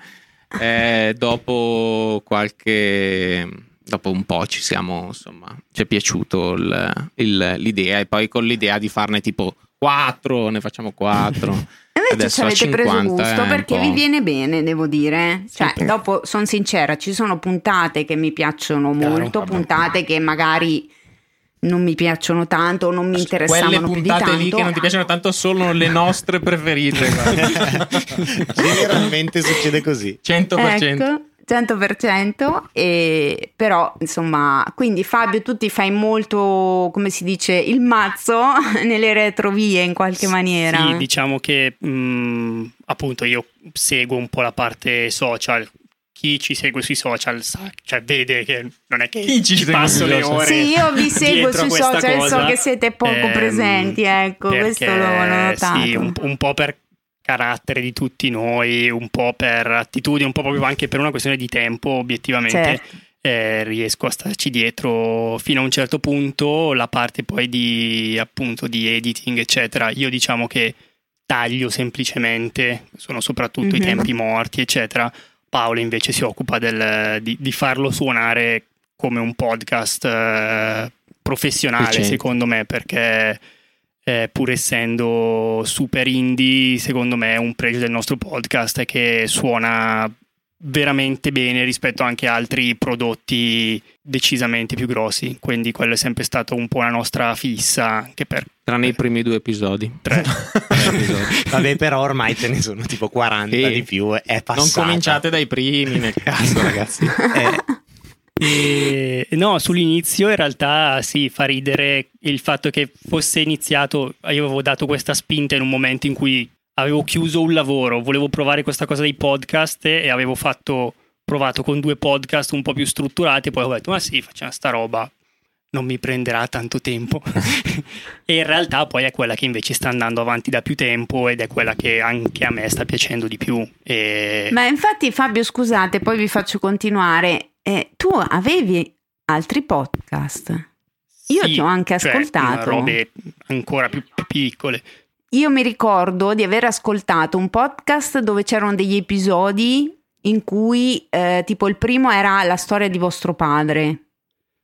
Eh, 0.60 1.14
dopo 1.16 2.22
qualche 2.24 3.48
dopo 3.84 4.10
un 4.10 4.24
po' 4.24 4.46
ci 4.46 4.60
siamo 4.62 5.06
insomma 5.08 5.54
ci 5.72 5.82
è 5.82 5.86
piaciuto 5.86 6.52
il- 6.52 7.10
il- 7.16 7.54
l'idea 7.58 7.98
e 7.98 8.06
poi 8.06 8.28
con 8.28 8.44
l'idea 8.44 8.78
di 8.78 8.88
farne 8.88 9.20
tipo 9.20 9.54
quattro 9.76 10.48
ne 10.50 10.60
facciamo 10.60 10.92
quattro 10.92 11.52
E 11.92 12.00
Invece 12.14 12.28
ci 12.30 12.40
avete 12.42 12.68
preso 12.68 12.90
50 12.90 13.22
gusto 13.22 13.42
un 13.42 13.48
perché 13.48 13.78
vi 13.78 13.90
viene 13.90 14.22
bene, 14.22 14.62
devo 14.62 14.86
dire. 14.86 15.44
Cioè, 15.52 15.72
Sì. 15.76 15.84
dopo 15.86 16.20
sono 16.24 16.44
sincera, 16.44 16.96
ci 16.96 17.12
sono 17.14 17.38
puntate 17.38 18.04
che 18.04 18.16
mi 18.16 18.32
piacciono 18.32 18.92
Chiaro, 18.96 19.18
molto, 19.18 19.38
vabbè. 19.40 19.50
puntate 19.50 20.04
che 20.04 20.18
magari 20.18 20.90
non 21.64 21.82
mi 21.82 21.94
piacciono 21.94 22.46
tanto 22.46 22.88
o 22.88 22.90
non 22.90 23.04
mi 23.04 23.10
quelle 23.10 23.22
interessavano 23.22 23.90
più 23.90 24.00
di 24.00 24.08
puntate 24.08 24.24
tanto. 24.24 24.42
lì 24.42 24.50
che 24.50 24.62
non 24.62 24.72
ti 24.72 24.80
piacciono 24.80 25.04
tanto 25.04 25.32
sono 25.32 25.72
le 25.72 25.88
nostre 25.88 26.40
preferite. 26.40 27.08
Generalmente 28.54 29.42
succede 29.42 29.80
così. 29.80 30.18
100% 30.24 30.58
Ecco, 30.58 31.22
100%, 31.46 32.62
e, 32.72 33.52
però 33.54 33.92
insomma, 34.00 34.64
quindi 34.74 35.04
Fabio 35.04 35.42
tu 35.42 35.56
ti 35.56 35.68
fai 35.70 35.90
molto, 35.90 36.90
come 36.92 37.10
si 37.10 37.24
dice, 37.24 37.52
il 37.52 37.80
mazzo 37.80 38.40
nelle 38.84 39.12
retrovie 39.12 39.82
in 39.82 39.94
qualche 39.94 40.26
maniera. 40.26 40.78
Sì, 40.88 40.96
diciamo 40.96 41.38
che 41.38 41.76
mh, 41.78 42.64
appunto 42.86 43.24
io 43.24 43.46
seguo 43.72 44.16
un 44.16 44.28
po' 44.28 44.40
la 44.40 44.52
parte 44.52 45.10
social. 45.10 45.68
Chi 46.22 46.38
ci 46.38 46.54
segue 46.54 46.82
sui 46.82 46.94
social 46.94 47.42
sa, 47.42 47.68
cioè 47.82 48.00
vede 48.00 48.44
che 48.44 48.64
non 48.86 49.00
è 49.00 49.08
che 49.08 49.22
Chi 49.22 49.42
ci 49.42 49.64
passo 49.64 50.06
le 50.06 50.22
ore. 50.22 50.46
Sì, 50.46 50.68
io 50.68 50.92
vi 50.92 51.10
seguo 51.10 51.50
sui 51.50 51.68
social, 51.68 52.00
so 52.00 52.16
cosa, 52.16 52.46
che 52.46 52.54
siete 52.54 52.92
poco 52.92 53.12
ehm, 53.12 53.32
presenti, 53.32 54.02
ecco, 54.02 54.50
questo 54.50 54.84
l'ho 54.84 55.24
notato. 55.24 55.80
Sì, 55.80 55.96
un, 55.96 56.12
un 56.20 56.36
po' 56.36 56.54
per 56.54 56.76
carattere 57.20 57.80
di 57.80 57.92
tutti 57.92 58.30
noi, 58.30 58.88
un 58.88 59.08
po' 59.08 59.32
per 59.36 59.66
attitudine, 59.66 60.26
un 60.26 60.32
po' 60.32 60.42
proprio 60.42 60.62
anche 60.62 60.86
per 60.86 61.00
una 61.00 61.10
questione 61.10 61.36
di 61.36 61.48
tempo, 61.48 61.88
obiettivamente. 61.90 62.56
Certo. 62.56 62.96
eh, 63.24 63.64
riesco 63.64 64.06
a 64.06 64.10
starci 64.10 64.48
dietro 64.48 65.38
fino 65.38 65.60
a 65.60 65.64
un 65.64 65.70
certo 65.72 65.98
punto 65.98 66.72
la 66.72 66.86
parte 66.88 67.24
poi 67.24 67.48
di 67.48 68.16
appunto 68.20 68.66
di 68.68 68.86
editing 68.88 69.38
eccetera 69.38 69.90
io 69.90 70.08
diciamo 70.10 70.48
che 70.48 70.74
taglio 71.24 71.68
semplicemente 71.68 72.86
sono 72.96 73.20
soprattutto 73.20 73.76
Mhm. 73.76 73.80
i 73.82 73.84
tempi 73.84 74.12
morti 74.12 74.60
eccetera 74.60 75.12
Paolo 75.52 75.80
invece 75.80 76.12
si 76.12 76.24
occupa 76.24 76.58
del- 76.58 77.20
di, 77.20 77.36
di 77.38 77.52
farlo 77.52 77.90
suonare 77.90 78.64
come 78.96 79.20
un 79.20 79.34
podcast 79.34 80.02
eh, 80.06 80.90
professionale 81.20 81.82
Efficiente. 81.84 82.08
secondo 82.10 82.46
me 82.46 82.64
perché 82.64 83.38
eh, 84.02 84.30
pur 84.32 84.48
essendo 84.50 85.60
super 85.66 86.06
indie 86.06 86.78
secondo 86.78 87.16
me 87.18 87.36
un 87.36 87.54
pregio 87.54 87.80
del 87.80 87.90
nostro 87.90 88.16
podcast 88.16 88.80
è 88.80 88.84
che 88.86 89.24
suona 89.26 90.10
veramente 90.64 91.32
bene 91.32 91.64
rispetto 91.64 92.02
anche 92.04 92.28
a 92.28 92.34
altri 92.34 92.76
prodotti 92.76 93.82
decisamente 94.00 94.76
più 94.76 94.86
grossi 94.86 95.36
quindi 95.40 95.72
quello 95.72 95.94
è 95.94 95.96
sempre 95.96 96.22
stato 96.24 96.54
un 96.54 96.68
po' 96.68 96.82
la 96.82 96.90
nostra 96.90 97.34
fissa 97.34 97.88
anche 97.88 98.26
per 98.26 98.44
tranne 98.62 98.86
i 98.88 98.94
primi 98.94 99.22
due 99.22 99.36
episodi 99.36 99.90
tre 100.02 100.22
Vabbè, 101.50 101.76
però 101.76 102.00
ormai 102.00 102.36
ce 102.36 102.48
ne 102.48 102.60
sono 102.62 102.82
tipo 102.84 103.08
40 103.08 103.54
Sì. 103.56 103.72
di 103.72 103.82
più. 103.82 104.12
È 104.14 104.22
non 104.32 104.42
passata. 104.44 104.82
cominciate 104.86 105.30
dai 105.30 105.46
primi 105.46 105.98
nel 105.98 106.14
caso 106.14 106.60
ragazzi 106.62 107.04
Eh, 107.04 107.80
E, 108.44 109.28
no, 109.32 109.58
sull'inizio 109.60 110.28
in 110.28 110.34
realtà 110.34 111.00
sì, 111.02 111.28
fa 111.28 111.44
ridere 111.44 112.08
il 112.22 112.40
fatto 112.40 112.70
che 112.70 112.90
fosse 113.08 113.38
iniziato, 113.40 114.14
io 114.22 114.44
avevo 114.46 114.62
dato 114.62 114.84
questa 114.86 115.14
spinta 115.14 115.54
in 115.54 115.60
un 115.62 115.68
momento 115.68 116.08
in 116.08 116.14
cui 116.14 116.50
avevo 116.74 117.02
chiuso 117.04 117.42
un 117.42 117.52
lavoro, 117.52 118.00
volevo 118.00 118.28
provare 118.28 118.62
questa 118.62 118.86
cosa 118.86 119.02
dei 119.02 119.14
podcast 119.14 119.84
e 119.84 120.08
avevo 120.08 120.34
fatto, 120.34 120.94
provato 121.24 121.62
con 121.62 121.80
due 121.80 121.96
podcast 121.96 122.52
un 122.52 122.62
po' 122.62 122.72
più 122.72 122.84
strutturati, 122.84 123.50
poi 123.50 123.64
ho 123.64 123.68
detto 123.68 123.90
ma 123.90 123.98
sì, 123.98 124.22
facciamo 124.22 124.50
sta 124.50 124.70
roba, 124.70 125.10
non 125.70 125.84
mi 125.84 125.98
prenderà 125.98 126.46
tanto 126.48 126.80
tempo. 126.80 127.22
e 128.24 128.36
in 128.36 128.46
realtà 128.46 128.86
poi 128.86 129.04
è 129.04 129.10
quella 129.10 129.34
che 129.34 129.44
invece 129.44 129.74
sta 129.74 129.88
andando 129.88 130.20
avanti 130.20 130.50
da 130.50 130.62
più 130.62 130.74
tempo 130.74 131.28
ed 131.28 131.40
è 131.40 131.46
quella 131.46 131.74
che 131.74 132.00
anche 132.00 132.44
a 132.44 132.50
me 132.50 132.68
sta 132.68 132.84
piacendo 132.84 133.26
di 133.26 133.38
più. 133.38 133.66
E... 133.82 134.48
Ma 134.52 134.66
infatti 134.66 135.10
Fabio, 135.10 135.42
scusate, 135.42 136.00
poi 136.00 136.16
vi 136.16 136.28
faccio 136.28 136.58
continuare. 136.58 137.52
Eh, 137.62 137.90
tu 137.96 138.08
avevi 138.08 138.94
altri 139.26 139.62
podcast? 139.62 140.70
Io 141.28 141.44
Sì, 141.44 141.52
ti 141.52 141.60
ho 141.60 141.64
anche 141.64 141.98
cioè, 141.98 142.10
ascoltato. 142.10 142.68
robe 142.68 143.10
ancora 143.46 143.88
più, 143.88 144.02
più 144.14 144.26
piccole. 144.26 144.82
Io 145.34 145.48
mi 145.48 145.62
ricordo 145.62 146.34
di 146.34 146.42
aver 146.42 146.64
ascoltato 146.64 147.38
un 147.38 147.48
podcast 147.48 148.18
dove 148.18 148.42
c'erano 148.42 148.74
degli 148.74 148.96
episodi 148.96 149.90
in 150.24 150.44
cui 150.44 151.06
eh, 151.08 151.42
tipo 151.46 151.68
il 151.68 151.76
primo 151.76 152.10
era 152.10 152.42
la 152.44 152.56
storia 152.56 152.88
di 152.88 152.98
vostro 152.98 153.34
padre. 153.34 153.86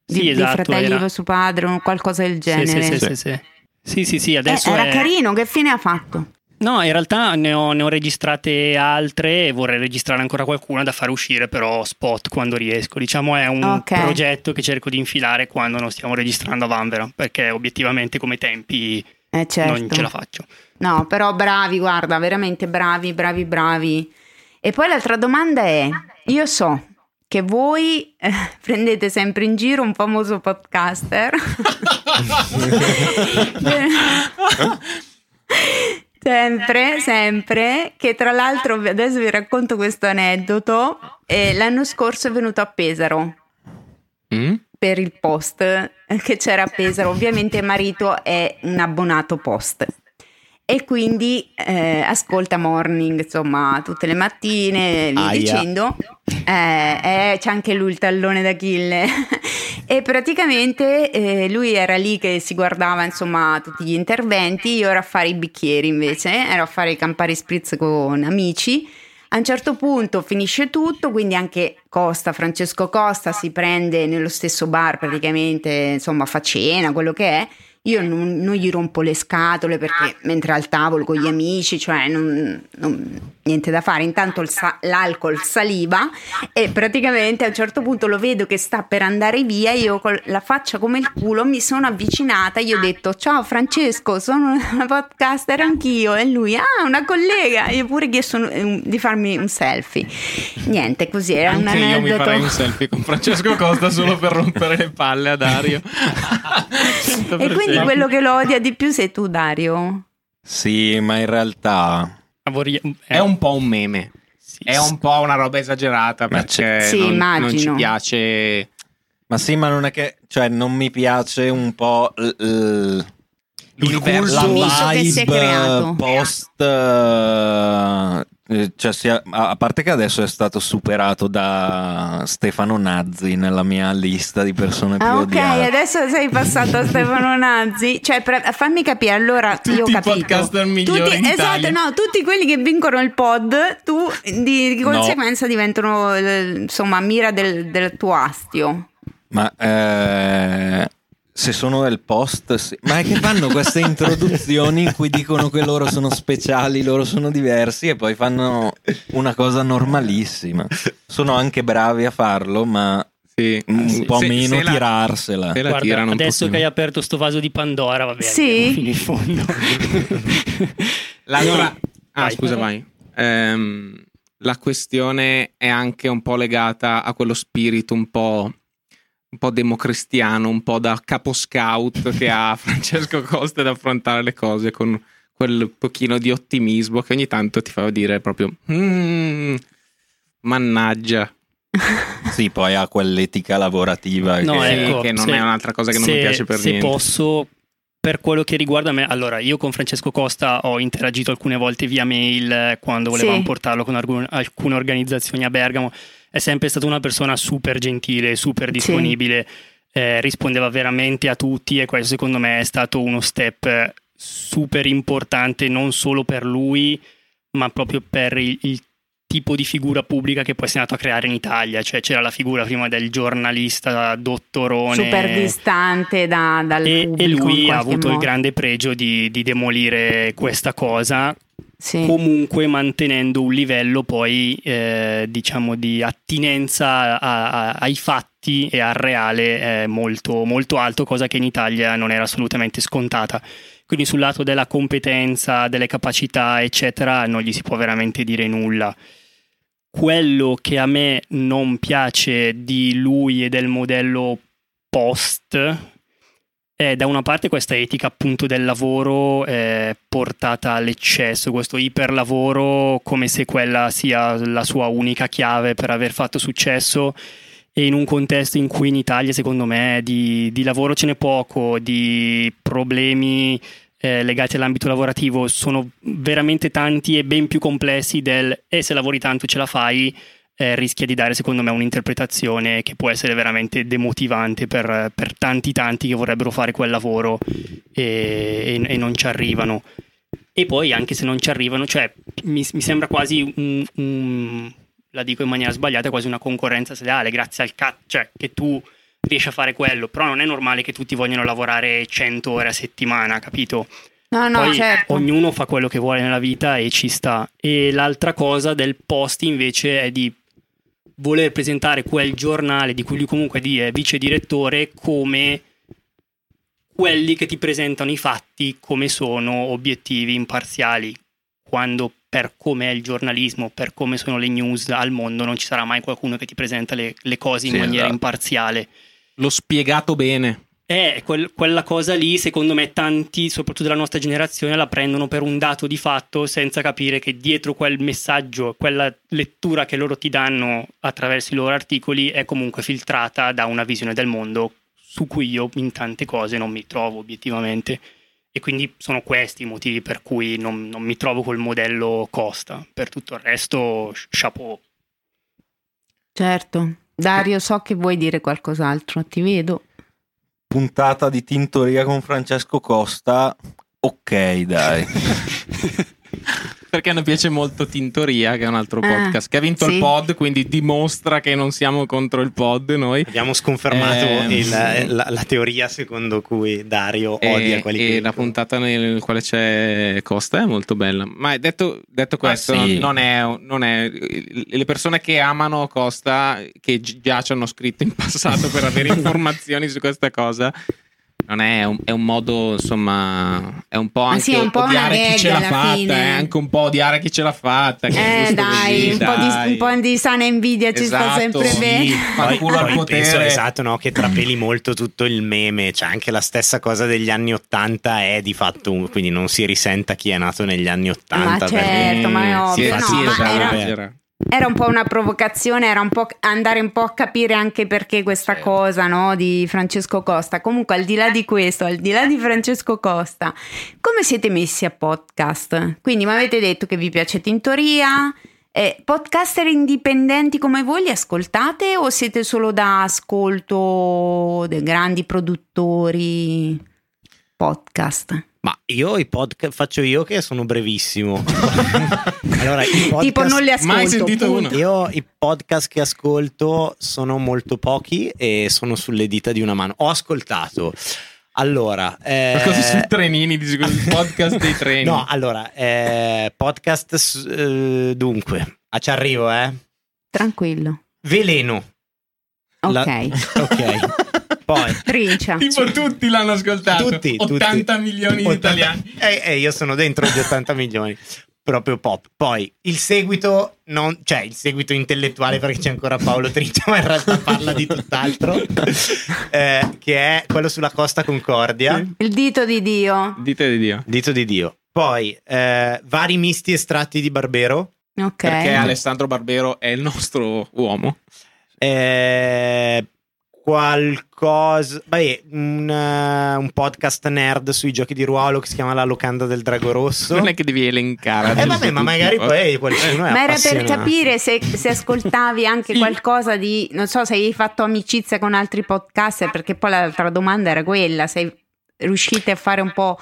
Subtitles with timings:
[0.04, 2.82] Di, Sì, dei esatto, fratelli era- di vostro padre o qualcosa del genere.
[2.82, 3.40] sì, sì, sì, sì.
[3.82, 6.32] Sì, sì, sì, adesso Eh, era è- carino, che fine ha fatto?
[6.58, 10.90] No, in realtà ne ho, ne ho registrate altre e vorrei registrare ancora qualcuna da
[10.92, 12.98] fare uscire però spot quando riesco.
[12.98, 13.94] Diciamo è un Ok.
[14.00, 19.02] progetto che cerco di infilare quando non stiamo registrando a Vanvera, perché obiettivamente come tempi
[19.30, 19.78] Eh certo.
[19.78, 20.44] non ce la faccio.
[20.78, 24.12] No, però bravi, guarda, veramente bravi, bravi, bravi.
[24.60, 25.88] E poi l'altra domanda è,
[26.26, 26.86] io so
[27.28, 31.34] che voi eh, prendete sempre in giro un famoso podcaster.
[36.18, 40.98] sempre, sempre, che tra l'altro adesso vi racconto questo aneddoto.
[41.26, 43.34] eh, l'anno scorso è venuto a Pesaro.
[44.34, 44.54] Mm?
[44.78, 45.90] per il post
[46.22, 47.08] che c'era appesa.
[47.08, 49.86] Ovviamente marito è un abbonato post.
[50.70, 55.96] E quindi eh, ascolta morning insomma tutte le mattine via dicendo
[56.44, 59.06] eh, eh, c'è anche lui il tallone d'Achille.
[59.90, 64.74] E praticamente eh, lui era lì che si guardava insomma tutti gli interventi.
[64.74, 68.86] Io ero a fare i bicchieri invece ero a fare i Campari Spritz con amici
[69.30, 74.66] a un certo punto finisce tutto, quindi anche Costa, Francesco Costa si prende nello stesso
[74.66, 77.48] bar praticamente, insomma fa cena, quello che è.
[77.88, 82.06] Io non, non gli rompo le scatole perché mentre al tavolo con gli amici, cioè
[82.08, 84.02] non, non- niente da fare.
[84.02, 86.10] Intanto il sa- l'alcol saliva
[86.52, 89.72] e praticamente a un certo punto lo vedo che sta per andare via.
[89.72, 92.60] Io con la faccia come il culo mi sono avvicinata.
[92.60, 96.14] Gli ho detto: Ciao Francesco, sono una podcaster anch'io.
[96.14, 97.70] E lui, ah, una collega.
[97.70, 98.38] Io pure chiesto
[98.82, 100.06] di farmi un selfie.
[100.66, 102.24] Niente, così era un Anche io mi aneddoto.
[102.24, 105.80] farei un selfie con Francesco Costa solo per rompere le palle a Dario.
[107.30, 110.04] E quindi quello che lo odia di più sei tu, Dario.
[110.42, 112.20] Sì, ma in realtà
[112.50, 114.12] vorrei- eh, È un po' un meme.
[114.38, 117.74] sì, È un po' una roba esagerata Ma perché Sì, non, non ci immagino.
[117.76, 118.68] piace.
[119.26, 123.04] Ma sì, ma non è che, cioè, non mi piace un po' l- l-
[123.76, 128.26] la che si è vibe post, eh,
[128.76, 134.42] cioè, sia- a parte che adesso è stato superato da Stefano Nazzi nella mia lista
[134.42, 135.64] di persone più Ah, ok, odiate.
[135.66, 138.00] adesso sei passato a Stefano Nazzi.
[138.02, 140.14] Cioè, per- fammi capire, allora Tutti io ho i capito.
[140.16, 144.90] podcaster migliori Tutti- esatto, no, tutti quelli che vincono il pod, tu di, di No.
[144.92, 148.88] conseguenza diventano eh, insomma mira del, del tuo astio.
[149.30, 150.88] Ma eh,
[151.38, 152.76] se sono del post, sì.
[152.82, 157.30] ma è che fanno queste introduzioni in cui dicono che loro sono speciali, loro sono
[157.30, 158.72] diversi e poi fanno
[159.12, 160.66] una cosa normalissima.
[161.06, 163.62] Sono anche bravi a farlo, ma Sì.
[163.68, 165.52] un Sì, po' se- meno se la- tirarsela.
[165.52, 166.50] se la Guarda, adesso pochino.
[166.50, 168.22] che hai aperto sto vaso di Pandora, va bene.
[168.32, 168.72] Sì.
[168.72, 169.44] fino in fondo.
[171.26, 171.62] L'altra...
[171.62, 171.78] No.
[172.12, 172.32] Ah, Vai.
[172.32, 172.84] scusa, vai.
[173.14, 173.94] Ehm,
[174.38, 178.52] la questione è anche un po' legata a quello spirito un po',
[179.30, 184.32] un po' democristiano, un po' da capo scout che ha Francesco Costa ad affrontare le
[184.32, 185.00] cose con
[185.32, 189.54] quel pochino di ottimismo che ogni tanto ti fa dire proprio "Mm,
[190.40, 191.32] mannaggia
[192.32, 194.86] Sì, poi ha quell'etica lavorativa No, che...
[194.88, 196.86] Ecco, che non se- è un'altra cosa che non se- mi piace per se niente
[196.86, 197.46] posso,
[198.00, 202.04] per quello che riguarda me, allora io con Francesco Costa ho interagito alcune volte via
[202.04, 203.42] mail eh, quando volevamo Sì.
[203.42, 205.92] portarlo con alcun- alcune organizzazioni a Bergamo.
[206.30, 209.46] È sempre stata una persona super gentile, super disponibile,
[209.92, 215.68] eh, rispondeva veramente a tutti e questo secondo me è stato uno step super importante
[215.68, 217.00] non solo per lui,
[217.52, 218.82] ma proprio per il, il
[219.28, 222.20] tipo di figura pubblica che poi si è andato a creare in Italia, cioè c'era
[222.20, 227.22] la figura prima del giornalista dottorone Super distante da- dal e, pubblico.
[227.22, 228.24] e lui ha avuto il modo.
[228.24, 231.36] grande pregio di, di demolire questa cosa,
[231.80, 232.04] Sì.
[232.06, 238.94] comunque mantenendo un livello poi eh, diciamo di attinenza a- a- ai fatti e al
[238.94, 243.40] reale eh, molto, molto alto, cosa che in Italia non era assolutamente scontata.
[243.86, 248.94] Quindi sul lato della competenza, delle capacità, eccetera, non gli si può veramente dire nulla.
[249.90, 254.38] Quello che a me non piace di lui e del modello
[254.90, 255.76] post
[256.80, 263.26] è da una parte questa etica appunto del lavoro eh, portata all'eccesso, questo iperlavoro come
[263.26, 267.16] se quella sia la sua unica chiave per aver fatto successo.
[267.72, 271.16] E in un contesto in cui in Italia secondo me di, di lavoro ce n'è
[271.16, 273.60] poco, di problemi
[273.96, 279.18] eh, legati all'ambito lavorativo sono veramente tanti e ben più complessi del e se lavori
[279.18, 280.16] tanto ce la fai
[280.60, 285.70] eh, rischia di dare secondo me un'interpretazione che può essere veramente demotivante per, per tanti
[285.72, 287.38] tanti che vorrebbero fare quel lavoro
[287.92, 288.02] e,
[288.82, 289.82] e- e non ci arrivano
[290.52, 292.12] e poi anche se non ci arrivano cioè
[292.44, 294.72] mi, mi sembra quasi un, un-
[295.12, 298.82] la dico in maniera sbagliata quasi una concorrenza sleale grazie al cat cioè che tu
[299.20, 302.72] riesci a fare quello però non è normale che tutti vogliano lavorare 100 ore a
[302.72, 303.86] settimana capito
[304.30, 305.14] No, no, poi certo.
[305.14, 307.50] ognuno fa quello che vuole nella vita e ci sta.
[307.56, 310.30] E l'altra cosa del post invece è di
[311.20, 315.62] voler presentare quel giornale di cui lui comunque è vice direttore come
[316.94, 321.14] quelli che ti presentano i fatti come sono obiettivi imparziali,
[321.62, 325.66] quando per come è il giornalismo, per come sono le news al mondo, non ci
[325.66, 328.12] sarà mai qualcuno che ti presenta le, le cose in Sì, maniera esatto.
[328.12, 328.88] imparziale.
[329.34, 334.74] l'ho spiegato bene Eh, quel- quella cosa lì, secondo me, tanti, soprattutto della nostra generazione,
[334.74, 339.84] la prendono per un dato di fatto senza capire che dietro quel messaggio, quella lettura
[339.84, 344.24] che loro ti danno attraverso i loro articoli è comunque filtrata da una visione del
[344.24, 348.00] mondo su cui io in tante cose non mi trovo obiettivamente.
[348.50, 352.82] E quindi sono questi i motivi per cui non, non mi trovo col modello Costa.
[352.94, 354.80] Per tutto il resto, chapeau.
[356.32, 356.94] Certo.
[357.14, 359.82] Dario, so che vuoi dire qualcos'altro, ti vedo.
[360.68, 363.56] Puntata di Tintoria con Francesco Costa.
[364.00, 365.06] Ok, dai.
[366.90, 369.84] Perché a noi piace molto Tintoria, che è un altro Ah, podcast, che ha vinto
[369.86, 369.92] sì.
[369.94, 373.24] il pod, quindi dimostra che non siamo contro il pod noi.
[373.28, 374.50] Abbiamo sconfermato Ehm.
[374.50, 374.68] il-
[375.14, 379.40] la, la teoria secondo cui Dario odia E, quelli e che la puntata nel quale
[379.42, 381.24] c'è Costa è molto bella.
[381.30, 382.98] Ma detto, detto questo, sì.
[382.98, 388.02] non, è, non è- Le persone che amano Costa, che gi- già ci hanno scritto
[388.02, 390.72] in passato per avere informazioni su questa cosa.
[391.48, 395.28] Non è un, è un modo, insomma, è un po' anche sì, un po' odiare
[395.30, 396.14] chi ce l'ha fatta, fine.
[396.14, 398.08] è anche un po' odiare chi ce l'ha fatta.
[398.08, 399.70] che Eh dai, così, un, Po di, dai.
[399.70, 401.78] un po' di sana invidia ci sta Esatto, sempre sì.
[401.78, 402.14] bene.
[402.36, 403.20] Ma poi, poi potere.
[403.22, 407.30] penso esatto no, che trapeli molto tutto il meme c'è anche la stessa cosa degli
[407.30, 411.08] anni 80 è di fatto un- quindi non si risenta chi è nato negli anni
[411.08, 414.12] 80 Ma certo, ma è Mm, ovvio, sì, no, sì, ma esatto, era- era-
[414.50, 418.22] Era un po' una provocazione, era un po' andare un po' a capire anche perché
[418.22, 418.70] questa Certo.
[418.70, 420.60] cosa no, di Francesco Costa.
[420.60, 423.52] Comunque, al di là di questo, al di là di Francesco Costa,
[424.00, 425.98] come siete messi a podcast?
[426.00, 428.32] Quindi mi avete detto che vi piace Tintoria.
[428.70, 436.80] Eh, podcaster indipendenti come voi li ascoltate o siete solo da ascolto dei grandi produttori
[437.56, 438.44] podcast?
[438.68, 441.42] Ma io i podcast faccio io che sono brevissimo
[442.60, 443.94] allora i podcast, tipo non li ascolto.
[443.94, 444.68] Mai sentito uno.
[444.70, 449.94] io i podcast che ascolto sono molto pochi e sono sulle dita di una mano
[449.96, 450.92] ho ascoltato
[451.52, 455.02] allora eh, Qualcosa sui trenini, dici, il podcast dei treni.
[455.02, 459.72] No, allora, eh, podcast, eh, dunque, ah, ci arrivo, eh.
[460.30, 461.02] Tranquillo.
[461.22, 461.82] Veleno.
[462.78, 462.92] Ok.
[462.92, 463.02] La-
[463.56, 464.26] ok.
[464.68, 465.56] Poi, Trincia.
[465.56, 467.08] Tipo tutti l'hanno ascoltato.
[467.08, 468.02] Tutti, 80 tutti.
[468.02, 469.14] milioni di 80 italiani.
[469.18, 471.16] Eh, eh, io sono dentro gli 80 milioni.
[471.62, 472.26] Proprio pop.
[472.36, 477.06] Poi il seguito, non, cioè il seguito intellettuale perché c'è ancora Paolo Trincia, ma in
[477.06, 478.60] realtà parla di tutt'altro,
[479.50, 482.06] eh, che è quello sulla Costa Concordia.
[482.18, 483.36] Il dito di Dio.
[483.38, 484.02] Dite di Dio.
[484.06, 484.76] Dito di Dio.
[484.92, 487.94] Poi eh, vari misti estratti di Barbero.
[488.20, 488.34] Ok.
[488.36, 491.16] Perché Alessandro Barbero è il nostro uomo.
[491.78, 493.06] Eh,
[493.68, 495.02] qualcosa.
[495.04, 499.44] Beh, un, eh, un podcast nerd sui giochi di ruolo che si chiama La locanda
[499.44, 500.34] del drago rosso.
[500.36, 501.60] Non è che devi elencare.
[501.60, 505.92] Eh vabbè, ma magari poi qualcuno è Ma era per capire se, se ascoltavi anche
[505.98, 505.98] Sì.
[505.98, 510.70] qualcosa di, non so, se hai fatto amicizia con altri podcaster, perché poi l'altra domanda
[510.70, 511.54] era quella, se
[511.96, 513.18] riuscite a fare un po'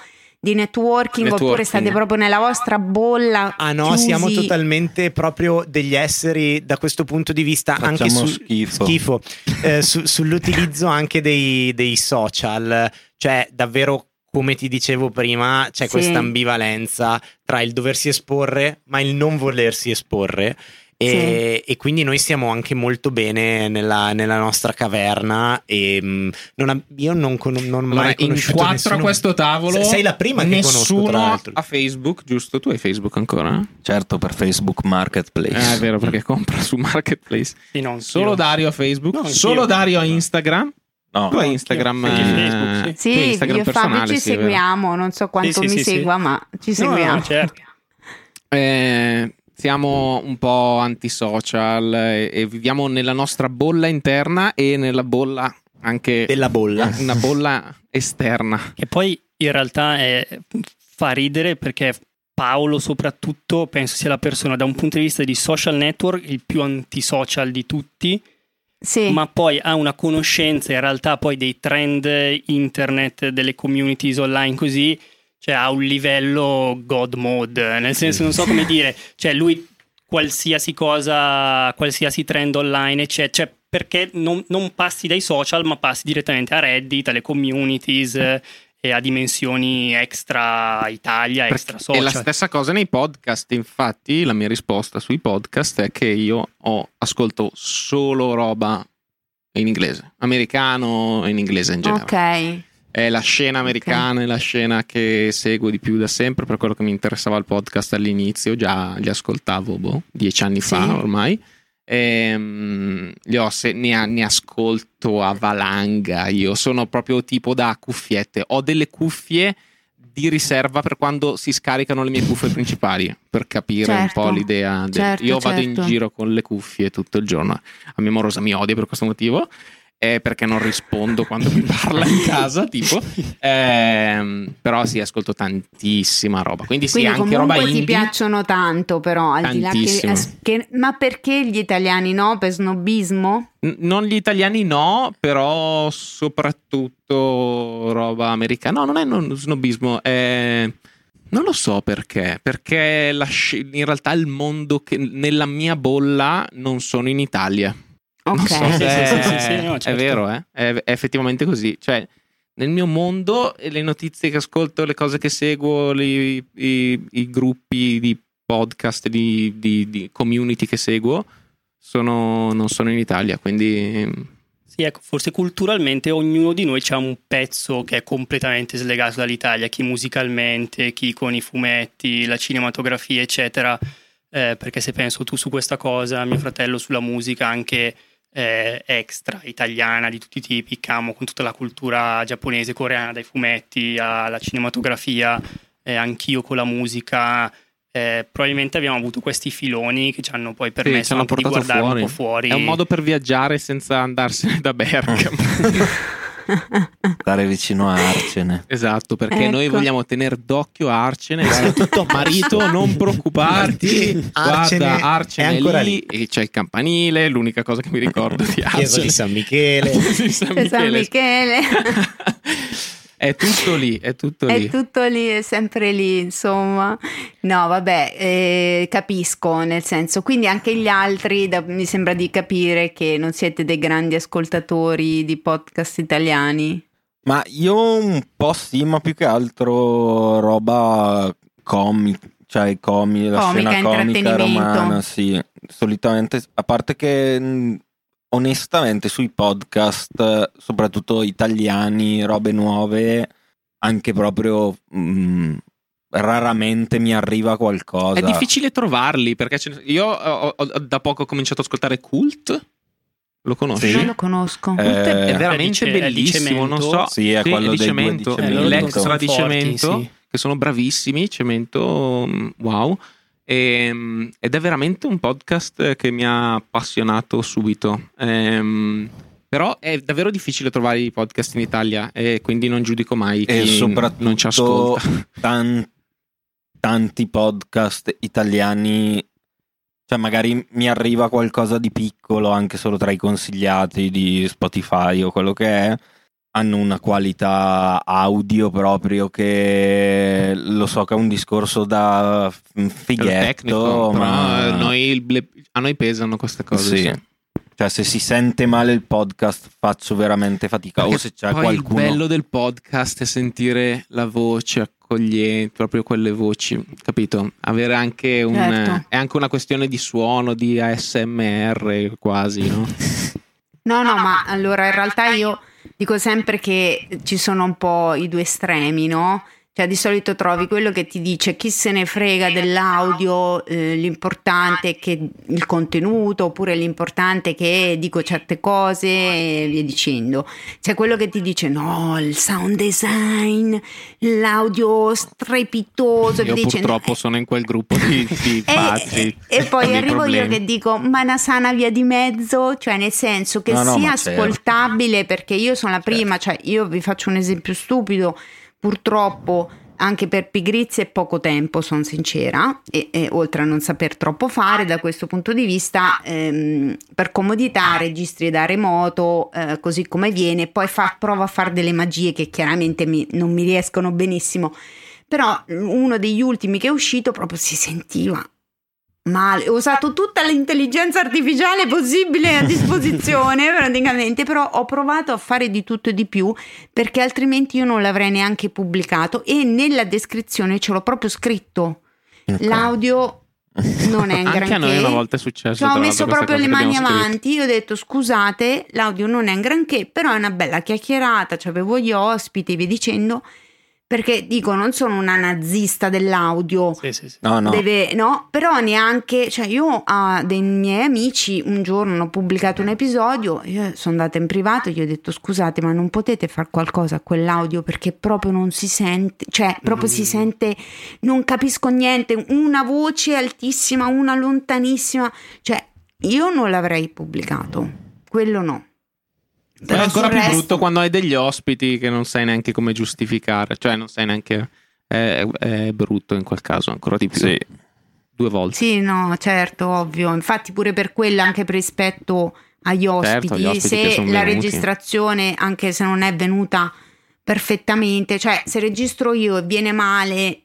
[0.46, 1.66] di networking, oppure Networking.
[1.66, 3.54] state proprio nella vostra bolla.
[3.56, 4.04] Ah no, chiusi.
[4.04, 9.20] siamo totalmente proprio degli esseri da questo punto di vista anche Facciamo su, schifo.
[9.62, 15.90] eh, su- sull'utilizzo anche dei, dei social, cioè davvero come ti dicevo prima c'è Sì.
[15.90, 20.54] questa ambivalenza tra il doversi esporre ma il non volersi esporre
[20.98, 26.68] e, e quindi noi stiamo anche molto bene nella, nella nostra caverna e mh, non
[26.70, 29.76] ha- io non, con- non Allora, mai in quattro nessuno- a questo tavolo.
[29.76, 32.60] Se- sei la prima che conosco tra l'altro a Facebook, giusto?
[32.60, 33.60] Tu hai Facebook ancora?
[33.82, 35.72] Certo, per Facebook Marketplace.
[35.72, 37.54] Eh, è vero, perché compra su Marketplace.
[37.72, 38.34] Sì, no, Solo.
[38.34, 40.72] Dario a Facebook, No, solo Dario a Instagram.
[41.12, 41.52] No, Tu hai.
[41.52, 43.10] Instagram, eh, Facebook, sì.
[43.12, 45.82] Sì, Instagram io e Fabio ci sì, seguiamo, non so quanto sì, mi sì, sì.
[45.84, 47.14] segua, ma ci No, seguiamo.
[47.14, 47.62] no, certo.
[48.48, 55.52] Eh, siamo un po' antisocial e, e viviamo nella nostra bolla interna e nella bolla
[55.80, 58.72] anche della bolla una bolla esterna.
[58.74, 60.26] Che poi in realtà è-
[60.96, 61.94] fa ridere perché
[62.34, 66.42] Paolo soprattutto penso sia la persona da un punto di vista di social network il
[66.44, 68.22] più antisocial di tutti,
[68.78, 69.10] Sì.
[69.10, 72.04] ma poi ha una conoscenza in realtà poi dei trend
[72.46, 74.98] internet, delle communities online così,
[75.38, 79.66] cioè ha un livello god mode, nel senso non so come dire, cioè lui
[80.06, 86.02] qualsiasi cosa, qualsiasi trend online, eccetera, cioè perché non, non passi dai social ma passi
[86.04, 88.42] direttamente a Reddit, alle communities eh,
[88.80, 92.22] e a dimensioni extra Italia, extra Perché- e la social.
[92.22, 97.50] stessa cosa nei podcast, infatti la mia risposta sui podcast è che io ho, ascolto
[97.54, 98.86] solo roba
[99.58, 102.04] in inglese, americano e in inglese in generale.
[102.56, 102.62] Ok.
[102.96, 106.72] È la scena americana, è la scena che seguo di più da sempre, per quello
[106.72, 110.88] che mi interessava il podcast all'inizio, già li ascoltavo boh, dieci anni fa Sì.
[110.88, 111.42] ormai.
[111.84, 116.28] Ehm, li ho se- ne, ne ascolto a valanga.
[116.28, 118.42] Io sono proprio tipo da cuffiette.
[118.46, 119.54] Ho delle cuffie
[119.94, 124.32] di riserva per quando si scaricano le mie cuffie principali per capire Certo, un po'
[124.32, 124.84] l'idea.
[124.84, 125.90] del- certo, Io vado in certo.
[125.90, 127.52] giro con le cuffie tutto il giorno.
[127.52, 129.46] A mia morosa mi odia per questo motivo.
[129.98, 133.00] È perché non rispondo quando mi parla in casa, tipo.
[133.40, 136.64] Ehm, però sì, ascolto tantissima roba.
[136.66, 137.96] Quindi sì, Quindi anche roba comunque ti indie.
[137.96, 140.14] piacciono tanto però, al di là che, Tantissimo.
[140.42, 142.36] che- Ma perché gli italiani no?
[142.38, 143.52] Per snobismo?
[143.60, 148.80] N- non gli italiani no, però soprattutto roba americana.
[148.80, 150.70] No, non è non snobismo, è...
[151.28, 156.46] Non lo so perché, perché la sci- in realtà il mondo che nella mia bolla
[156.52, 157.74] non sono in Italia.
[158.28, 158.48] Ok.
[158.48, 160.00] So se sì, è, sì, sì, sì, no, è certo.
[160.02, 160.44] vero, eh?
[160.52, 161.76] è, è effettivamente così.
[161.80, 162.06] Cioè,
[162.54, 167.30] nel mio mondo, e le notizie che ascolto, le cose che seguo, li- i, i
[167.30, 171.24] gruppi di podcast, di, di- di community che seguo,
[171.78, 173.38] sono- non sono in Italia.
[173.38, 174.10] Quindi
[174.64, 179.68] Sì, ecco, forse culturalmente ognuno di noi ha un pezzo che è completamente slegato dall'Italia,
[179.68, 183.78] chi musicalmente, chi con i fumetti, la cinematografia, eccetera.
[184.28, 187.94] Eh, perché se penso tu su questa cosa, mio fratello sulla musica anche
[188.36, 193.22] eh, extra italiana di tutti i tipi, Camo con tutta la cultura giapponese, coreana, dai
[193.22, 195.40] fumetti alla cinematografia,
[195.82, 197.50] eh, anch'io con la musica.
[197.90, 201.42] eh, probabilmente abbiamo avuto questi filoni che ci hanno poi sì, permesso ci hanno di
[201.42, 202.00] guardare fuori.
[202.02, 202.48] un po' fuori.
[202.50, 205.16] È un modo per viaggiare senza andarsene da Bergamo.
[207.18, 208.64] Stare vicino a Arcene.
[208.66, 209.76] esatto, perché noi Ecco.
[209.76, 211.44] vogliamo tenere d'occhio Arcene.
[211.44, 214.30] Guarda, marito, non preoccuparti.
[214.32, 217.28] Arcene Guarda, Arcene è ancora lì e c'è il campanile.
[217.28, 219.02] L'unica cosa che mi ricordo di Chiesa Arcene.
[219.02, 219.90] di San Michele.
[219.90, 221.60] Di San C'è San Michele.
[223.18, 224.68] È tutto lì, è tutto È lì.
[224.68, 226.96] tutto lì, è sempre lì, insomma.
[227.40, 232.92] No, vabbè, eh, capisco, nel senso, quindi anche gli altri, da- mi sembra di capire
[232.92, 236.84] che non siete dei grandi ascoltatori di podcast italiani.
[237.22, 243.70] Ma io un po' sì, ma più che altro roba comic, cioè comi, la Comica,
[243.70, 244.72] scena comica intrattenimento.
[244.72, 245.40] romana, sì.
[245.68, 247.76] Solitamente, a parte che mh,
[248.30, 253.28] onestamente sui podcast, soprattutto italiani, robe nuove,
[253.78, 255.56] anche proprio mh,
[256.10, 258.18] raramente mi arriva qualcosa.
[258.18, 262.00] È difficile trovarli perché ce ne- io ho- ho- da poco ho cominciato ad ascoltare
[262.00, 262.66] Cult.
[263.42, 263.90] Lo conosci?
[263.90, 263.96] Sì.
[263.96, 264.72] Non lo conosco.
[264.72, 266.66] Eh, Cult è È veramente è di bellissimo.
[266.66, 267.06] Non so?
[267.08, 268.36] Sì, è quello di dei due di Cemento.
[268.38, 270.10] Eh, l'extra di forti, Cemento, sì.
[270.30, 271.30] che sono bravissimi.
[271.30, 272.98] Cemento, mm, wow.
[273.48, 278.10] Ehm, ed è veramente un podcast che mi ha appassionato subito.
[278.18, 279.08] Ehm,
[279.48, 283.62] però è davvero difficile trovare i podcast in Italia e quindi non giudico mai e
[283.62, 285.28] chi soprattutto non ci ascolta.
[285.40, 285.88] tan-
[286.80, 289.24] tanti podcast italiani
[290.04, 295.32] cioè magari mi arriva qualcosa di piccolo anche solo tra i consigliati di Spotify o
[295.32, 295.96] quello che è
[296.56, 303.78] hanno una qualità audio proprio che lo so che è un discorso da fighetto tecnico,
[303.82, 306.96] però ma noi- le- a noi pesano queste cose.
[306.96, 307.02] Sì.
[307.02, 307.12] sì.
[307.74, 311.62] cioè se si sente male il podcast faccio veramente fatica o Perché se c'è poi
[311.62, 317.52] qualcuno il bello del podcast è sentire la voce accogliente, proprio quelle voci, capito?
[317.60, 319.04] Avere anche un Certo.
[319.10, 322.86] è anche una questione di suono, di ASMR quasi, no?
[323.82, 325.60] No, no, ma allora in realtà io
[325.96, 329.42] dico sempre che ci sono un po' i due estremi, no?
[329.78, 334.88] Cioè di solito trovi quello che ti dice chi se ne frega dell'audio, eh, l'importante
[334.88, 340.48] è che il contenuto, oppure l'importante è che dico certe cose e via dicendo.
[340.80, 343.76] C'è quello che ti dice no, il sound design,
[344.20, 346.86] l'audio strepitoso, Io dicendo.
[346.86, 349.36] purtroppo sono in quel gruppo di, di E, pazzi.
[349.46, 350.48] e poi di arrivo io problemi.
[350.48, 354.16] che dico, ma una sana via di mezzo, cioè nel senso che No, no, sia
[354.16, 354.40] certo.
[354.40, 358.38] ascoltabile, perché io sono la prima, cioè io vi faccio un esempio stupido,
[358.86, 364.16] purtroppo anche per pigrizia e poco tempo, sono sincera, e, e oltre a non saper
[364.16, 370.06] troppo fare da questo punto di vista, ehm, per comodità registri da remoto eh, così
[370.06, 374.12] come viene, poi fa, provo a fare delle magie che chiaramente mi- non mi riescono
[374.12, 374.72] benissimo.
[375.26, 378.40] Però uno degli ultimi che è uscito proprio si sentiva
[379.26, 379.68] male.
[379.68, 385.84] Ho usato tutta l'intelligenza artificiale possibile a disposizione praticamente, però ho provato a fare di
[385.84, 386.52] tutto e di più
[386.92, 392.00] perché altrimenti io non l'avrei neanche pubblicato e nella descrizione ce l'ho proprio scritto.
[392.46, 392.64] Ok.
[392.64, 393.40] L'audio
[394.08, 394.98] non è in Anche a noi granché.
[394.98, 395.74] una volta è successo.
[395.74, 397.50] Ci ho messo proprio le mani avanti.
[397.52, 401.56] Io ho detto: scusate, l'audio non è un granché, però è una bella chiacchierata.
[401.56, 403.42] Cioè, avevo gli ospiti e via dicendo.
[404.08, 406.94] Perché dico, non sono una nazista dell'audio.
[406.94, 407.38] Sì, sì, sì.
[407.40, 407.70] No, no.
[407.70, 412.88] Deve, no, però neanche, cioè io a dei miei amici un giorno hanno pubblicato un
[412.88, 416.68] episodio, io sono andata in privato e gli ho detto scusate ma non potete fare
[416.70, 420.76] qualcosa a quell'audio perché proprio non si sente, cioè proprio si sente,
[421.20, 425.32] non capisco niente, una voce altissima, una lontanissima,
[425.62, 425.84] cioè
[426.20, 427.90] io non l'avrei pubblicato,
[428.28, 428.85] quello no.
[429.78, 432.72] È Però ancora sul più resto- brutto quando hai degli ospiti che non sai neanche
[432.72, 434.68] come giustificare, cioè non sai neanche.
[435.06, 437.38] È, è brutto in quel caso, ancora di più.
[437.38, 437.58] Sì.
[438.34, 438.74] Due volte.
[438.76, 440.34] Sì, no, certo, ovvio.
[440.34, 444.44] Infatti pure per quello, anche per rispetto agli ospiti, Certo, ospiti se la venuti.
[444.54, 446.92] registrazione, anche se non è venuta
[447.42, 450.62] perfettamente, cioè se registro io e viene male,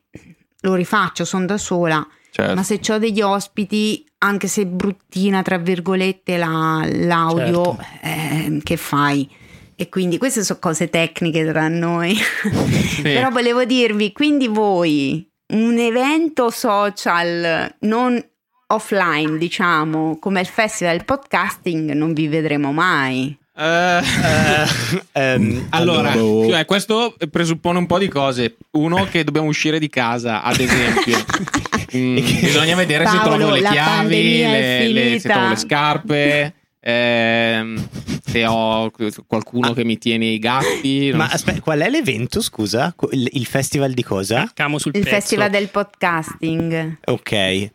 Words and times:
lo 0.62 0.74
rifaccio, 0.74 1.24
sono 1.26 1.46
da 1.46 1.58
sola. 1.58 2.06
Certo. 2.32 2.56
Ma 2.56 2.64
se 2.64 2.80
ho 2.90 2.98
degli 2.98 3.22
ospiti, 3.22 4.04
anche 4.24 4.48
se 4.48 4.66
bruttina, 4.66 5.42
tra 5.42 5.58
virgolette, 5.58 6.38
la- 6.38 6.86
l'audio, 6.88 7.78
Certo. 7.80 7.86
eh, 8.04 8.60
che 8.64 8.78
fai? 8.78 9.28
E 9.76 9.90
quindi 9.90 10.18
queste 10.20 10.44
sono 10.44 10.60
cose 10.60 10.90
tecniche 10.90 11.44
tra 11.46 11.68
noi. 11.68 12.16
Però 13.02 13.30
volevo 13.30 13.66
dirvi, 13.66 14.12
quindi 14.12 14.48
voi, 14.48 15.28
un 15.54 15.78
evento 15.80 16.50
social 16.52 17.74
non 17.80 18.24
offline, 18.68 19.38
diciamo, 19.40 20.18
come 20.20 20.40
il 20.42 20.46
festival 20.46 20.98
del 20.98 21.06
podcasting, 21.06 21.92
non 21.94 22.14
vi 22.14 22.28
vedremo 22.28 22.72
mai. 22.72 23.36
Eh, 23.58 24.00
Ehm, 25.14 25.68
allora, 25.72 26.12
Allora. 26.12 26.48
cioè, 26.50 26.66
questo 26.66 27.16
presuppone 27.30 27.78
un 27.80 27.86
po' 27.88 27.98
di 27.98 28.08
cose. 28.08 28.58
Uno, 28.72 29.06
che 29.10 29.24
dobbiamo 29.24 29.48
uscire 29.48 29.78
di 29.80 29.90
casa, 29.90 30.42
ad 30.44 30.60
esempio. 30.60 31.18
Mm, 31.96 32.16
bisogna 32.16 32.76
vedere 32.76 33.06
se 33.06 33.18
Paolo, 33.18 33.36
trovo 33.38 33.54
le 33.56 33.62
chiavi, 33.62 34.38
le- 34.38 34.88
le- 34.88 35.20
se 35.20 35.30
trovo 35.30 35.50
le 35.50 35.56
scarpe. 35.58 36.54
ehm, 36.80 37.88
se 38.26 38.46
ho 38.46 38.92
qualcuno 39.28 39.74
che 39.74 39.84
mi 39.84 39.98
tiene 39.98 40.26
i 40.28 40.40
gatti. 40.40 41.12
Ma 41.14 41.28
so. 41.28 41.36
aspetta, 41.36 41.60
qual 41.62 41.80
è 41.82 41.90
l'evento, 41.90 42.42
scusa? 42.42 42.96
Il, 43.12 43.28
il 43.34 43.46
festival 43.46 43.92
di 43.94 44.04
cosa? 44.04 44.50
Camo 44.54 44.78
sul 44.80 44.92
Il 44.96 45.02
pezzo. 45.04 45.16
festival 45.16 45.50
del 45.50 45.68
podcasting. 45.70 46.98
Ok. 47.06 47.70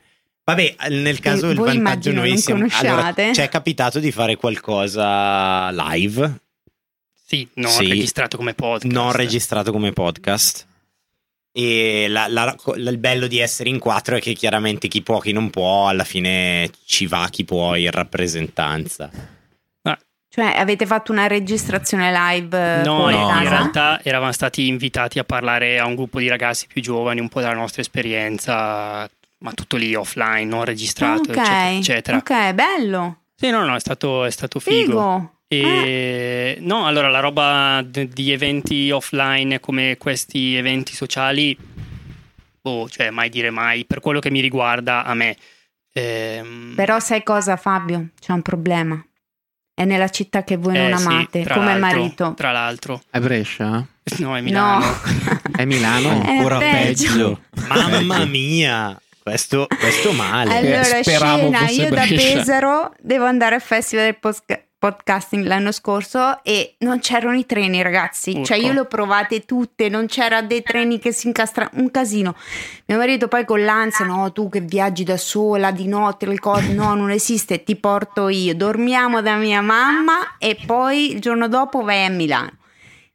Vabbè, 0.45 0.77
nel 0.91 1.19
caso 1.19 1.47
Che 1.49 1.53
il 1.53 1.59
vantaggio 1.59 2.12
noi 2.12 2.39
siamo... 2.39 2.67
Allora, 2.71 3.12
ci 3.14 3.41
è 3.41 3.49
capitato 3.49 3.99
di 3.99 4.12
fare 4.12 4.37
qualcosa 4.37 5.71
live, 5.73 6.41
Sì, 7.27 7.47
non 7.55 7.71
Sì. 7.71 7.89
registrato 7.89 8.37
come 8.37 8.55
podcast. 8.55 8.93
non 8.95 9.11
registrato 9.12 9.73
come 9.73 9.93
podcast. 9.93 10.67
E 11.59 12.07
la- 12.09 12.27
la- 12.29 12.45
la- 12.75 12.91
il 12.91 12.99
bello 12.99 13.27
di 13.27 13.39
essere 13.39 13.71
in 13.71 13.79
quattro 13.79 14.17
è 14.17 14.21
che 14.21 14.35
chiaramente 14.35 14.89
chi 14.89 15.01
può, 15.03 15.21
chi 15.21 15.33
non 15.33 15.49
può, 15.49 15.89
alla 15.89 16.05
fine 16.05 16.69
ci 16.85 17.07
va 17.07 17.29
chi 17.31 17.45
può 17.45 17.75
in 17.77 17.91
rappresentanza. 17.91 19.11
Cioè, 20.29 20.53
avete 20.55 20.85
fatto 20.85 21.13
una 21.13 21.27
registrazione 21.29 22.13
live 22.13 22.81
eh, 22.81 22.83
No, 22.85 23.09
in 23.09 23.19
no, 23.19 23.27
casa? 23.29 23.43
no. 23.43 23.49
realtà 23.49 24.01
eravamo 24.03 24.33
stati 24.33 24.67
invitati 24.69 25.19
a 25.19 25.25
parlare 25.25 25.79
a 25.79 25.87
un 25.87 25.95
gruppo 25.95 26.19
di 26.19 26.29
ragazzi 26.29 26.67
più 26.67 26.83
giovani, 26.83 27.21
un 27.21 27.31
po' 27.31 27.41
della 27.41 27.55
nostra 27.55 27.81
esperienza, 27.81 29.09
ma 29.39 29.53
tutto 29.55 29.77
lì 29.79 29.95
offline, 29.95 30.45
non 30.45 30.65
registrato, 30.67 31.31
ok, 31.31 31.37
eccetera, 31.39 31.71
eccetera. 31.71 32.17
ok, 32.19 32.53
bello. 32.53 33.21
Sì, 33.35 33.49
no, 33.49 33.65
no, 33.65 33.75
è 33.77 33.81
stato, 33.81 34.25
è 34.27 34.31
stato 34.31 34.61
figo. 34.61 34.83
Figo. 34.83 35.36
E 35.49 36.59
no, 36.61 36.87
allora 36.87 37.09
la 37.09 37.21
roba 37.21 37.81
d- 37.85 38.09
di 38.09 38.33
eventi 38.33 38.91
offline 38.91 39.61
come 39.61 39.97
questi 39.97 40.57
eventi 40.57 40.93
sociali, 40.95 41.57
boh, 42.61 42.89
cioè 42.89 43.11
mai 43.11 43.29
dire 43.29 43.51
mai, 43.51 43.85
per 43.85 44.01
quello 44.01 44.19
che 44.19 44.31
mi 44.31 44.41
riguarda 44.41 45.05
a 45.05 45.15
me. 45.15 45.37
Ehm, 45.93 46.73
Però 46.75 46.99
sai 46.99 47.23
cosa 47.23 47.57
Fabio? 47.57 48.09
C'è 48.21 48.33
un 48.33 48.43
problema. 48.43 49.01
È 49.73 49.85
nella 49.85 50.09
città 50.09 50.43
che 50.43 50.57
voi 50.57 50.75
eh, 50.77 50.89
non 50.89 50.99
sì, 50.99 51.07
amate, 51.07 51.43
tra 51.43 51.55
come 51.55 51.79
l'altro, 51.79 51.99
marito. 52.01 52.35
Tra 52.35 52.51
l'altro, 52.51 53.03
È 53.11 53.19
Brescia? 53.21 53.87
no, 54.19 54.37
è 54.37 54.41
Milano. 54.41 54.85
No. 54.85 55.01
È 55.55 55.65
Milano? 55.65 56.23
È 56.25 56.31
Ancora 56.31 56.59
peggio. 56.59 57.13
peggio. 57.13 57.41
Mamma 57.69 58.25
mia, 58.25 58.99
questo, 59.23 59.67
questo 59.79 60.13
male. 60.13 60.57
Allora, 60.57 60.83
speravo 60.83 61.53
scena, 61.53 61.69
io 61.69 61.89
da 61.91 62.07
Brescia. 62.07 62.39
Pesaro 62.39 62.95
devo 63.01 63.27
andare 63.27 63.55
al 63.57 63.61
festival 63.63 64.07
del 64.07 64.17
posca- 64.19 64.63
podcasting 64.79 65.45
l'anno 65.45 65.72
scorso 65.72 66.43
e 66.43 66.77
non 66.81 66.99
c'erano 67.01 67.37
i 67.37 67.47
treni, 67.47 67.83
ragazzi. 67.83 68.31
Urco. 68.31 68.45
Cioè, 68.45 68.59
io 68.59 68.72
le 68.72 68.81
ho 68.81 68.85
provate 68.85 69.45
tutte, 69.45 69.89
non 69.89 70.07
c'era 70.07 70.43
dei 70.43 70.62
treni 70.62 70.99
che 70.99 71.12
si 71.12 71.29
incastravano, 71.29 71.81
un 71.81 71.91
casino. 71.91 72.35
Mio 72.87 72.99
marito 72.99 73.29
poi 73.29 73.45
con 73.45 73.64
l'ansia, 73.64 74.05
no, 74.05 74.33
tu 74.33 74.49
che 74.49 74.61
viaggi 74.61 75.05
da 75.05 75.16
sola 75.16 75.70
di 75.70 75.87
notte, 75.87 76.27
le 76.27 76.39
cose, 76.39 76.72
no, 76.72 76.95
non 76.95 77.11
esiste, 77.11 77.62
ti 77.62 77.77
porto 77.77 78.29
io. 78.29 78.55
Dormiamo 78.55 79.22
da 79.22 79.37
mia 79.37 79.61
mamma 79.61 80.37
e 80.39 80.59
poi 80.66 81.12
il 81.12 81.20
giorno 81.20 81.49
dopo 81.49 81.83
vai 81.83 82.05
a 82.05 82.11
Milano. 82.11 82.59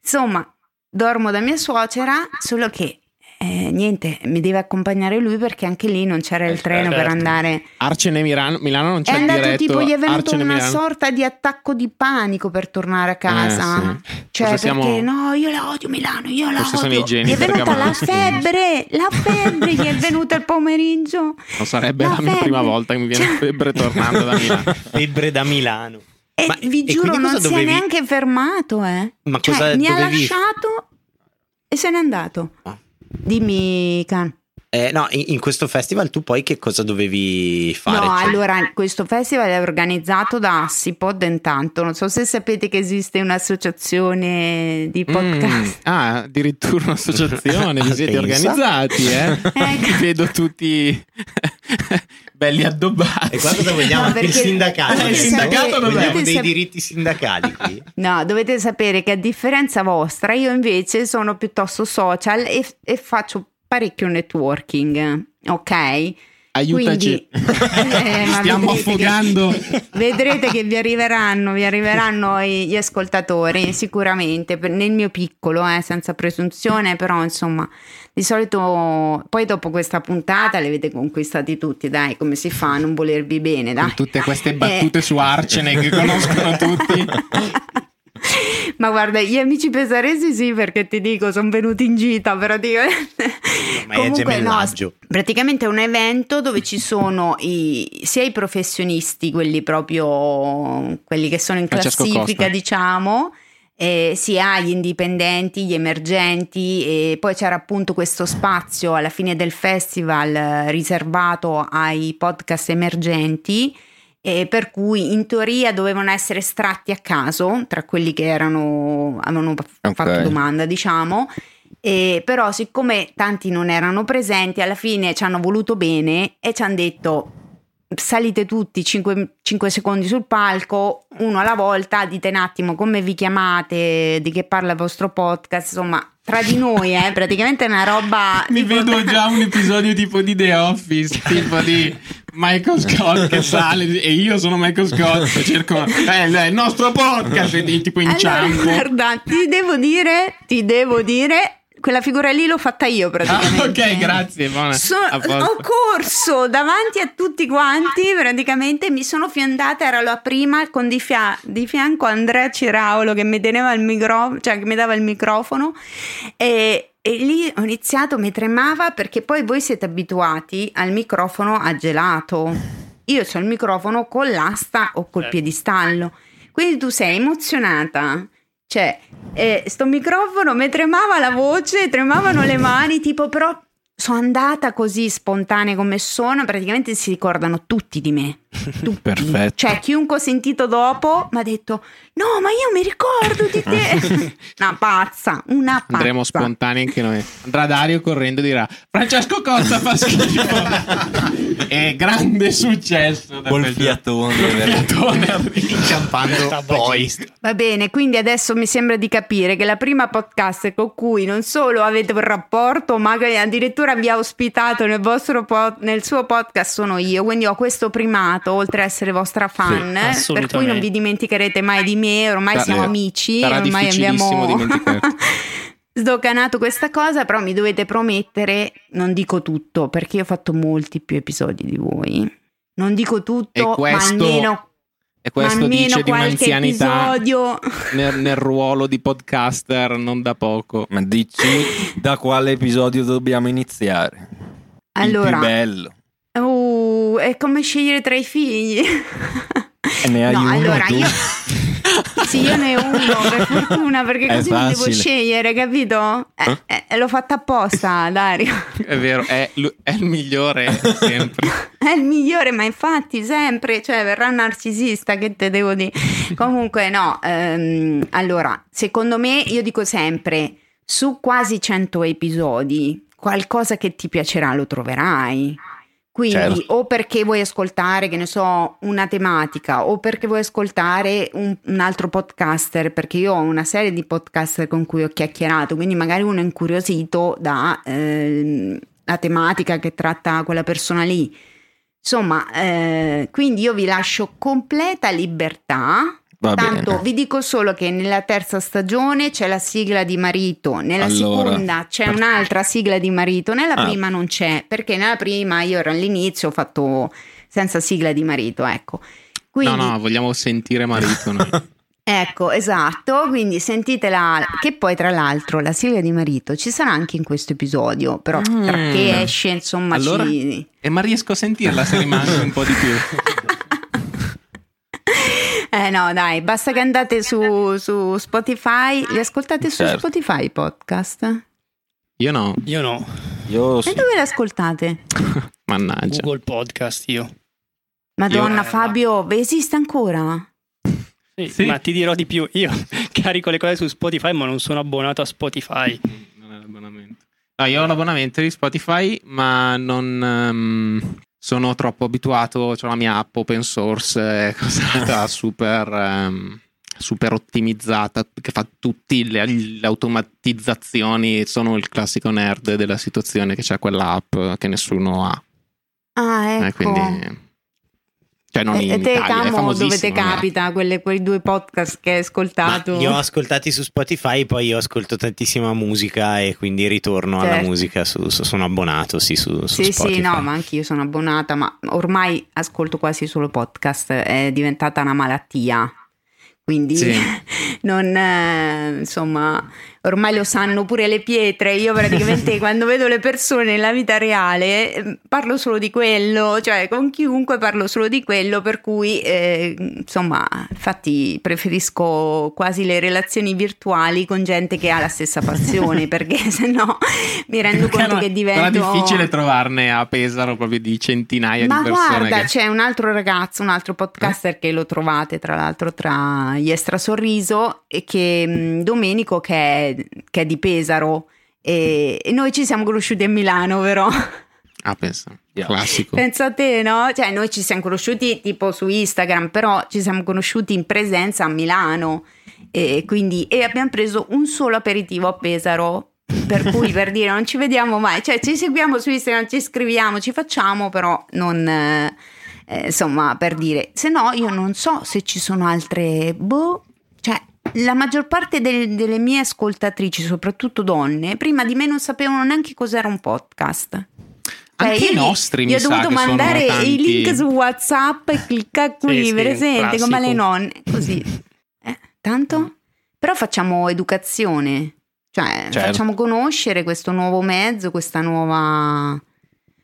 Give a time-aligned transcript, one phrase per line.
[0.01, 0.45] Insomma,
[0.89, 3.00] dormo da mia suocera, solo che
[3.43, 7.63] eh, niente, mi deve accompagnare lui perché anche lì non c'era il treno per andare.
[7.77, 9.57] Arcene Milano, Milano non È c'è il andato diretto.
[9.65, 10.71] tipo, gli è venuto Arcene una Milano.
[10.71, 13.77] sorta di attacco di panico per tornare a casa.
[13.77, 14.23] Eh, sì.
[14.29, 16.99] Cioè, Forse perché siamo- no, io la odio Milano, io la Forse sono odio.
[16.99, 21.35] i geni Gli è venuta la febbre, la febbre gli è venuta il pomeriggio.
[21.57, 24.63] Non sarebbe La la, mia prima volta che mi viene Cioè- febbre tornando da Milano.
[24.91, 25.99] Febbre da Milano.
[26.35, 29.13] E Ma- vi e giuro, non cosa si è dovevi- neanche fermato, eh.
[29.23, 30.87] Ma Cioè, cosa mi ha dovevi- lasciato
[31.67, 32.51] e se n'è andato.
[32.63, 32.77] Ah.
[33.13, 34.40] Dimmi, Can.
[34.73, 37.97] Eh, no, in, in questo festival tu poi che cosa dovevi fare?
[38.05, 41.83] No, Cioè- allora questo festival è organizzato da Assipod intanto.
[41.83, 45.77] Non so se sapete che esiste un'associazione di podcast.
[45.79, 49.37] Mm, ah, addirittura un'associazione, vi siete organizzati, eh?
[49.53, 49.97] Ecco.
[49.99, 51.03] Vedo tutti
[52.33, 53.35] belli addobbati.
[53.35, 54.03] E qua cosa vogliamo?
[54.03, 55.01] No, Anche il sindacato.
[55.05, 55.79] Eh, il sindacato dov'è?
[55.81, 57.83] vogliamo Dovete dei sap- diritti sindacali qui.
[57.95, 63.47] No, dovete sapere che a differenza vostra, io invece sono piuttosto social e, e faccio
[63.71, 66.13] parecchio networking, ok?
[66.53, 67.27] Aiutaci.
[67.31, 67.47] Quindi,
[68.03, 69.55] eh, Stiamo vedrete che- affogando.
[69.93, 76.97] Vedrete che vi arriveranno, vi arriveranno gli ascoltatori sicuramente, nel mio piccolo, eh, senza presunzione,
[76.97, 77.65] però insomma,
[78.11, 82.77] di solito poi dopo questa puntata li avete conquistati tutti, dai, come si fa a
[82.79, 83.85] non volervi bene, dai.
[83.85, 85.01] Con tutte queste battute Eh.
[85.01, 87.05] su Arcene che conoscono tutti.
[88.77, 93.25] Ma guarda, gli amici pesaresi sì, perché ti dico, sono venuti in gita praticamente.
[93.87, 94.93] Ma è gemellaggio.
[95.07, 101.39] praticamente è un evento dove ci sono i- sia i professionisti, quelli proprio, quelli che
[101.39, 102.49] sono in Francesco classifica, Costa.
[102.49, 103.33] diciamo,
[103.75, 109.51] eh, sia gli indipendenti, gli emergenti e poi c'era appunto questo spazio alla fine del
[109.51, 113.75] festival riservato ai podcast emergenti
[114.21, 119.55] e per cui in teoria dovevano essere estratti a caso tra quelli che erano avevano
[119.81, 119.93] Ok.
[119.95, 121.27] fatto domanda diciamo
[121.79, 126.61] E però siccome tanti non erano presenti, alla fine ci hanno voluto bene e ci
[126.61, 127.31] hanno detto
[127.95, 133.15] salite tutti 5, 5, secondi sul palco, uno alla volta, dite un attimo come vi
[133.15, 137.83] chiamate, di che parla il vostro podcast, insomma, tra di noi, eh, praticamente è una
[137.83, 138.45] roba...
[138.49, 141.95] Mi vedo già un episodio tipo di The Office, tipo di
[142.33, 147.55] Michael Scott che sale e io sono Michael Scott e cerco eh, il nostro podcast
[147.55, 148.61] e tipo inciampo.
[148.61, 153.81] Allora, guarda, ti devo dire, ti devo dire quella figura lì l'ho fatta io praticamente.
[153.81, 154.47] Ah, ok, grazie.
[154.47, 160.69] Buona, so, ho corso davanti a tutti quanti, praticamente mi sono fiandata, era la prima
[160.69, 164.75] con di, fia- di fianco Andrea Ciraulo che mi teneva il microfono, cioè che mi
[164.75, 165.73] dava il microfono
[166.37, 171.75] e, e lì ho iniziato, mi tremava perché poi voi siete abituati al microfono a
[171.75, 172.55] gelato.
[173.05, 176.13] Io ho il microfono con l'asta o col piedistallo.
[176.51, 178.27] Quindi tu sei emozionata
[178.71, 178.97] cioè,
[179.33, 183.53] eh, sto microfono mi tremava la voce, tremavano le mani, tipo però
[183.95, 188.39] sono andata così spontanea come sono, praticamente si ricordano tutti di me.
[188.83, 188.99] Tutti.
[189.01, 189.53] Perfetto.
[189.55, 191.81] Cioè, chiunque ho sentito dopo mi ha detto:
[192.15, 194.35] No, ma io mi ricordo di te.
[194.59, 195.95] una pazza, una pazza.
[195.95, 197.23] Andremo spontanei anche noi.
[197.45, 201.39] Andrà Dario correndo e dirà: Francesco Costa fa schifo.
[201.71, 203.41] È grande successo.
[203.41, 207.09] Col fiatone, fiatone inciampando poi.
[207.39, 211.43] Va bene, quindi adesso mi sembra di capire che la prima podcast con cui non
[211.43, 213.37] solo avete un rapporto, ma che
[213.91, 217.23] addirittura vi ha ospitato nel, vostro pod, nel suo podcast sono io.
[217.23, 221.61] Quindi ho questo primato oltre a essere vostra fan, sì, per cui non vi dimenticherete
[221.61, 224.57] mai di me, ormai Sarà, siamo amici, sarà ormai abbiamo
[225.93, 231.01] sdoganato questa cosa, però mi dovete promettere, non dico tutto, perché io ho fatto molti
[231.01, 232.39] più episodi di voi.
[232.73, 234.70] Non dico tutto, questo, ma almeno
[235.23, 237.59] e questo dice di un'anzianità episodio...
[237.93, 240.87] nel, nel, ruolo di podcaster non da poco.
[240.89, 241.47] Ma dici
[241.95, 244.29] da quale episodio dobbiamo iniziare?
[244.93, 245.93] Allora, Il più bello.
[246.33, 248.79] Uh, è come scegliere tra i figli.
[250.03, 250.93] E ne hai no, uno allora tu?
[250.95, 251.07] io
[252.25, 254.95] sì, io ne ho uno per fortuna perché È così non devo facile.
[254.95, 256.27] scegliere, capito?
[256.65, 258.53] Eh, eh, l'ho fatta apposta, Dario.
[258.85, 259.49] È vero, è,
[259.83, 261.69] è il migliore sempre.
[261.81, 265.91] È il migliore, ma infatti sempre, cioè verrà un narcisista che te devo dire.
[266.35, 270.53] Comunque no, ehm, allora, secondo me io dico sempre,
[270.85, 275.57] su quasi 100 episodi, qualcosa che ti piacerà lo troverai.
[276.11, 276.73] Quindi Certo.
[276.73, 281.79] o perché vuoi ascoltare, che ne so, una tematica, o perché vuoi ascoltare un, un
[281.79, 286.23] altro podcaster, perché io ho una serie di podcaster con cui ho chiacchierato, quindi magari
[286.23, 291.33] uno è incuriosito da ehm, la tematica che tratta quella persona lì.
[292.03, 296.20] Insomma, eh, quindi io vi lascio completa libertà.
[296.43, 297.01] Va Tanto bene.
[297.03, 301.85] vi dico solo che nella terza stagione c'è la sigla di marito, nella Allora, seconda
[301.87, 303.83] c'è per- un'altra sigla di marito, nella Ah.
[303.85, 307.11] prima non c'è, perché nella prima io ero all'inizio, ho fatto
[307.47, 309.01] senza sigla di marito, ecco.
[309.51, 311.31] Quindi, No, no, vogliamo sentire marito.
[311.31, 311.49] noi.
[312.03, 317.15] Ecco, esatto, quindi sentitela, che poi tra l'altro la sigla di marito ci sarà anche
[317.15, 318.91] in questo episodio, però tra Mm.
[318.91, 320.25] che esce insomma Allora?
[320.25, 320.65] ci...
[320.79, 322.89] E ma riesco a sentirla se rimane un po' di più.
[325.73, 329.99] Eh no, dai, basta che andate su, su Spotify, li ascoltate su Certo.
[329.99, 331.45] Spotify i podcast?
[332.17, 333.05] Io no, Io no,
[333.47, 333.89] Io sì.
[333.91, 335.03] E dove li ascoltate?
[335.71, 336.19] mannaggia.
[336.21, 337.29] Google Podcast io.
[338.15, 340.45] Madonna Io- Fabio, esiste ancora?
[341.35, 341.65] Sì, Sì.
[341.65, 342.69] Ma ti dirò di più, io
[343.13, 345.97] carico le cose su Spotify ma non sono abbonato a Spotify.
[346.35, 347.23] Non è l'abbonamento.
[347.55, 352.59] No, io ho l'abbonamento di Spotify, ma non ehm, sono troppo abituato.
[352.59, 356.59] Ho la mia app open source, è cosata super, ehm,
[356.99, 361.45] super ottimizzata, che fa tutte le, le automatizzazioni.
[361.47, 365.43] Sono il classico nerd della situazione che c'è quella app che nessuno ha.
[366.13, 366.75] Ah, Eh, ecco.
[366.91, 367.49] quindi,
[368.51, 371.39] cioè non e, in e te, Italia, è Camo, dove te capita quelle- quei due
[371.39, 372.99] podcast che hai Ma ascoltato?
[372.99, 377.67] io ho ascoltati su Spotify, poi io ascolto tantissima musica e quindi ritorno alla Certo.
[377.67, 378.03] musica.
[378.03, 380.15] su- su- sono abbonato, sì, su, su Sì, Spotify.
[380.15, 385.01] sì, no, ma anche io sono abbonata, ma ormai ascolto quasi solo podcast, è diventata
[385.01, 385.91] una malattia.
[386.63, 387.11] Quindi Sì.
[387.83, 389.65] non, eh, insomma,
[390.01, 391.75] ormai lo sanno pure le pietre.
[391.75, 396.87] Io praticamente quando vedo le persone nella vita reale eh, parlo solo di quello, cioè
[396.89, 403.53] con chiunque parlo solo di quello, per cui eh, insomma, infatti preferisco quasi le relazioni
[403.53, 406.97] virtuali con gente che ha la stessa passione, perché sennò
[407.47, 411.89] mi rendo conto che divento Sarà difficile trovarne a Pesaro proprio di centinaia ma di
[411.89, 412.17] persone.
[412.17, 416.55] guarda, che- c'è un altro ragazzo, un altro podcaster che lo trovate tra l'altro tra
[416.57, 419.53] gli Estra Sorriso e che Domenico che
[419.89, 419.90] è,
[420.29, 421.27] che è di Pesaro
[421.61, 424.09] E, e noi ci siamo conosciuti a Milano, però.
[424.83, 425.37] Ah, pensa.
[425.53, 425.67] Yeah.
[425.67, 426.15] Classico.
[426.15, 427.11] Pensa a te, no?
[427.13, 431.49] Cioè, noi ci siamo conosciuti tipo su Instagram, però ci siamo conosciuti in presenza a
[431.49, 432.23] Milano.
[432.71, 436.13] E quindi e abbiamo preso un solo aperitivo a Pesaro.
[436.47, 440.19] Per cui per dire non ci vediamo mai, cioè ci seguiamo su Instagram, ci scriviamo,
[440.21, 442.15] ci facciamo, però non eh,
[442.67, 446.85] eh, insomma per dire, se no io non so se ci sono altre, boh,
[447.19, 447.37] cioè
[447.75, 452.73] la maggior parte del- delle mie ascoltatrici, soprattutto donne, prima di me non sapevano neanche
[452.73, 454.07] cos'era un podcast.
[454.75, 458.29] Cioè, Anche io i nostri gli mi ho sa dovuto mandare i link su WhatsApp
[458.29, 460.33] e clicca qui, Sì, sì, presente come alle classico.
[460.33, 461.23] nonne, così.
[461.83, 462.75] Eh, tanto?
[463.17, 464.95] Però facciamo educazione,
[465.31, 465.79] cioè Certo.
[465.79, 469.19] facciamo conoscere questo nuovo mezzo, questa nuova...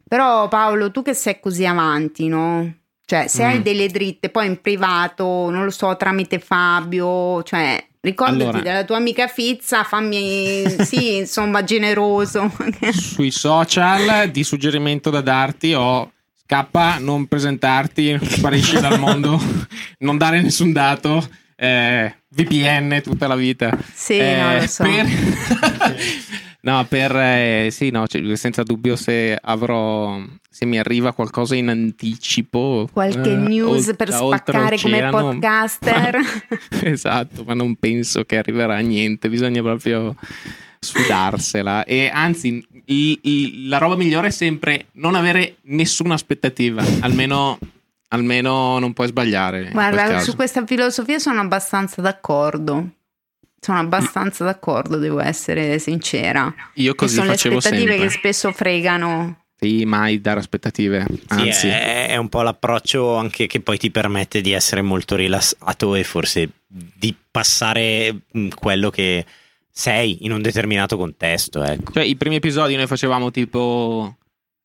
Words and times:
Però 0.08 0.48
Paolo, 0.48 0.90
tu 0.92 1.02
che 1.04 1.14
sei 1.14 1.40
così 1.40 1.66
avanti, 1.66 2.28
no? 2.28 2.77
Cioè, 3.10 3.28
se 3.28 3.42
Mm. 3.42 3.48
hai 3.48 3.62
delle 3.62 3.88
dritte, 3.88 4.28
poi 4.28 4.48
in 4.48 4.60
privato, 4.60 5.24
non 5.50 5.64
lo 5.64 5.70
so, 5.70 5.96
tramite 5.96 6.40
Fabio, 6.40 7.42
cioè, 7.44 7.82
ricordati 8.02 8.42
Allora. 8.44 8.60
della 8.60 8.84
tua 8.84 8.98
amica 8.98 9.28
Fizza, 9.28 9.86
fammi, 9.86 10.66
sì, 10.84 11.16
insomma, 11.16 11.64
generoso. 11.64 12.52
Sui 12.92 13.32
social 13.32 14.30
di 14.30 14.44
suggerimento 14.44 15.10
da 15.10 15.22
darti 15.22 15.72
ho 15.74 16.12
scappa, 16.44 16.98
non 17.00 17.28
presentarti, 17.28 18.20
sparisci 18.22 18.78
dal 18.82 19.00
mondo, 19.00 19.40
non 20.00 20.18
dare 20.18 20.42
nessun 20.42 20.74
dato, 20.74 21.26
eh, 21.56 22.14
VPN 22.28 23.00
tutta 23.04 23.28
la 23.28 23.36
vita. 23.38 23.70
Sì, 23.94 24.18
Eh, 24.18 24.36
no, 24.36 24.54
lo 24.60 24.68
so. 24.68 24.84
per- 24.84 25.08
no, 26.68 26.86
per 26.86 27.16
eh, 27.16 27.70
sì, 27.72 27.90
no, 27.92 28.06
cioè, 28.08 28.36
senza 28.36 28.62
dubbio 28.64 28.98
se 28.98 29.38
avrò 29.42 30.20
se 30.50 30.66
mi 30.66 30.78
arriva 30.80 31.14
qualcosa 31.14 31.56
in 31.56 31.70
anticipo 31.70 32.90
Qualche 32.92 33.32
eh, 33.32 33.36
news 33.36 33.88
ol- 33.88 33.96
per 33.96 34.12
spaccare 34.12 34.78
come 34.78 35.08
podcaster. 35.10 36.20
esatto, 36.84 37.44
ma 37.46 37.54
non 37.54 37.76
penso 37.76 38.24
che 38.26 38.38
arriverà 38.38 38.78
niente, 38.80 39.30
bisogna 39.30 39.62
proprio 39.62 40.16
sfidarsela 40.80 41.86
e 41.86 42.10
anzi 42.12 42.66
il- 42.86 43.20
il- 43.22 43.68
la 43.68 43.78
roba 43.78 43.96
migliore 43.96 44.28
è 44.28 44.32
sempre 44.32 44.88
non 44.94 45.16
avere 45.16 45.58
nessuna 45.64 46.16
aspettativa, 46.16 46.84
almeno, 47.02 47.58
almeno 48.10 48.78
non 48.80 48.94
puoi 48.94 49.08
sbagliare. 49.08 49.70
Guarda, 49.72 50.20
su 50.20 50.36
questa 50.36 50.66
filosofia 50.66 51.20
sono 51.20 51.40
abbastanza 51.40 52.02
d'accordo. 52.02 52.90
Sono 53.60 53.80
abbastanza 53.80 54.44
d'accordo, 54.44 54.98
devo 54.98 55.20
essere 55.20 55.80
sincera. 55.80 56.54
Io 56.76 56.94
così 56.96 57.16
sono 57.16 57.26
le 57.28 57.32
facevo 57.34 57.58
aspettative 57.58 57.90
sempre. 57.92 58.08
che 58.08 58.14
spesso 58.14 58.52
fregano. 58.52 59.42
Sì, 59.60 59.86
mai 59.86 60.22
dare 60.22 60.40
aspettative, 60.40 61.06
Sì, 61.10 61.18
anzi. 61.30 61.68
è, 61.68 62.10
è 62.10 62.16
un 62.18 62.30
po' 62.30 62.44
l'approccio 62.44 63.16
anche 63.16 63.48
che 63.48 63.60
poi 63.60 63.80
ti 63.80 63.90
permette 63.90 64.40
di 64.42 64.52
essere 64.52 64.84
molto 64.84 65.16
rilassato 65.16 65.96
e 65.96 66.04
forse 66.04 66.50
di 66.68 67.16
passare 67.32 68.16
mh, 68.32 68.50
quello 68.50 68.92
che 68.92 69.26
sei 69.72 70.24
in 70.26 70.32
un 70.32 70.44
determinato 70.44 70.96
contesto. 70.96 71.64
Ecco. 71.64 71.92
Cioè, 71.94 72.04
i 72.04 72.16
primi 72.16 72.36
episodi 72.36 72.76
noi 72.76 72.86
facevamo 72.86 73.32
tipo 73.32 74.18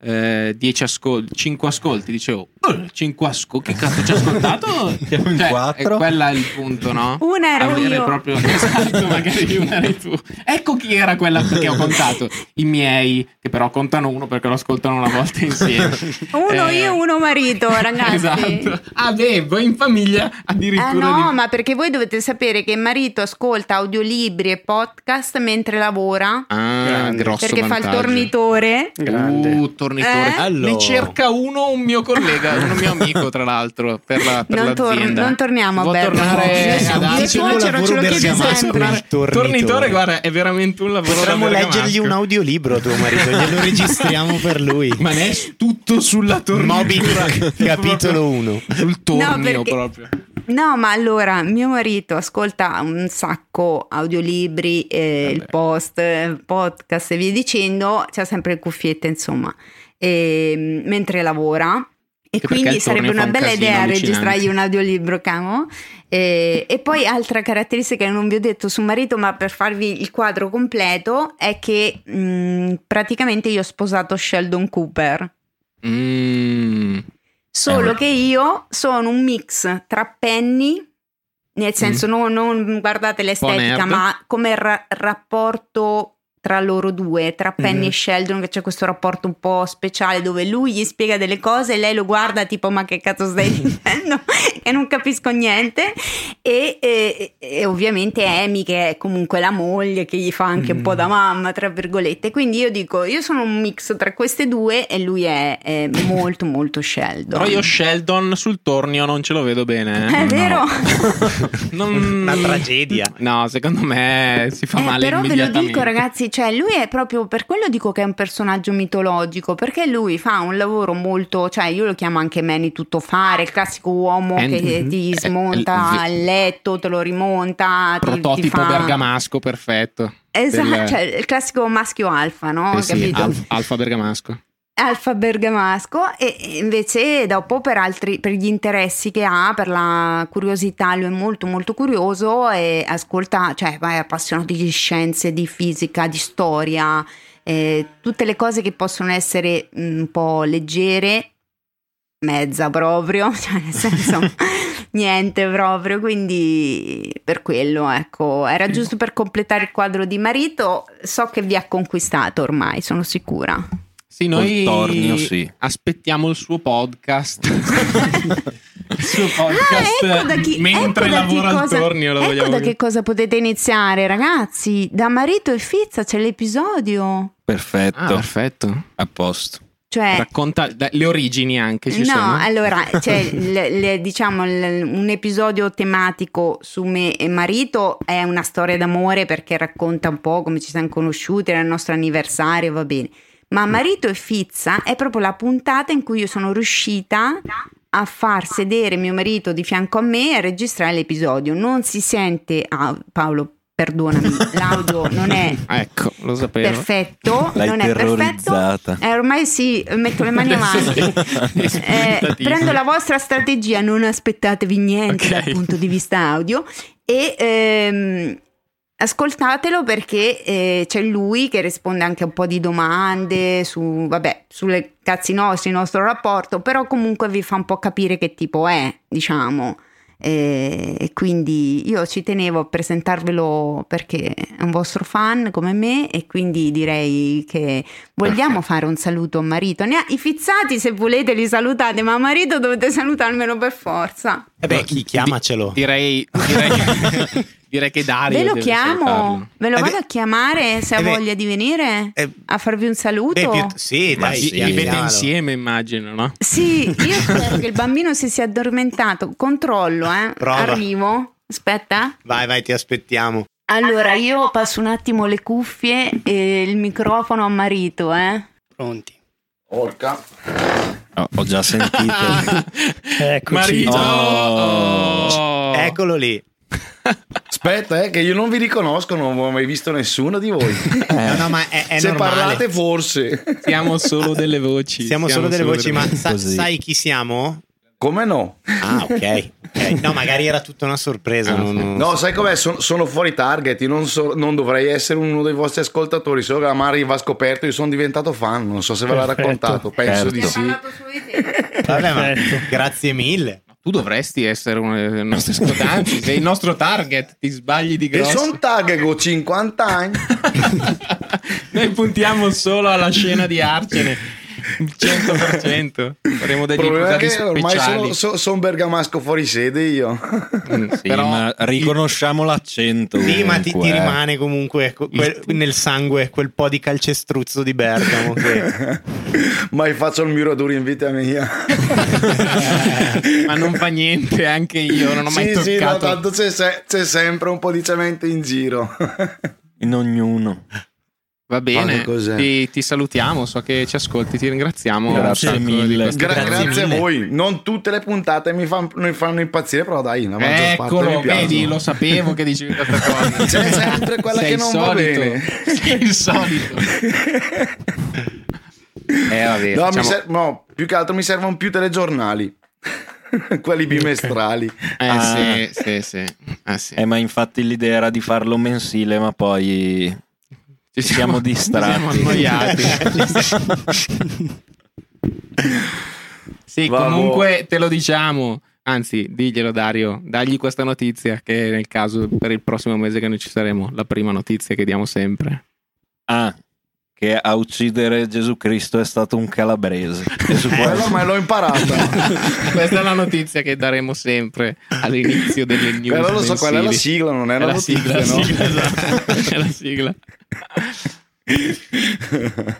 10 0.05 0.83
ascolti, 0.83 1.35
5 1.35 1.69
ascolti, 1.69 2.11
dicevo, 2.13 2.49
5 2.93 3.27
ascolti, 3.27 3.73
che 3.73 3.79
cazzo 3.79 4.05
ci 4.05 4.13
ha 4.13 4.15
ascoltato? 4.15 4.97
In 5.11 5.37
Cioè, 5.39 5.49
quattro. 5.49 5.95
E 5.95 5.97
quella 5.97 6.31
è 6.31 6.33
il 6.35 6.45
punto, 6.55 6.93
no? 6.93 7.17
Una 7.21 7.57
ero 7.57 7.71
Avere 7.71 7.95
io. 7.97 8.05
proprio 8.05 8.37
esatto, 8.37 9.07
magari 9.07 9.57
una 9.57 9.77
eri 9.83 9.99
tu. 9.99 10.13
Ecco 10.45 10.77
chi 10.77 10.95
era 10.95 11.17
quella 11.17 11.43
perché 11.43 11.69
ho 11.69 11.75
contato 11.77 12.29
i 12.55 12.65
miei, 12.65 13.29
che 13.41 13.49
però 13.49 13.71
contano 13.71 14.09
uno 14.09 14.27
perché 14.27 14.47
lo 14.49 14.55
ascoltano 14.55 14.97
una 14.97 15.09
volta 15.09 15.45
insieme. 15.45 15.97
Uno 16.33 16.69
Eh, 16.69 16.75
io, 16.77 16.95
uno 16.95 17.19
marito, 17.19 17.69
ragazzi. 17.69 18.15
Esatto. 18.15 18.81
Ah, 18.95 19.13
beh, 19.13 19.43
voi 19.43 19.65
in 19.65 19.75
famiglia 19.77 20.31
addirittura. 20.45 20.91
Eh 20.91 20.95
no, 20.95 21.29
di- 21.31 21.35
ma 21.35 21.49
perché 21.49 21.75
voi 21.75 21.91
dovete 21.91 22.21
sapere 22.21 22.63
che 22.65 22.73
il 22.73 22.79
marito 22.79 23.21
ascolta 23.23 23.77
audiolibri 23.77 24.51
e 24.53 24.59
podcast 24.59 25.39
mentre 25.39 25.79
lavora, 25.79 26.45
Ah, 26.49 26.85
Grande. 26.87 27.23
grosso 27.23 27.47
perché 27.47 27.61
fa 27.65 27.77
il 27.77 27.83
vantaggio. 27.83 27.97
tornitore. 28.03 28.93
Grande. 28.95 29.49
Uh, 29.53 29.75
tornitore. 29.75 30.35
Eh? 30.37 30.41
Allora. 30.41 30.73
Ne 30.73 30.79
cerca 30.79 31.31
uno, 31.31 31.71
un 31.71 31.81
mio 31.81 32.03
collega, 32.03 32.52
un 32.59 32.77
mio 32.77 32.91
amico, 32.93 33.29
tra 33.31 33.45
l'altro, 33.45 34.01
per, 34.05 34.25
la, 34.25 34.45
per 34.45 34.59
Non, 34.63 34.75
tor- 34.75 34.95
l'azienda. 34.95 35.23
non 35.23 35.37
torniamo 35.37 35.81
a 35.83 35.91
Bergamo. 35.91 36.17
tornare 36.17 36.79
Io- 36.81 36.93
ad 36.93 37.03
Anzi, 37.03 37.27
suocero 37.39 37.71
lavoro 37.73 37.87
ce 37.87 37.95
lo 37.95 38.01
chiede 38.01 38.35
sempre. 38.55 38.85
Il 38.85 39.05
tornitore. 39.09 39.33
tornitore, 39.33 39.89
guarda, 39.91 40.21
è 40.21 40.31
veramente 40.31 40.83
un 40.83 40.93
lavoro 40.93 41.15
Potremmo 41.15 41.49
leggergli 41.49 41.99
un 41.99 42.11
audiolibro 42.11 42.77
a 42.77 42.81
tuo 42.81 42.97
marito, 42.97 43.31
glielo 43.31 43.61
registriamo 43.61 44.37
per 44.37 44.61
lui. 44.61 44.93
Ma 44.99 45.11
ne 45.13 45.31
è 45.31 45.37
tutto 45.57 46.01
sulla 46.01 46.41
tornitura. 46.41 46.75
Moby 46.77 46.99
Dick, 47.01 47.65
capitolo 47.65 48.29
1. 48.29 48.63
Sul 48.75 49.03
tornio 49.03 49.63
perché- 49.63 49.71
proprio. 49.71 50.09
No, 50.45 50.77
ma 50.77 50.91
allora 50.91 51.43
mio 51.45 51.69
marito 51.69 52.17
ascolta 52.17 52.81
un 52.83 53.07
sacco 53.09 53.87
audiolibri, 53.89 54.83
eh, 54.89 55.23
Vabbè. 55.29 55.35
il 55.37 55.45
post, 55.49 55.99
eh, 56.01 56.37
podcast 56.45 57.13
e 57.13 57.17
via 57.17 57.31
dicendo, 57.31 58.05
c'ha 58.11 58.25
sempre 58.25 58.55
le 58.55 58.59
cuffiette, 58.59 59.07
insomma, 59.07 59.55
e, 59.97 60.83
mentre 60.85 61.23
lavora. 61.23 61.87
E 62.35 62.41
quindi 62.41 62.81
sarebbe 62.81 63.11
una 63.11 63.25
un 63.25 63.31
bella 63.31 63.51
idea 63.51 63.85
registrargli 63.85 64.49
un 64.49 64.57
audiolibro, 64.57 65.21
camo. 65.21 65.67
E, 66.09 66.65
e 66.67 66.79
poi 66.79 67.07
altra 67.07 67.43
caratteristica 67.43 68.07
che 68.07 68.11
non 68.11 68.27
vi 68.27 68.37
ho 68.37 68.41
detto 68.41 68.71
su 68.71 68.81
marito, 68.81 69.19
ma 69.19 69.35
per 69.35 69.51
farvi 69.51 70.01
il 70.01 70.11
quadro 70.11 70.49
completo, 70.49 71.35
è 71.37 71.59
che 71.59 72.01
mh, 72.03 72.75
praticamente 72.87 73.51
io 73.51 73.61
ho 73.61 73.63
sposato 73.65 74.17
Sheldon 74.17 74.71
Cooper. 74.71 75.31
Mm. 75.87 76.99
Solo 77.51 77.91
Eh. 77.91 77.95
che 77.97 78.07
io 78.07 78.65
sono 78.71 79.11
un 79.11 79.23
mix 79.23 79.83
tra 79.87 80.17
Penny, 80.19 80.83
nel 81.55 81.75
senso 81.75 82.07
non, 82.07 82.33
non 82.33 82.81
guardate 82.81 83.23
l'estetica, 83.23 83.85
ma 83.85 84.25
come 84.27 84.55
ra- 84.55 84.87
rapporto 84.89 86.17
tra 86.43 86.61
loro 86.61 86.91
due, 86.91 87.35
tra 87.37 87.53
Penny 87.53 87.79
Mhm. 87.79 87.87
e 87.87 87.93
Sheldon, 87.93 88.41
che 88.41 88.49
c'è 88.49 88.61
questo 88.63 88.85
rapporto 88.85 89.29
un 89.29 89.35
po' 89.39 89.65
speciale 89.65 90.21
dove 90.23 90.45
lui 90.45 90.73
gli 90.73 90.83
spiega 90.85 91.17
delle 91.17 91.39
cose 91.39 91.75
e 91.75 91.77
lei 91.77 91.95
lo 91.95 92.05
guarda 92.05 92.45
tipo 92.47 92.69
ma 92.69 92.85
che 92.85 92.99
cazzo 93.01 93.29
stai 93.31 93.49
dicendo? 93.63 94.21
e 94.61 94.73
non 94.73 94.89
capisco 94.89 95.31
niente. 95.31 95.93
E, 96.43 96.79
e- 96.81 97.35
e 97.39 97.65
ovviamente 97.65 98.25
Amy 98.27 98.65
che 98.65 98.89
è 98.91 98.97
comunque 98.97 99.39
la 99.39 99.51
moglie 99.53 100.05
che 100.05 100.17
gli 100.17 100.33
fa 100.33 100.45
anche 100.47 100.73
un 100.73 100.83
po' 100.83 100.97
da 100.97 101.07
mamma, 101.07 101.53
tra 101.53 101.69
virgolette. 101.69 102.33
Quindi 102.33 102.59
io 102.59 102.71
dico, 102.73 103.05
io 103.05 103.21
sono 103.21 103.43
un 103.43 103.61
mix 103.61 103.97
tra 103.97 104.13
queste 104.13 104.49
due 104.49 104.89
e 104.89 104.99
lui 104.99 105.23
è, 105.23 105.59
è 105.63 105.89
molto 106.07 106.45
molto 106.45 106.83
Sheldon. 106.83 107.39
Però 107.41 107.47
io 107.47 107.63
Sheldon 107.63 108.35
sul 108.35 108.59
tornio 108.65 109.07
non 109.07 109.23
ce 109.23 109.33
lo 109.33 109.43
vedo 109.45 109.65
bene. 109.65 110.09
eh. 110.09 110.23
È 110.23 110.27
vero? 110.27 110.65
Non- 111.73 111.95
Una 112.23 112.37
tragedia. 112.37 113.13
No, 113.19 113.47
secondo 113.49 113.81
me 113.83 114.49
si 114.53 114.67
fa 114.67 114.79
Eh, 114.79 114.83
male 114.83 115.05
però 115.09 115.21
ve 115.21 115.37
lo 115.37 115.47
dico 115.49 115.83
ragazzi, 115.83 116.31
cioè 116.33 116.51
lui 116.51 116.73
è 116.75 116.89
proprio 116.89 117.27
per 117.27 117.45
quello 117.45 117.69
dico 117.69 117.93
che 117.93 118.01
è 118.01 118.05
un 118.05 118.15
personaggio 118.15 118.73
mitologico, 118.73 119.55
perché 119.55 119.85
lui 119.85 120.17
fa 120.17 120.41
un 120.41 120.57
lavoro 120.57 120.95
molto, 120.95 121.51
cioè 121.51 121.67
io 121.67 121.85
lo 121.85 121.95
chiamo 121.95 122.19
anche 122.19 122.41
Manny 122.41 122.73
tuttofare, 122.73 123.43
il 123.43 123.53
classico 123.53 123.91
uomo 123.91 124.37
And- 124.37 124.51
che 124.51 124.87
ti 124.89 125.11
eh, 125.11 125.19
smonta 125.21 126.07
il- 126.07 126.25
letto, 126.25 126.79
te 126.79 126.89
lo 126.89 127.01
rimonta, 127.03 127.99
ti- 128.01 128.11
ti, 128.11 128.21
Prototipo 128.21 128.57
fa... 128.63 128.65
bergamasco 128.67 129.39
perfetto. 129.39 130.13
Esatto, 130.31 130.69
del- 130.71 130.89
cioè 130.89 131.01
il 131.01 131.27
classico 131.27 131.69
maschio 131.69 132.09
alfa, 132.09 132.51
no? 132.51 132.79
Eh 132.79 132.83
sì, 132.83 133.15
alfa 133.49 133.77
bergamasco. 133.77 134.39
Alfa 134.75 135.15
Bergamasco 135.15 136.17
e 136.17 136.59
invece 136.59 137.27
dopo 137.27 137.61
per 137.61 137.77
altri 137.77 138.19
per 138.19 138.33
gli 138.33 138.47
interessi 138.47 139.11
che 139.11 139.23
ha 139.23 139.53
per 139.55 139.69
la 139.69 140.27
curiosità 140.31 140.95
lui 140.95 141.05
è 141.05 141.09
molto 141.09 141.47
molto 141.47 141.75
curioso 141.75 142.49
e 142.49 142.83
ascolta 142.87 143.53
cioè 143.55 143.79
è 143.79 143.97
appassionato 143.97 144.55
di 144.55 144.71
scienze 144.71 145.35
di 145.35 145.47
fisica 145.47 146.09
di 146.09 146.17
storia 146.17 147.05
eh, 147.43 147.87
tutte 148.01 148.25
le 148.25 148.35
cose 148.35 148.63
che 148.63 148.73
possono 148.73 149.13
essere 149.13 149.69
mm, 149.79 149.99
un 149.99 150.11
po' 150.11 150.43
leggere 150.45 151.33
mezza 152.25 152.71
proprio 152.71 153.31
cioè 153.37 153.61
nel 153.61 153.75
senso 153.75 154.21
niente 154.93 155.49
proprio 155.49 156.01
quindi 156.01 157.13
per 157.23 157.43
quello 157.43 157.91
ecco 157.91 158.47
era 158.47 158.71
giusto 158.71 158.97
per 158.97 159.13
completare 159.13 159.65
il 159.65 159.71
quadro 159.71 160.07
di 160.07 160.17
marito 160.17 160.87
so 161.03 161.27
che 161.27 161.43
vi 161.43 161.57
ha 161.57 161.69
conquistato 161.69 162.41
ormai 162.41 162.81
sono 162.81 163.03
sicura 163.03 163.63
Sì, 164.23 164.29
noi 164.29 164.65
tornio, 164.65 165.17
sì. 165.17 165.51
aspettiamo 165.59 166.29
il 166.29 166.37
suo 166.37 166.59
podcast. 166.59 167.51
suo 168.99 169.27
podcast 169.37 170.05
Ah, 170.05 170.17
ecco 170.17 170.27
da 170.27 170.37
chi, 170.37 170.59
mentre 170.59 171.07
ecco 171.07 171.15
da 171.15 171.27
chi 171.27 171.35
lavora 171.35 171.49
al 171.49 171.61
cosa, 171.61 171.79
tornio. 171.79 172.13
Lo 172.13 172.19
ecco 172.21 172.29
vogliamo 172.29 172.49
da 172.51 172.61
che 172.61 172.77
cosa 172.77 173.03
potete 173.03 173.37
iniziare, 173.37 174.07
ragazzi. 174.07 174.89
Da 174.93 175.09
marito 175.09 175.53
e 175.53 175.59
fizza 175.59 176.05
c'è 176.05 176.19
l'episodio. 176.19 177.35
Perfetto, 177.45 177.99
Ah, 177.99 178.07
perfetto. 178.07 178.83
a 178.95 179.09
posto. 179.11 179.59
Cioè, 179.89 180.17
Racconta 180.17 180.71
le 180.91 181.05
origini 181.05 181.61
anche. 181.61 181.91
Ci 181.91 181.99
no, 182.01 182.05
sono? 182.07 182.37
allora, 182.41 182.83
le- 183.05 183.69
le- 183.71 184.01
diciamo 184.01 184.43
un 184.43 185.07
episodio 185.11 185.71
tematico 185.71 186.59
su 186.63 186.85
me 186.85 187.15
e 187.17 187.29
marito 187.29 187.99
è 188.05 188.23
una 188.23 188.41
storia 188.43 188.79
d'amore 188.79 189.27
perché 189.27 189.59
racconta 189.59 190.09
un 190.09 190.19
po' 190.23 190.43
come 190.43 190.61
ci 190.61 190.71
siamo 190.71 190.89
conosciuti, 190.89 191.51
era 191.51 191.61
il 191.61 191.67
nostro 191.67 191.93
anniversario, 191.93 192.73
va 192.73 192.85
bene. 192.87 193.11
Ma 193.53 193.67
marito 193.67 194.09
e 194.09 194.15
fizza 194.15 194.83
è 194.83 194.97
proprio 194.97 195.21
la 195.21 195.35
puntata 195.35 195.93
in 195.93 196.03
cui 196.03 196.21
io 196.21 196.27
sono 196.27 196.53
riuscita 196.53 197.41
a 197.95 198.05
far 198.07 198.47
sedere 198.47 198.97
mio 198.97 199.13
marito 199.13 199.53
di 199.53 199.63
fianco 199.63 199.99
a 199.99 200.03
me 200.03 200.31
e 200.31 200.35
a 200.37 200.41
registrare 200.41 200.95
l'episodio. 200.95 201.53
Non 201.53 201.83
si 201.83 202.01
sente, 202.01 202.65
ah, 202.67 202.97
Paolo, 203.13 203.57
perdonami, 203.75 204.31
l'audio 204.55 205.07
non 205.11 205.31
è 205.31 205.55
Ecco, 205.69 206.13
lo 206.21 206.35
sapevo. 206.35 206.69
perfetto, 206.69 207.51
L'hai 207.55 207.69
non 207.69 207.81
è 207.81 207.93
perfetto. 207.93 208.97
Eh, 209.01 209.13
ormai 209.13 209.45
sì, 209.45 209.85
metto 209.97 210.25
le 210.25 210.31
mani 210.31 210.53
avanti. 210.57 211.01
Eh, 211.55 212.35
prendo 212.43 212.73
la 212.73 212.83
vostra 212.85 213.19
strategia, 213.19 213.83
non 213.83 214.03
aspettatevi 214.05 214.79
niente 214.79 215.27
Ok. 215.27 215.31
dal 215.45 215.53
punto 215.53 215.77
di 215.77 215.89
vista 215.89 216.19
audio 216.19 216.65
e 217.05 217.35
ehm, 217.39 218.39
ascoltatelo 219.03 219.83
perché 219.85 220.43
eh, 220.45 220.85
c'è 220.89 221.03
lui 221.03 221.49
che 221.49 221.61
risponde 221.61 222.05
anche 222.05 222.23
a 222.23 222.27
un 222.27 222.33
po' 222.33 222.47
di 222.47 222.61
domande 222.61 223.65
su, 223.65 224.07
vabbè, 224.09 224.45
sulle 224.49 224.95
cazzi 225.03 225.33
nostri, 225.33 225.71
il 225.71 225.77
nostro 225.77 226.03
rapporto, 226.05 226.61
però 226.61 226.87
comunque 226.87 227.29
vi 227.29 227.43
fa 227.43 227.57
un 227.57 227.65
po' 227.65 227.79
capire 227.79 228.19
che 228.19 228.35
tipo 228.35 228.67
è, 228.69 228.95
diciamo. 229.09 229.79
Eh, 230.25 230.95
E 231.01 231.13
quindi 231.13 231.89
io 231.89 232.07
ci 232.07 232.23
tenevo 232.23 232.61
a 232.61 232.65
presentarvelo 232.65 233.85
perché 233.89 234.33
è 234.35 234.63
un 234.63 234.71
vostro 234.71 235.03
fan 235.03 235.51
come 235.51 235.73
me 235.73 236.09
e 236.11 236.27
quindi 236.27 236.71
direi 236.71 237.45
che 237.45 237.85
vogliamo 238.15 238.61
fare 238.61 238.87
un 238.87 238.95
saluto 238.95 239.39
a 239.39 239.43
marito. 239.43 239.85
Ne 239.85 239.97
ha- 239.97 240.05
I 240.11 240.19
fizzati 240.19 240.79
se 240.79 240.93
volete 240.93 241.35
li 241.35 241.49
salutate, 241.49 242.03
ma 242.03 242.15
a 242.15 242.19
marito 242.19 242.61
dovete 242.61 242.93
salutarmelo 242.93 243.59
per 243.59 243.73
forza. 243.73 244.47
E 244.61 244.69
beh, 244.69 244.85
chi 244.85 245.03
chiamacelo? 245.03 245.73
Direi, 245.75 246.25
direi, 246.47 246.71
direi 247.73 247.91
che 247.91 248.05
Dario. 248.05 248.37
Ve 248.37 248.45
lo 248.45 248.55
chiamo, 248.55 249.07
salutarlo. 249.07 249.49
ve 249.57 249.69
lo 249.71 249.77
Eh 249.77 249.81
vado 249.81 249.93
beh- 249.93 249.99
a 250.03 250.07
chiamare 250.07 250.83
se 250.83 250.95
ha 250.95 250.99
eh 251.01 251.03
voglia 251.03 251.33
di 251.33 251.47
venire 251.47 252.11
eh, 252.13 252.29
a 252.45 252.59
farvi 252.59 252.87
un 252.87 252.95
saluto. 252.95 253.41
Beh, 253.41 253.49
più- 253.49 253.67
sì, 253.77 254.15
dai, 254.15 254.37
sì, 254.37 254.51
Vi- 254.51 254.63
Vivete 254.65 254.97
insieme, 254.97 255.53
immagino, 255.53 256.13
no? 256.15 256.33
Sì, 256.39 256.85
io 257.07 257.15
spero 257.15 257.57
che 257.57 257.67
il 257.67 257.73
bambino 257.73 258.13
si 258.13 258.29
sia 258.29 258.45
addormentato. 258.45 259.33
Controllo, 259.35 260.13
eh. 260.13 260.33
Prova. 260.35 260.59
Arrivo. 260.59 261.37
Aspetta. 261.49 262.15
Vai, 262.25 262.47
vai, 262.47 262.63
ti 262.63 262.73
aspettiamo. 262.73 263.45
Allora, 263.73 264.13
io 264.15 264.51
passo 264.51 264.81
un 264.81 264.87
attimo 264.87 265.25
le 265.25 265.41
cuffie 265.43 266.11
e 266.25 266.63
il 266.63 266.77
microfono 266.77 267.45
a 267.45 267.49
marito, 267.49 268.13
eh. 268.13 268.45
Pronti. 268.77 269.15
Orca. 269.71 270.23
Oh, 271.15 271.29
ho 271.37 271.45
già 271.45 271.63
sentito. 271.63 272.05
Eccoci. 273.19 273.55
Marito! 273.55 273.97
Oh. 273.97 275.75
Eccolo 275.75 276.17
lì. 276.17 276.43
Aspetta, 277.49 278.03
eh, 278.03 278.11
che 278.11 278.21
io 278.21 278.35
non 278.35 278.49
vi 278.49 278.59
riconosco, 278.59 279.15
non 279.15 279.39
ho 279.39 279.51
mai 279.51 279.67
visto 279.67 279.91
nessuno 279.91 280.39
di 280.39 280.51
voi. 280.51 280.75
No, 281.13 281.37
no, 281.37 281.49
ma 281.51 281.69
è, 281.69 281.87
è 281.89 281.99
Se 281.99 282.09
normale. 282.09 282.35
parlate, 282.35 282.69
forse. 282.71 283.45
Siamo 283.63 283.99
solo 283.99 284.35
delle 284.35 284.59
voci. 284.59 285.05
Siamo 285.05 285.29
solo 285.29 285.49
delle 285.49 285.63
voci, 285.63 285.93
ma 285.93 286.07
sa- 286.15 286.37
sai 286.37 286.79
chi 286.79 286.95
siamo? 286.95 287.61
Come 287.99 288.25
no? 288.25 288.57
Ah, 288.65 289.07
ok. 289.09 289.51
ok. 289.67 290.01
No, 290.01 290.13
magari 290.13 290.47
era 290.47 290.61
tutta 290.61 290.87
una 290.87 290.97
sorpresa. 290.97 291.53
Ah, 291.53 291.57
non- 291.57 291.75
non- 291.75 291.97
No, 291.97 292.17
sai 292.17 292.33
com'è? 292.33 292.57
Son- 292.57 292.81
sono 292.81 293.07
fuori 293.07 293.33
target. 293.35 293.81
Io 293.83 293.89
non, 293.89 294.07
so- 294.09 294.33
non 294.35 294.55
dovrei 294.57 294.89
essere 294.89 295.19
uno 295.21 295.43
dei 295.43 295.53
vostri 295.53 295.83
ascoltatori. 295.83 296.43
Solo 296.43 296.59
che 296.61 296.65
la 296.65 296.73
Mari 296.75 297.05
va 297.05 297.17
scoperto. 297.19 297.67
Io 297.67 297.73
sono 297.73 297.89
diventato 297.91 298.33
fan. 298.33 298.67
Non 298.67 298.83
so 298.83 298.95
se 298.97 299.07
ve 299.07 299.15
l'ha 299.15 299.25
raccontato. 299.27 299.91
Penso 299.91 300.15
Certo. 300.15 300.31
di 300.33 300.41
sì. 300.43 300.49
solo 300.51 300.79
di 301.13 301.23
te. 301.31 301.83
Vabbè, 301.87 302.13
ma 302.13 302.33
grazie 302.69 303.13
mille. 303.13 303.63
Tu 303.83 303.91
dovresti 303.91 304.45
essere 304.45 304.79
uno 304.79 304.95
dei 304.95 305.25
nostri 305.27 305.51
ascoltanti, 305.53 306.23
sei 306.23 306.37
il 306.37 306.43
nostro 306.43 306.77
target, 306.77 307.37
ti 307.41 307.49
sbagli 307.49 307.97
di 307.99 308.07
E 308.07 308.09
grosso. 308.11 308.39
sono 308.39 308.59
tag 308.59 309.01
con 309.01 309.19
50 309.19 309.85
anni. 309.85 310.19
Noi 311.73 311.89
puntiamo 311.91 312.51
solo 312.51 312.89
alla 312.89 313.11
scena 313.11 313.47
di 313.49 313.61
Arcene. 313.61 314.17
Il 314.79 314.95
100%. 314.99 316.15
Faremo 316.39 316.67
degli 316.67 316.79
episodi 316.81 317.27
che 317.27 317.43
ormai 317.43 317.79
sono, 317.79 318.13
so- 318.13 318.37
sono 318.37 318.59
bergamasco 318.59 319.21
fuori 319.21 319.45
sede 319.47 319.83
io. 319.85 320.19
Mm, 320.75 320.91
Sì, 320.93 321.01
però 321.09 321.27
ma 321.29 321.55
riconosciamo 321.59 322.45
l'accento. 322.45 323.21
Sì, 323.21 323.43
ma 323.45 323.59
ti, 323.59 323.73
ti 323.73 323.89
eh. 323.89 323.93
rimane 323.93 324.37
comunque 324.37 324.93
que- 324.93 325.09
quel- 325.09 325.41
nel 325.47 325.73
sangue 325.73 326.31
quel 326.31 326.53
po' 326.53 326.69
di 326.69 326.79
calcestruzzo 326.81 327.63
di 327.63 327.75
Bergamo. 327.75 328.35
Che... 328.35 329.01
Mai 329.73 329.93
faccio 329.95 330.23
il 330.23 330.33
muratura 330.33 330.73
in 330.75 330.85
vita 330.85 331.11
mia. 331.11 331.49
ma 333.47 333.55
non 333.55 333.75
fa 333.75 333.87
niente, 333.87 334.47
anche 334.47 334.79
io 334.79 335.13
non 335.15 335.27
ho 335.27 335.31
mai 335.31 335.55
sì, 335.55 335.63
sì, 335.63 335.73
no, 335.75 335.79
toccato. 335.97 336.07
tanto 336.07 336.31
c'è, 336.31 336.51
se- 336.51 336.85
c'è 336.87 337.05
sempre 337.05 337.49
un 337.51 337.59
po' 337.59 337.73
di 337.73 337.83
cemento 337.83 338.27
in 338.27 338.43
giro. 338.43 338.95
In 339.79 339.95
ognuno. 339.95 340.67
Va 341.53 341.61
bene, 341.61 342.03
ti, 342.37 342.71
ti 342.71 342.81
salutiamo, 342.81 343.45
so 343.45 343.61
che 343.61 343.85
ci 343.87 343.95
ascolti, 343.97 344.39
ti 344.39 344.49
ringraziamo. 344.49 345.13
Grazie 345.13 345.59
mille. 345.59 346.09
Gra- 346.15 346.33
Grazie 346.33 346.45
grazie, 346.65 346.83
mille. 346.85 346.95
a 346.97 346.99
voi. 346.99 347.27
Non 347.31 347.63
tutte 347.63 347.91
le 347.91 348.01
puntate 348.01 348.55
mi, 348.55 348.65
fan- 348.65 348.89
mi 348.95 349.13
fanno 349.13 349.41
impazzire, 349.41 349.85
però 349.85 350.01
dai, 350.01 350.25
la 350.27 350.39
maggior 350.39 350.77
parte 350.77 350.95
Eccolo, 350.95 351.11
mi 351.11 351.21
piace. 351.21 351.41
vedi, 351.43 351.65
lo 351.67 351.79
sapevo 351.79 352.33
che 352.33 352.45
dicevi 352.45 352.75
questa 352.75 353.01
cosa. 353.01 353.31
C'è 353.45 353.71
sempre 353.71 354.17
quella 354.23 354.39
Sei 354.41 354.51
che 354.53 354.57
non 354.57 354.73
va 354.73 354.85
solito. 354.87 355.21
bene. 355.21 355.43
Sei 355.67 356.03
il 356.03 356.15
solito. 356.15 356.75
Eh, 359.31 359.45
vabbè, 359.45 359.75
No, 359.75 359.83
facciamo- 359.83 360.03
ser- 360.05 360.25
no, 360.29 360.65
più 360.75 360.87
che 360.87 360.95
altro 360.95 361.15
mi 361.15 361.23
servono 361.23 361.57
più 361.59 361.71
telegiornali. 361.71 362.57
Quelli 363.61 363.87
bimestrali. 363.87 364.71
Eh 364.99 365.07
Ah. 365.07 365.21
sì, 365.37 365.71
sì, 365.73 366.01
sì. 366.03 366.25
Eh, 366.65 366.79
sì. 366.79 366.95
Eh, 366.95 367.05
ma 367.05 367.19
infatti 367.19 367.63
l'idea 367.67 367.97
era 367.97 368.09
di 368.11 368.21
farlo 368.23 368.57
mensile, 368.57 369.19
ma 369.19 369.33
poi 369.33 370.17
Ci 370.95 371.03
ci 371.03 371.15
siamo 371.15 371.41
distratti. 371.41 371.91
Ci 371.91 371.93
siamo 371.97 372.11
annoiati. 372.11 372.83
sì, 376.67 376.87
Vabbè. 376.89 377.05
comunque 377.11 377.67
te 377.67 377.79
lo 377.79 377.89
diciamo. 377.89 378.61
Anzi, 378.85 379.29
diglielo 379.31 379.71
Dario, 379.71 380.21
dagli 380.25 380.59
questa 380.59 380.85
notizia 380.85 381.41
che 381.43 381.71
nel 381.71 381.87
caso 381.89 382.29
per 382.29 382.51
il 382.51 382.61
prossimo 382.63 382.97
mese 382.97 383.21
che 383.21 383.29
noi 383.29 383.39
ci 383.39 383.49
saremo, 383.49 383.91
la 383.93 384.05
prima 384.05 384.33
notizia 384.33 384.75
che 384.75 384.85
diamo 384.85 385.07
sempre. 385.07 385.65
Ah, 386.25 386.55
che 387.23 387.37
a 387.37 387.55
uccidere 387.55 388.27
Gesù 388.27 388.57
Cristo 388.57 388.99
è 388.99 389.05
stato 389.05 389.37
un 389.37 389.47
calabrese. 389.47 390.25
E 390.49 390.57
su 390.57 390.69
Quello 390.69 391.09
me 391.09 391.25
l'ho 391.25 391.37
imparata. 391.37 391.79
Questa 392.75 392.99
è 392.99 393.03
la 393.05 393.13
notizia 393.13 393.63
che 393.63 393.77
daremo 393.77 394.13
sempre 394.13 394.77
all'inizio 394.89 395.65
delle 395.65 395.93
news. 395.93 396.09
Quella 396.09 396.33
lo 396.33 396.43
so, 396.43 396.57
quella 396.57 396.81
è 396.81 396.83
la 396.83 396.91
sigla, 396.91 397.31
non 397.31 397.53
è 397.53 397.55
È 397.55 397.59
la 397.61 397.67
la 397.67 397.73
notizia, 397.75 397.97
sigla, 397.97 398.19
la 398.19 398.25
no? 398.25 398.43
sigla, 398.43 398.65
esatto. 398.67 399.55
È 399.55 399.57
la 399.57 399.69
sigla. 399.69 400.13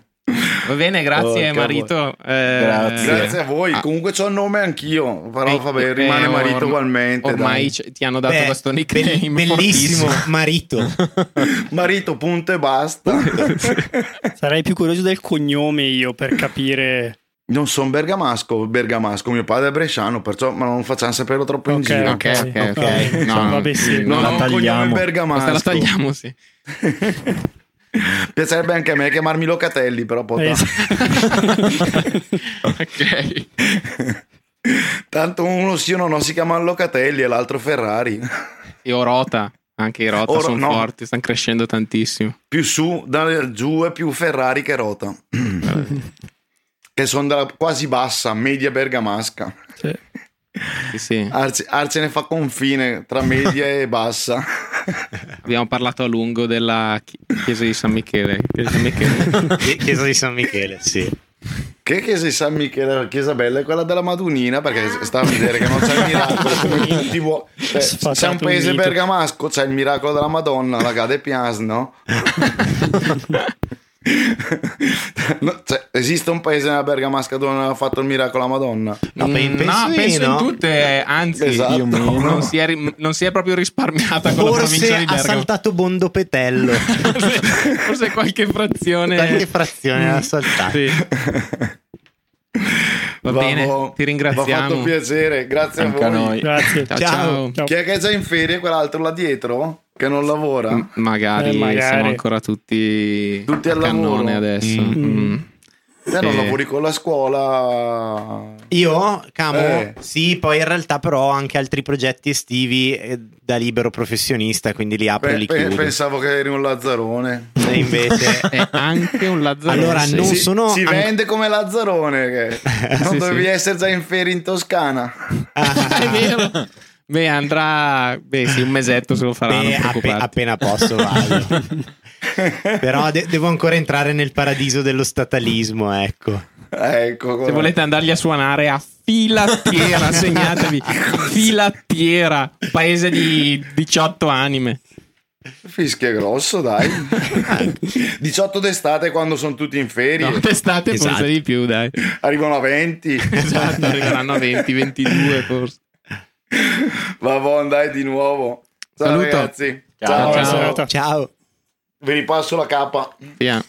Va 0.69 0.75
bene, 0.75 1.03
grazie 1.03 1.51
Oh, 1.51 1.55
Marito. 1.55 2.15
Eh, 2.25 2.61
Grazie. 2.63 3.07
Grazie 3.17 3.39
a 3.41 3.45
voi. 3.45 3.73
ah, 3.73 3.81
Comunque 3.81 4.13
c'ho 4.13 4.29
il 4.29 4.33
nome 4.33 4.61
anch'io. 4.61 5.29
Però 5.31 5.47
eh, 5.47 5.59
vabbè, 5.59 5.93
rimane 5.95 6.25
eh, 6.27 6.29
marito 6.29 6.67
ugualmente. 6.67 7.29
Ormai 7.29 7.69
c- 7.71 7.91
ti 7.91 8.05
hanno 8.05 8.21
dato 8.21 8.35
Beh, 8.35 8.45
questo 8.45 8.71
be- 8.71 8.77
nickname 8.77 9.31
bellissimo 9.31 10.09
marito. 10.27 10.79
Marito, 11.71 12.17
punto 12.17 12.53
e 12.53 12.59
basta. 12.61 13.19
Sarei 14.37 14.63
più 14.63 14.75
curioso 14.75 15.03
del 15.03 15.21
cognome 15.21 15.83
io 15.83 16.15
per 16.15 16.35
capire. 16.37 17.19
non 17.47 17.67
sono 17.67 17.91
bergamasco, 17.91 18.67
bergamasco. 18.69 19.31
Mio 19.33 19.45
padre 19.45 19.69
è 19.69 19.73
bresciano, 19.73 20.23
perciò 20.23 20.53
ma 20.53 20.67
non 20.67 20.85
facciamo 20.85 21.11
saperlo 21.13 21.45
troppo 21.45 21.71
in 21.73 21.77
Ok, 21.79 21.83
giro. 21.83 22.11
Ok, 22.13 22.31
ok, 22.55 22.71
ok. 22.71 22.79
Ok. 22.79 23.13
No, 23.27 23.51
Vabbè, 23.51 23.73
sì. 23.75 24.05
Non 24.05 24.23
la 24.23 24.29
ho 24.29 24.33
un 24.33 24.39
cognome 24.39 24.57
tagliamo. 24.57 24.95
bergamasco. 24.95 25.51
Questa 25.51 25.73
la 25.73 25.79
tagliamo, 25.79 26.13
sì. 26.13 26.33
Piacerebbe 28.33 28.73
anche 28.73 28.93
a 28.93 28.95
me 28.97 29.11
chiamarmi 29.11 29.45
Locatelli, 29.45 30.07
però 30.07 30.25
poi 30.25 30.49
ok. 32.63 33.47
tanto 35.09 35.45
uno 35.45 35.77
sì 35.77 35.93
o 35.93 36.07
no 36.09 36.21
si 36.21 36.33
chiama 36.33 36.57
Locatelli 36.59 37.21
e 37.23 37.27
l'altro 37.27 37.59
Ferrari. 37.59 38.19
E 38.81 38.93
Orota, 38.93 39.53
anche 39.75 40.05
i 40.05 40.09
Rota 40.09 40.33
Oro- 40.33 40.41
sono 40.41 40.57
no. 40.57 40.73
forti, 40.73 41.05
stanno 41.07 41.23
crescendo 41.23 41.67
tantissimo. 41.67 42.39
più 42.49 42.65
su, 42.65 43.05
da 43.07 43.51
giù 43.51 43.83
è 43.85 43.93
più 43.93 44.11
Ferrari 44.11 44.63
che 44.63 44.75
Rota. 44.77 45.15
che 46.95 47.07
sono 47.07 47.29
della 47.29 47.47
quasi 47.57 47.87
bassa, 47.89 48.33
media 48.35 48.71
bergamasca. 48.71 49.55
sì. 49.75 49.93
Sì, 50.91 50.99
sì. 50.99 51.29
Arce, 51.31 51.65
Arce 51.67 52.01
ne 52.01 52.09
fa 52.11 52.23
confine 52.25 53.05
tra 53.07 53.23
media 53.23 53.67
e 53.67 53.89
bassa. 53.89 54.45
Abbiamo 55.43 55.67
parlato 55.67 56.03
a 56.03 56.07
lungo 56.07 56.47
della 56.47 57.01
chi- 57.03 57.19
chiesa 57.45 57.65
di 57.65 57.73
San 57.73 57.93
Michele. 57.93 58.39
Chiesa 58.53 58.71
di 58.71 58.75
San 58.75 58.83
Michele. 58.83 59.57
Chiesa 59.79 60.05
di 60.05 60.15
San 60.15 60.35
Michele, 60.35 60.79
sì. 60.81 61.11
Che 61.83 62.01
chiesa 62.01 62.25
di 62.25 62.31
San 62.31 62.55
Michele, 62.55 62.95
la 62.95 63.09
chiesa 63.09 63.35
bella 63.35 63.61
è 63.61 63.65
quella 63.65 63.83
della 63.83 64.03
Madunina 64.03 64.61
perché 64.61 65.05
sta 65.05 65.21
a 65.21 65.25
vedere 65.25 65.59
che 65.59 65.67
non 65.67 65.81
c'è 65.81 65.99
il 65.99 66.05
miracolo 66.07 66.55
vuoi. 67.19 67.43
Cioè, 67.57 67.81
Sfatato 67.81 68.21
c'è 68.21 68.29
un 68.29 68.39
paese 68.39 68.71
un 68.71 68.77
bergamasco, 68.77 69.49
c'è 69.49 69.65
il 69.65 69.71
miracolo 69.71 70.13
della 70.13 70.29
Madonna, 70.29 70.81
la 70.81 70.93
Gade 70.93 71.19
Pias, 71.19 71.59
no? 74.03 75.51
No, 75.53 75.61
cioè, 75.65 75.87
esiste 75.93 76.31
un 76.31 76.41
paese 76.41 76.69
nella 76.69 76.83
Bergamasca 76.83 77.37
dove 77.37 77.53
non 77.53 77.65
ha 77.71 77.75
fatto 77.75 78.01
il 78.01 78.07
miracolo 78.07 78.45
alla 78.45 78.53
Madonna? 78.55 78.99
No, 79.15 79.27
Mm, 79.29 79.35
penso 79.35 79.65
no, 79.65 79.89
di 79.89 79.95
penso 79.95 80.27
no. 80.27 80.33
in 80.33 80.39
tutte, 80.39 81.05
anzi, 81.07 81.45
Esatto. 81.47 81.77
io 81.77 81.85
non, 81.85 82.17
non 82.23 82.43
si 82.43 82.59
è, 82.59 82.75
non 82.97 83.15
si 83.15 83.25
è 83.25 83.31
proprio 83.33 83.55
risparmiata 83.55 84.33
con 84.35 84.45
la 84.45 84.51
provincia 84.59 85.03
ha 85.07 85.17
saltato 85.19 85.73
Bondo 85.73 86.11
Petello. 86.11 86.73
forse, 87.87 88.11
qualche 88.11 88.47
frazione. 88.47 89.17
Qualche 89.17 89.47
frazione 89.47 90.11
ha 90.13 90.23
saltato. 90.23 90.71
Sì. 90.77 90.91
Va 93.23 93.31
bene, 93.33 93.65
Vabbò, 93.67 93.93
ti 93.93 93.95
Mi 93.99 94.03
ha 94.03 94.07
ringraziamo. 94.07 94.69
fatto 94.69 94.83
piacere, 94.83 95.47
grazie 95.47 95.83
Anche 95.85 96.03
a 96.03 96.07
a 96.07 96.11
voi. 96.11 96.19
noi. 96.25 96.41
Grazie. 96.41 96.87
Ciao, 96.87 96.99
Ciao. 96.99 97.09
ciao. 97.09 97.53
Ciao. 97.53 97.65
Chi 97.67 97.75
è 97.75 97.85
che 97.85 97.93
è 97.95 97.99
già 97.99 98.11
in 98.11 98.23
ferie? 98.25 98.59
Quell'altro 98.59 99.01
là 99.01 99.11
dietro? 99.13 99.82
Che 99.95 100.09
non 100.09 100.27
lavora? 100.27 100.73
M- 100.75 100.89
Magari, 100.95 101.51
Eh, 101.51 101.59
magari. 101.59 101.81
siamo 101.83 102.09
ancora 102.09 102.41
tutti, 102.41 103.45
Tutti 103.45 103.69
al 103.69 103.79
cannone 103.81 104.33
lavoro. 104.33 104.37
adesso. 104.37 104.81
Mm. 104.81 105.05
Mm. 105.33 105.37
Te 106.05 106.21
non 106.21 106.35
lavori 106.35 106.65
con 106.65 106.83
la 106.83 106.91
scuola? 106.91 108.55
Io, 108.71 109.25
Camo, 109.33 109.59
Eh. 109.59 109.95
sì, 110.01 110.37
poi 110.37 110.59
in 110.59 110.65
realtà 110.65 110.99
però 110.99 111.27
ho 111.27 111.31
anche 111.31 111.59
altri 111.59 111.83
progetti 111.83 112.29
estivi 112.31 112.93
eh, 112.97 113.21
da 113.41 113.55
libero 113.57 113.91
professionista, 113.91 114.73
quindi 114.73 114.99
li 114.99 115.09
apro 115.09 115.31
e 115.31 115.37
li 115.37 115.47
chiudo. 115.47 115.77
pensavo 115.77 116.19
che 116.19 116.39
eri 116.39 116.49
un 116.49 116.61
lazzarone. 116.61 117.51
E 117.69 117.75
invece... 117.79 118.41
È 118.51 118.67
anche 118.73 119.27
un 119.29 119.43
lazzarone. 119.43 119.81
Allora, 119.81 120.05
non 120.07 120.25
si, 120.25 120.35
sono 120.37 120.71
si 120.71 120.81
an- 120.81 120.87
vende 120.91 121.25
come 121.25 121.47
Lazzarone. 121.49 122.29
Che 122.31 122.61
non 122.99 123.13
Sì, 123.13 123.19
dovevi 123.19 123.43
sì. 123.45 123.49
essere 123.49 123.79
già 123.79 123.89
in 123.89 124.03
ferie 124.03 124.33
in 124.33 124.43
Toscana. 124.43 125.13
È 125.53 126.09
vero. 126.09 126.51
Beh, 127.13 127.29
andrà. 127.29 128.19
Beh, 128.19 128.47
sì, 128.47 128.63
un 128.63 128.71
mesetto 128.71 129.15
se 129.15 129.25
lo 129.25 129.35
farà. 129.35 129.61
Beh, 129.61 129.77
appe- 129.77 130.11
appena 130.13 130.57
posso 130.57 130.97
vado. 130.97 131.47
Però 132.81 133.11
de- 133.11 133.27
devo 133.29 133.49
ancora 133.49 133.75
entrare 133.75 134.15
nel 134.15 134.33
paradiso 134.33 134.81
dello 134.81 135.05
statalismo, 135.05 135.93
ecco. 135.93 136.43
ecco. 136.71 137.45
Se 137.45 137.53
volete 137.53 137.83
andargli 137.83 138.11
a 138.11 138.17
suonare 138.17 138.71
a 138.71 138.83
Filattiera, 139.05 140.11
segnatevi. 140.13 140.83
Filattiera, 141.33 142.51
paese 142.71 143.11
di 143.11 143.63
18 143.75 144.29
anime. 144.29 144.81
Fischia 145.67 146.09
è 146.09 146.13
grosso, 146.15 146.63
dai. 146.63 146.89
18 148.21 148.59
d'estate 148.59 149.11
quando 149.11 149.37
sono 149.37 149.55
tutti 149.55 149.77
in 149.79 149.91
ferie. 149.91 150.31
No, 150.31 150.39
d'estate 150.39 150.93
Esatto. 150.93 151.17
forse 151.17 151.31
di 151.31 151.43
più, 151.43 151.67
dai. 151.67 151.91
Arrivano 152.21 152.55
a 152.55 152.61
20. 152.61 153.21
Esatto, 153.33 153.85
arriveranno 153.85 154.33
a 154.33 154.39
20, 154.39 154.73
22 154.73 155.43
forse. 155.43 155.77
Va 157.21 157.39
buon, 157.39 157.69
dai, 157.69 157.91
di 157.91 158.03
nuovo. 158.05 158.63
Ciao 158.97 159.07
Saluto. 159.09 159.25
ragazzi. 159.37 159.83
Ciao, 159.99 160.33
ciao. 160.33 160.45
serata. 160.45 160.87
Ciao. 160.87 161.31
Vi 161.99 162.13
ripasso 162.13 162.57
la 162.57 162.67
capa. 162.67 163.15
Via. 163.39 163.63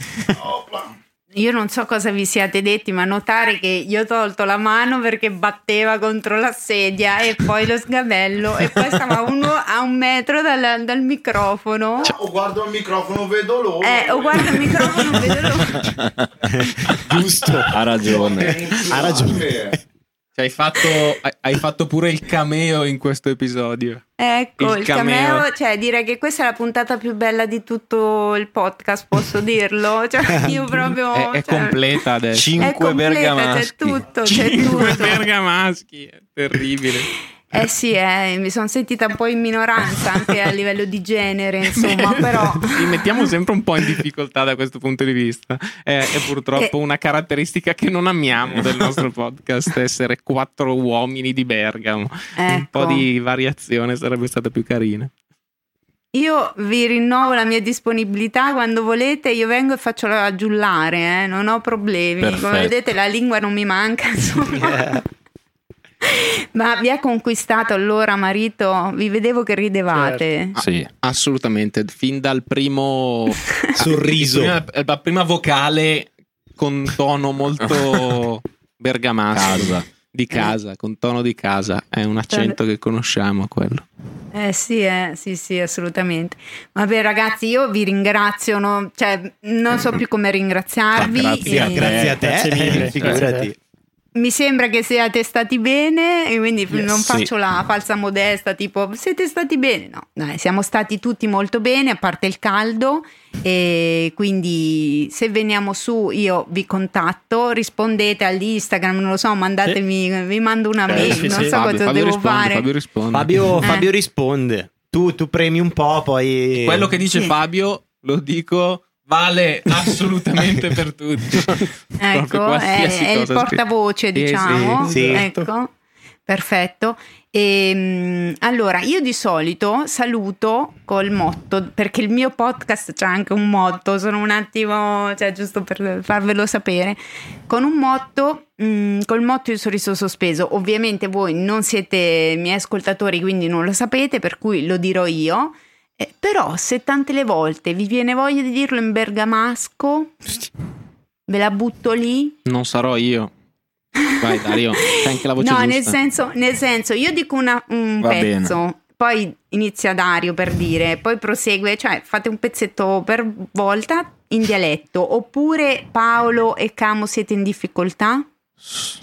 Io 1.35 1.51
non 1.51 1.67
so 1.67 1.85
cosa 1.87 2.11
vi 2.11 2.25
siate 2.27 2.61
detti, 2.61 2.91
ma 2.91 3.05
notare 3.05 3.57
che 3.57 3.65
io 3.67 4.01
ho 4.01 4.05
tolto 4.05 4.43
la 4.45 4.57
mano 4.57 4.99
perché 4.99 5.31
batteva 5.31 5.97
contro 5.97 6.39
la 6.39 6.51
sedia 6.51 7.21
e 7.21 7.35
poi 7.35 7.65
lo 7.65 7.75
sgabello 7.75 8.55
e 8.57 8.69
poi 8.69 8.85
stava 8.91 9.21
uno 9.21 9.47
a 9.51 9.81
un 9.81 9.97
metro 9.97 10.43
dal, 10.43 10.83
dal 10.85 11.01
microfono. 11.01 12.01
O 12.17 12.29
guardo 12.29 12.65
il 12.65 12.69
microfono, 12.71 13.27
vedo 13.27 13.61
loro. 13.63 13.81
Eh, 13.81 14.11
o 14.11 14.21
guarda 14.21 14.51
il 14.51 14.59
microfono, 14.59 15.19
vedo 15.19 15.39
lo- 15.41 16.29
Giusto. 17.19 17.51
Ha 17.57 17.81
ragione. 17.83 18.67
Ha 18.91 18.99
ragione. 18.99 19.69
Cioè, 20.35 20.45
hai, 20.45 20.49
fatto, 20.49 20.87
hai- 21.41 21.55
fatto 21.55 21.85
pure 21.85 22.09
il 22.09 22.25
cameo 22.25 22.85
in 22.85 22.97
questo 22.97 23.29
episodio. 23.29 24.03
Ecco, 24.15 24.73
Il 24.73 24.79
il, 24.79 24.85
cameo. 24.85 25.15
cameo, 25.15 25.53
cioè 25.53 25.77
direi 25.77 26.03
che 26.03 26.17
questa 26.17 26.41
è 26.41 26.45
la 26.47 26.53
puntata 26.53 26.97
più 26.97 27.13
bella 27.13 27.45
di 27.45 27.63
tutto 27.63 28.33
il 28.35 28.47
podcast, 28.49 29.05
posso 29.07 29.41
dirlo? 29.41 30.07
Cioè, 30.07 30.45
io 30.49 30.63
proprio... 30.65 31.13
È, 31.13 31.37
è 31.37 31.43
cioè, 31.43 31.59
completa 31.59 32.13
adesso. 32.13 32.39
È 32.39 32.41
Cinque 32.41 32.73
completa, 32.73 33.13
c'è 33.13 33.21
bergamaschi. 33.21 33.75
tutto, 33.77 34.21
c'è 34.23 34.49
Cinque 34.49 34.89
tutto. 34.89 35.03
bergamaschi, 35.03 36.05
è 36.05 36.19
terribile. 36.33 36.99
Eh 37.55 37.67
sì, 37.67 37.91
eh, 37.91 38.37
mi 38.39 38.49
sono 38.49 38.67
sentita 38.67 39.05
un 39.05 39.15
po' 39.15 39.27
in 39.27 39.39
minoranza 39.39 40.13
anche 40.13 40.41
a 40.41 40.49
livello 40.49 40.85
di 40.85 41.01
genere, 41.01 41.65
insomma, 41.67 42.13
però... 42.19 42.51
Ci 42.77 42.85
mettiamo 42.85 43.25
sempre 43.27 43.53
un 43.53 43.63
po' 43.63 43.75
in 43.77 43.85
difficoltà 43.85 44.43
da 44.43 44.55
questo 44.55 44.79
punto 44.79 45.03
di 45.03 45.11
vista. 45.11 45.57
È, 45.83 45.97
è 45.99 46.19
purtroppo 46.25 46.79
Eh. 46.79 46.81
una 46.81 46.97
caratteristica 46.97 47.73
che 47.75 47.89
non 47.91 48.07
amiamo 48.07 48.61
del 48.61 48.75
nostro 48.75 49.11
podcast, 49.11 49.77
essere 49.77 50.17
quattro 50.23 50.75
uomini 50.75 51.31
di 51.31 51.45
Bergamo. 51.45 52.09
Un 52.37 52.43
Ecco. 52.43 52.67
po' 52.71 52.85
di 52.85 53.19
variazione 53.19 53.95
sarebbe 53.95 54.25
stata 54.27 54.49
più 54.49 54.63
carina. 54.63 55.07
Io 56.15 56.53
vi 56.57 56.85
rinnovo 56.85 57.33
la 57.33 57.43
mia 57.45 57.59
disponibilità 57.59 58.53
quando 58.53 58.83
volete, 58.83 59.31
io 59.31 59.47
vengo 59.47 59.73
e 59.73 59.77
faccio 59.77 60.05
la 60.07 60.35
giullare, 60.35 61.23
eh, 61.23 61.27
non 61.27 61.47
ho 61.47 61.59
problemi. 61.59 62.21
Perfetto. 62.21 62.47
Come 62.47 62.59
vedete 62.61 62.93
la 62.93 63.07
lingua 63.07 63.39
non 63.39 63.51
mi 63.53 63.65
manca, 63.65 64.09
insomma. 64.09 65.01
Ma 66.53 66.79
vi 66.79 66.89
ha 66.89 66.99
conquistato 66.99 67.73
allora, 67.73 68.15
marito? 68.15 68.91
Vi 68.93 69.09
vedevo 69.09 69.43
che 69.43 69.55
ridevate. 69.55 70.51
Sì. 70.55 70.85
Assolutamente, 70.99 71.83
fin 71.87 72.19
dal 72.19 72.43
primo 72.43 73.27
Sorriso. 73.73 74.39
prima- 74.39 74.63
la 74.85 74.97
prima 74.99 75.23
vocale 75.23 76.11
con 76.55 76.85
tono 76.95 77.31
molto 77.31 78.41
bergamasco 78.77 79.91
di 80.15 80.27
casa, 80.27 80.75
con 80.75 80.99
tono 80.99 81.23
di 81.23 81.33
casa, 81.33 81.85
è 81.89 82.03
un 82.03 82.17
accento 82.17 82.65
che 82.65 82.77
conosciamo 82.77 83.47
quello. 83.47 83.87
Eh 84.31 84.53
sì, 84.53 84.81
eh, 84.81 85.13
sì, 85.15 85.35
sì, 85.35 85.59
assolutamente. 85.59 86.37
Vabbè, 86.71 87.01
ragazzi, 87.01 87.47
io 87.47 87.69
vi 87.69 87.83
ringrazio, 87.83 88.59
no? 88.59 88.91
cioè, 88.95 89.19
non 89.41 89.79
so 89.79 89.91
più 89.91 90.07
come 90.07 90.29
ringraziarvi. 90.31 91.19
Ah, 91.19 91.35
grazie 91.35 91.59
a 91.59 91.65
e- 91.65 91.67
te. 91.67 91.73
Grazie 91.73 92.09
a 92.09 92.15
te. 92.15 92.27
Grazie 92.27 92.55
mille. 92.55 92.91
Figurati. 92.91 93.55
Mi 94.13 94.29
sembra 94.29 94.67
che 94.67 94.83
siate 94.83 95.23
stati 95.23 95.57
bene, 95.59 96.29
e 96.29 96.37
quindi 96.37 96.67
Yes, 96.69 96.85
non 96.85 96.97
sì. 96.97 97.03
faccio 97.11 97.35
la 97.37 97.63
falsa 97.67 97.95
modesta, 97.95 98.53
tipo 98.53 98.91
siete 98.93 99.25
stati 99.27 99.57
bene. 99.57 99.89
No, 99.91 100.01
dai, 100.13 100.37
siamo 100.37 100.61
stati 100.61 100.99
tutti 100.99 101.25
molto 101.27 101.59
bene, 101.59 101.89
a 101.89 101.95
parte 101.95 102.27
il 102.27 102.37
caldo. 102.39 103.03
E 103.41 104.11
quindi 104.15 105.07
se 105.11 105.29
veniamo 105.29 105.73
su 105.73 106.09
io 106.11 106.45
vi 106.49 106.65
contatto, 106.65 107.49
rispondete 107.51 108.23
all'Instagram, 108.23 108.97
non 108.99 109.09
lo 109.11 109.17
so, 109.17 109.33
mandatemi, 109.33 110.25
vi 110.25 110.39
mando 110.39 110.69
una 110.69 110.85
Eh, 110.85 110.93
mail, 110.93 111.13
sì, 111.13 111.27
non 111.27 111.41
sì. 111.43 111.49
so 111.49 111.61
cosa 111.61 111.91
devo 111.91 112.05
risponde, 112.05 112.19
fare. 112.27 112.53
Fabio 112.53 112.71
risponde. 112.71 113.17
Fabio, 113.17 113.61
Eh. 113.61 113.65
Fabio 113.65 113.91
risponde. 113.91 114.71
Tu, 114.91 115.15
tu 115.15 115.27
premi 115.27 115.59
un 115.59 115.71
po', 115.71 116.03
poi... 116.03 116.63
Quello 116.65 116.85
che 116.87 116.97
dice 116.97 117.19
Sì. 117.19 117.25
Fabio, 117.25 117.85
lo 118.01 118.17
dico, 118.17 118.83
vale 119.05 119.61
assolutamente 119.65 120.69
per 120.69 120.93
tutti. 120.95 121.43
Ecco, 121.97 122.53
è, 122.53 122.87
è 122.87 123.11
il 123.11 123.27
portavoce, 123.27 124.09
scritta. 124.09 124.25
Diciamo. 124.25 124.85
sì, 124.87 124.91
sì. 124.91 125.05
Ecco, 125.09 125.69
perfetto. 126.23 126.97
E, 127.35 128.35
allora, 128.41 128.81
io 128.81 128.99
di 128.99 129.11
solito 129.11 129.87
saluto 129.87 130.73
col 130.85 131.09
motto, 131.09 131.71
perché 131.73 132.01
il 132.01 132.09
mio 132.09 132.29
podcast 132.29 132.93
c'ha 132.93 133.07
anche 133.07 133.33
un 133.33 133.49
motto, 133.49 133.97
sono 133.97 134.19
un 134.19 134.29
attimo, 134.29 135.15
cioè 135.15 135.31
giusto 135.31 135.63
per 135.63 136.01
farvelo 136.03 136.45
sapere, 136.45 136.95
con 137.47 137.63
un 137.63 137.73
motto, 137.73 138.49
mm, 138.61 138.99
col 139.07 139.21
motto 139.21 139.51
il 139.51 139.57
sorriso 139.57 139.95
sospeso. 139.95 140.53
Ovviamente 140.55 141.07
voi 141.07 141.33
non 141.33 141.63
siete 141.63 142.35
miei 142.37 142.53
ascoltatori, 142.55 143.19
quindi 143.19 143.47
non 143.47 143.65
lo 143.65 143.73
sapete, 143.73 144.19
per 144.19 144.37
cui 144.37 144.67
lo 144.67 144.77
dirò 144.77 145.07
io. 145.07 145.53
Eh, 145.95 146.13
però 146.19 146.55
se 146.57 146.83
tante 146.83 147.13
le 147.13 147.23
volte 147.23 147.73
vi 147.73 147.85
viene 147.87 148.13
voglia 148.13 148.41
di 148.41 148.51
dirlo 148.51 148.79
in 148.79 148.91
bergamasco, 148.91 150.11
ve 151.25 151.37
la 151.37 151.51
butto 151.51 151.91
lì. 151.93 152.39
Non 152.43 152.65
sarò 152.65 152.95
io. 152.97 153.31
Vai 154.21 154.41
Dario, 154.41 154.71
c'è 154.71 155.09
anche 155.11 155.27
la 155.27 155.33
voce 155.33 155.51
no, 155.51 155.59
nel 155.65 155.83
senso, 155.83 156.31
nel 156.33 156.55
senso, 156.55 156.93
io 156.93 157.11
dico 157.11 157.35
una- 157.35 157.63
un 157.69 157.99
Va 158.01 158.09
pezzo, 158.09 158.79
poi 158.97 159.35
inizia 159.49 159.93
Dario 159.93 160.33
per 160.33 160.51
dire, 160.53 160.97
poi 160.97 161.17
prosegue, 161.19 161.77
cioè 161.77 162.01
fate 162.03 162.27
un 162.29 162.37
pezzetto 162.37 163.03
per 163.05 163.23
volta 163.51 164.11
in 164.29 164.41
dialetto, 164.43 165.13
oppure 165.13 165.85
Paolo 165.91 166.55
e 166.55 166.73
Camo 166.73 167.05
siete 167.05 167.33
in 167.33 167.43
difficoltà? 167.43 168.25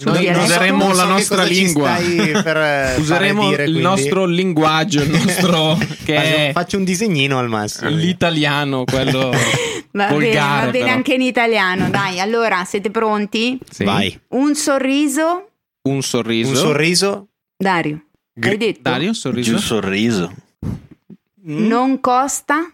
Noi 0.01 0.27
useremo 0.29 0.93
la 0.95 1.05
nostra 1.05 1.43
lingua. 1.45 1.97
eh, 1.99 2.97
Useremo 2.99 3.49
dire, 3.51 3.65
il 3.65 3.77
nostro 3.79 4.25
linguaggio, 4.25 5.03
il 5.03 5.11
nostro 5.11 5.79
che 6.05 6.51
Faccio, 6.55 6.79
un 6.79 6.85
disegnino 6.85 7.39
al 7.39 7.49
massimo. 7.49 7.91
l'italiano, 7.91 8.85
quello 8.85 9.31
Va 9.93 10.09
volgare. 10.09 10.11
bene, 10.11 10.65
va 10.65 10.71
bene 10.71 10.85
però. 10.85 10.93
anche 10.97 11.15
in 11.15 11.21
italiano, 11.23 11.91
dai, 11.91 12.21
allora 12.21 12.65
siete 12.65 12.91
pronti? 12.91 13.59
Sì. 13.69 13.85
Vai. 13.85 14.19
Un 14.29 14.55
sorriso, 14.55 15.51
Un 15.83 16.03
sorriso. 16.03 16.51
Un 16.51 16.57
sorriso. 16.57 17.29
Dario, 17.57 18.05
hai 18.41 18.57
detto? 18.57 18.81
Dario, 18.83 19.09
un 19.09 19.15
sorriso. 19.15 19.53
il 19.53 19.59
sorriso. 19.61 20.33
Non 21.43 22.01
costa, 22.01 22.71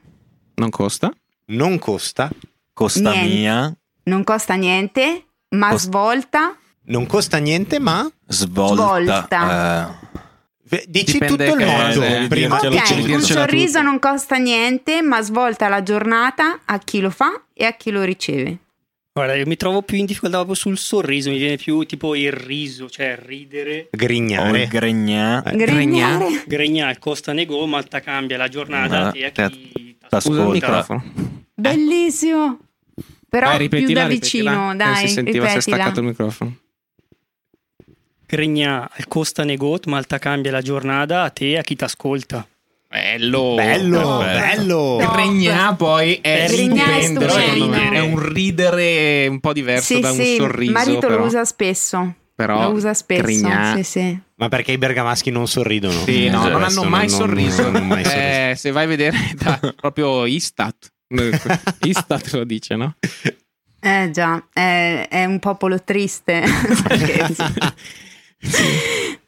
Non 0.56 0.70
costa. 0.70 1.10
Non 1.46 1.78
costa. 1.78 2.30
Costa 2.72 3.10
Niente. 3.12 3.34
mia. 3.34 3.76
non 4.04 4.22
costa 4.24 4.54
niente, 4.54 5.24
ma 5.50 5.70
Cost- 5.70 5.86
svolta? 5.86 6.56
Non 6.86 7.06
costa 7.06 7.38
niente, 7.38 7.78
ma 7.80 8.08
Svolta. 8.26 8.74
Svolta. 8.74 9.98
eh, 10.68 10.84
Dici 10.88 11.12
Dipende 11.12 11.46
tutto 11.46 11.60
il 11.60 11.66
mondo 11.66 12.02
eh, 12.02 12.26
prima. 12.28 12.56
Ok, 12.56 12.64
un 12.64 13.02
dircela 13.04 13.40
sorriso 13.40 13.82
non 13.82 13.98
costa 14.00 14.36
niente, 14.36 15.00
ma 15.02 15.20
svolta 15.22 15.68
la 15.68 15.82
giornata 15.82 16.60
a 16.64 16.78
chi 16.80 17.00
lo 17.00 17.10
fa 17.10 17.42
e 17.52 17.64
a 17.64 17.72
chi 17.74 17.90
lo 17.90 18.02
riceve. 18.02 18.58
Guarda, 19.12 19.34
io 19.34 19.46
mi 19.46 19.56
trovo 19.56 19.80
più 19.82 19.96
in 19.96 20.04
difficoltà 20.04 20.36
proprio 20.36 20.56
sul 20.56 20.76
sorriso, 20.76 21.30
mi 21.30 21.38
viene 21.38 21.56
più 21.56 21.84
tipo 21.84 22.14
il 22.14 22.32
riso, 22.32 22.90
cioè 22.90 23.16
ridere. 23.24 23.88
Grignare. 23.90 24.66
gregnà. 24.66 25.42
Eh, 25.44 25.56
Gregnare. 25.56 26.42
Gregnare 26.46 26.98
costa 26.98 27.32
nego, 27.32 27.64
malta 27.66 28.00
cambia 28.00 28.36
la 28.36 28.48
giornata 28.48 29.00
Ma 29.00 29.06
a 29.08 29.12
te 29.12 29.24
a 29.42 29.48
chi 29.48 29.96
t'ascolta. 30.06 30.50
Microfono. 30.52 31.04
Bellissimo. 31.54 32.58
Però 33.28 33.46
Vai, 33.46 33.68
più 33.68 33.78
ripetila, 33.78 34.02
da 34.02 34.08
ripetila. 34.08 34.50
vicino, 34.50 34.72
Eh, 34.72 34.76
dai, 34.76 35.06
si 35.08 35.14
sentiva 35.14 35.46
si 35.46 35.52
è 35.52 35.54
ripetila. 35.58 35.76
staccato 35.76 36.00
il 36.00 36.06
microfono. 36.06 36.56
Gregnare 38.26 38.88
costa 39.08 39.44
nego, 39.44 39.78
malta 39.86 40.18
cambia 40.18 40.50
la 40.50 40.60
giornata 40.62 41.22
a 41.22 41.30
te 41.30 41.56
a 41.58 41.62
chi 41.62 41.76
ti 41.76 41.84
ascolta. 41.84 42.46
Bello. 42.88 43.54
Bello, 43.56 44.18
Perfetto. 44.18 44.56
bello. 44.56 44.98
No. 45.00 45.14
Regna 45.14 45.74
poi 45.74 46.18
è 46.22 46.46
Gregnà 46.48 46.96
è 46.98 47.02
stupendo, 47.02 47.68
me. 47.68 47.90
È 47.90 48.00
un 48.00 48.18
ridere 48.32 49.26
un 49.26 49.40
po' 49.40 49.52
diverso 49.52 49.94
Sì, 49.94 50.00
da 50.00 50.10
un 50.12 50.16
sì, 50.16 50.36
sorriso. 50.36 50.72
marito 50.72 50.98
però. 51.00 51.18
lo 51.18 51.24
usa 51.26 51.44
spesso. 51.44 52.14
Però 52.34 52.62
lo 52.68 52.74
usa 52.74 52.92
spesso, 52.94 53.22
Grignà- 53.22 53.74
sì, 53.76 53.82
sì. 53.82 54.18
Ma 54.36 54.48
perché 54.48 54.72
i 54.72 54.78
bergamaschi 54.78 55.30
non 55.30 55.48
sorridono? 55.48 55.98
Sì, 56.04 56.28
no, 56.28 56.46
Eh, 56.46 56.50
non 56.50 56.62
hanno 56.62 56.84
mai 56.84 57.08
non- 57.08 57.16
sorriso. 57.16 57.62
non 57.62 57.76
hanno 57.76 57.84
mai 57.86 58.04
sorriso. 58.04 58.20
Eh, 58.24 58.54
se 58.56 58.70
vai 58.72 58.84
a 58.84 58.88
vedere 58.88 59.16
da 59.34 59.58
proprio 59.74 60.26
Istat. 60.26 60.92
Istat 61.82 62.32
lo 62.32 62.44
dice, 62.44 62.76
no? 62.76 62.94
Eh 63.80 64.10
già, 64.12 64.42
è, 64.52 65.06
è 65.08 65.24
un 65.24 65.38
popolo 65.38 65.82
triste. 65.82 66.42
Scherzo. 66.46 67.44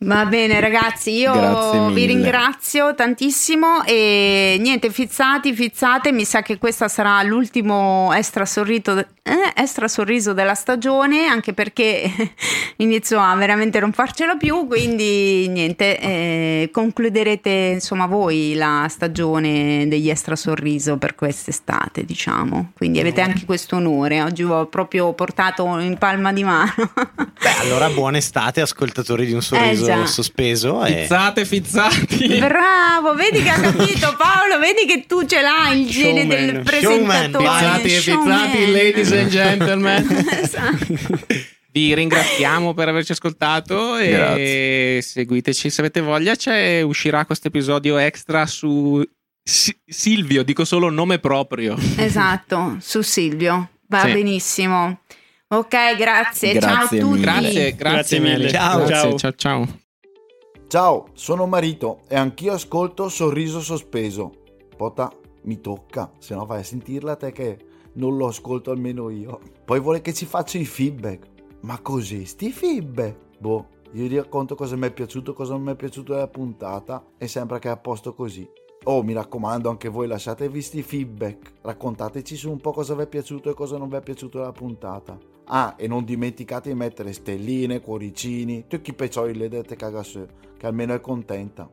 Va 0.00 0.26
bene 0.26 0.60
ragazzi, 0.60 1.10
io 1.10 1.90
vi 1.90 2.06
ringrazio 2.06 2.94
tantissimo 2.94 3.82
e 3.84 4.56
niente, 4.60 4.90
fizzati, 4.90 5.52
fizzate, 5.52 6.12
mi 6.12 6.24
sa 6.24 6.40
che 6.40 6.56
questa 6.56 6.86
sarà 6.86 7.20
l'ultimo 7.24 8.12
extra, 8.14 8.46
sorrito, 8.46 8.96
eh, 8.96 9.52
extra 9.56 9.88
sorriso 9.88 10.34
della 10.34 10.54
stagione, 10.54 11.26
anche 11.26 11.52
perché 11.52 12.08
inizio 12.76 13.18
a 13.18 13.34
veramente 13.34 13.80
non 13.80 13.90
farcela 13.90 14.36
più, 14.36 14.68
quindi 14.68 15.48
niente, 15.48 15.98
eh, 15.98 16.70
concluderete 16.72 17.50
insomma 17.74 18.06
voi 18.06 18.54
la 18.54 18.86
stagione 18.88 19.88
degli 19.88 20.10
extra 20.10 20.36
sorriso 20.36 20.96
per 20.96 21.16
quest'estate, 21.16 22.04
diciamo, 22.04 22.70
quindi 22.76 23.00
avete 23.00 23.20
anche 23.20 23.44
questo 23.44 23.74
onore, 23.74 24.22
oggi 24.22 24.44
ho 24.44 24.66
proprio 24.66 25.12
portato 25.12 25.76
in 25.80 25.98
palma 25.98 26.32
di 26.32 26.44
mano. 26.44 26.72
Beh, 26.94 27.56
allora 27.62 27.90
buona 27.90 28.18
estate, 28.18 28.60
ascoltatori 28.60 29.06
di 29.16 29.32
un 29.32 29.42
sorriso 29.42 29.86
Eh, 30.02 30.06
sospeso. 30.06 30.84
E... 30.84 31.00
Fizzate, 31.02 31.44
fizzati. 31.44 32.38
Bravo, 32.38 33.14
vedi 33.14 33.42
che 33.42 33.48
ha 33.50 33.60
capito 33.60 34.14
Paolo, 34.16 34.58
vedi 34.58 34.86
che 34.86 35.04
tu 35.06 35.24
ce 35.26 35.40
l'hai 35.40 35.80
il 35.82 35.88
gene 35.88 36.20
Showman. 36.22 36.28
del 36.46 36.62
presentatore. 36.62 37.44
Fizzati 37.48 37.94
e 37.94 38.00
Showman. 38.00 38.50
fizzati, 38.50 38.72
ladies 38.72 39.12
and 39.12 39.28
gentlemen. 39.28 40.26
Esatto. 40.42 41.26
Vi 41.70 41.94
ringraziamo 41.94 42.72
per 42.74 42.88
averci 42.88 43.12
ascoltato 43.12 43.96
e 43.98 44.08
Grazie. 44.10 45.02
seguiteci 45.02 45.70
se 45.70 45.80
avete 45.80 46.00
voglia. 46.00 46.34
C'è, 46.34 46.80
uscirà 46.82 47.24
questo 47.26 47.48
episodio 47.48 47.98
extra 47.98 48.46
su 48.46 49.02
Si- 49.42 49.76
Silvio, 49.86 50.42
dico 50.42 50.64
solo 50.64 50.88
nome 50.90 51.18
proprio. 51.18 51.76
Esatto, 51.96 52.76
su 52.80 53.02
Silvio, 53.02 53.68
va 53.86 54.00
Sì. 54.06 54.12
benissimo. 54.12 55.00
Ok, 55.50 55.96
grazie, 55.96 56.60
ciao 56.60 56.72
a 56.72 56.76
Grazie 56.80 57.00
tutti. 57.00 57.12
mille. 57.12 57.22
Grazie, 57.22 57.50
grazie, 57.50 57.74
Grazie 57.74 58.20
mille. 58.20 58.48
Ciao. 58.50 58.84
Grazie, 58.84 58.94
Ciao. 58.94 59.16
ciao, 59.16 59.32
ciao. 59.32 59.66
Ciao, 60.68 61.06
sono 61.14 61.46
Marito 61.46 62.00
e 62.06 62.16
anch'io 62.16 62.52
ascolto 62.52 63.08
Sorriso 63.08 63.60
Sospeso. 63.62 64.30
Pota, 64.76 65.10
mi 65.44 65.58
tocca, 65.62 66.12
se 66.18 66.34
no 66.34 66.44
vai 66.44 66.60
a 66.60 66.64
sentirla 66.64 67.16
te 67.16 67.32
che 67.32 67.58
non 67.94 68.18
lo 68.18 68.26
ascolto 68.26 68.70
almeno 68.70 69.08
io. 69.08 69.40
Poi 69.64 69.80
vuole 69.80 70.02
che 70.02 70.12
ci 70.12 70.26
faccia 70.26 70.58
i 70.58 70.66
feedback. 70.66 71.26
Ma 71.60 71.78
così, 71.80 72.26
sti 72.26 72.50
feedback? 72.52 73.16
Boh, 73.38 73.68
io 73.92 74.04
gli 74.04 74.16
racconto 74.16 74.54
cosa 74.54 74.76
mi 74.76 74.88
è 74.88 74.92
piaciuto, 74.92 75.32
cosa 75.32 75.54
non 75.54 75.62
mi 75.62 75.72
è 75.72 75.76
piaciuto 75.76 76.12
della 76.12 76.28
puntata 76.28 77.02
e 77.16 77.26
sembra 77.26 77.58
che 77.58 77.68
è 77.68 77.70
a 77.70 77.78
posto 77.78 78.12
così. 78.12 78.46
Oh, 78.84 79.02
mi 79.02 79.14
raccomando, 79.14 79.70
anche 79.70 79.88
voi 79.88 80.06
lasciatevi 80.06 80.60
sti 80.60 80.82
feedback. 80.82 81.52
Raccontateci 81.62 82.36
su 82.36 82.50
un 82.50 82.60
po' 82.60 82.72
cosa 82.72 82.94
vi 82.94 83.04
è 83.04 83.06
piaciuto 83.08 83.48
e 83.48 83.54
cosa 83.54 83.78
non 83.78 83.88
vi 83.88 83.96
è 83.96 84.02
piaciuto 84.02 84.36
della 84.38 84.52
puntata. 84.52 85.18
Ah, 85.50 85.74
e 85.78 85.86
non 85.88 86.04
dimenticate 86.04 86.68
di 86.68 86.74
mettere 86.74 87.12
stelline, 87.12 87.80
cuoricini, 87.80 88.66
tutti 88.66 88.90
i 88.90 88.94
peccioli 88.94 89.34
le 89.34 89.48
dette 89.48 89.76
cagasè, 89.76 90.26
che 90.58 90.66
almeno 90.66 90.92
è 90.92 91.00
contenta. 91.00 91.68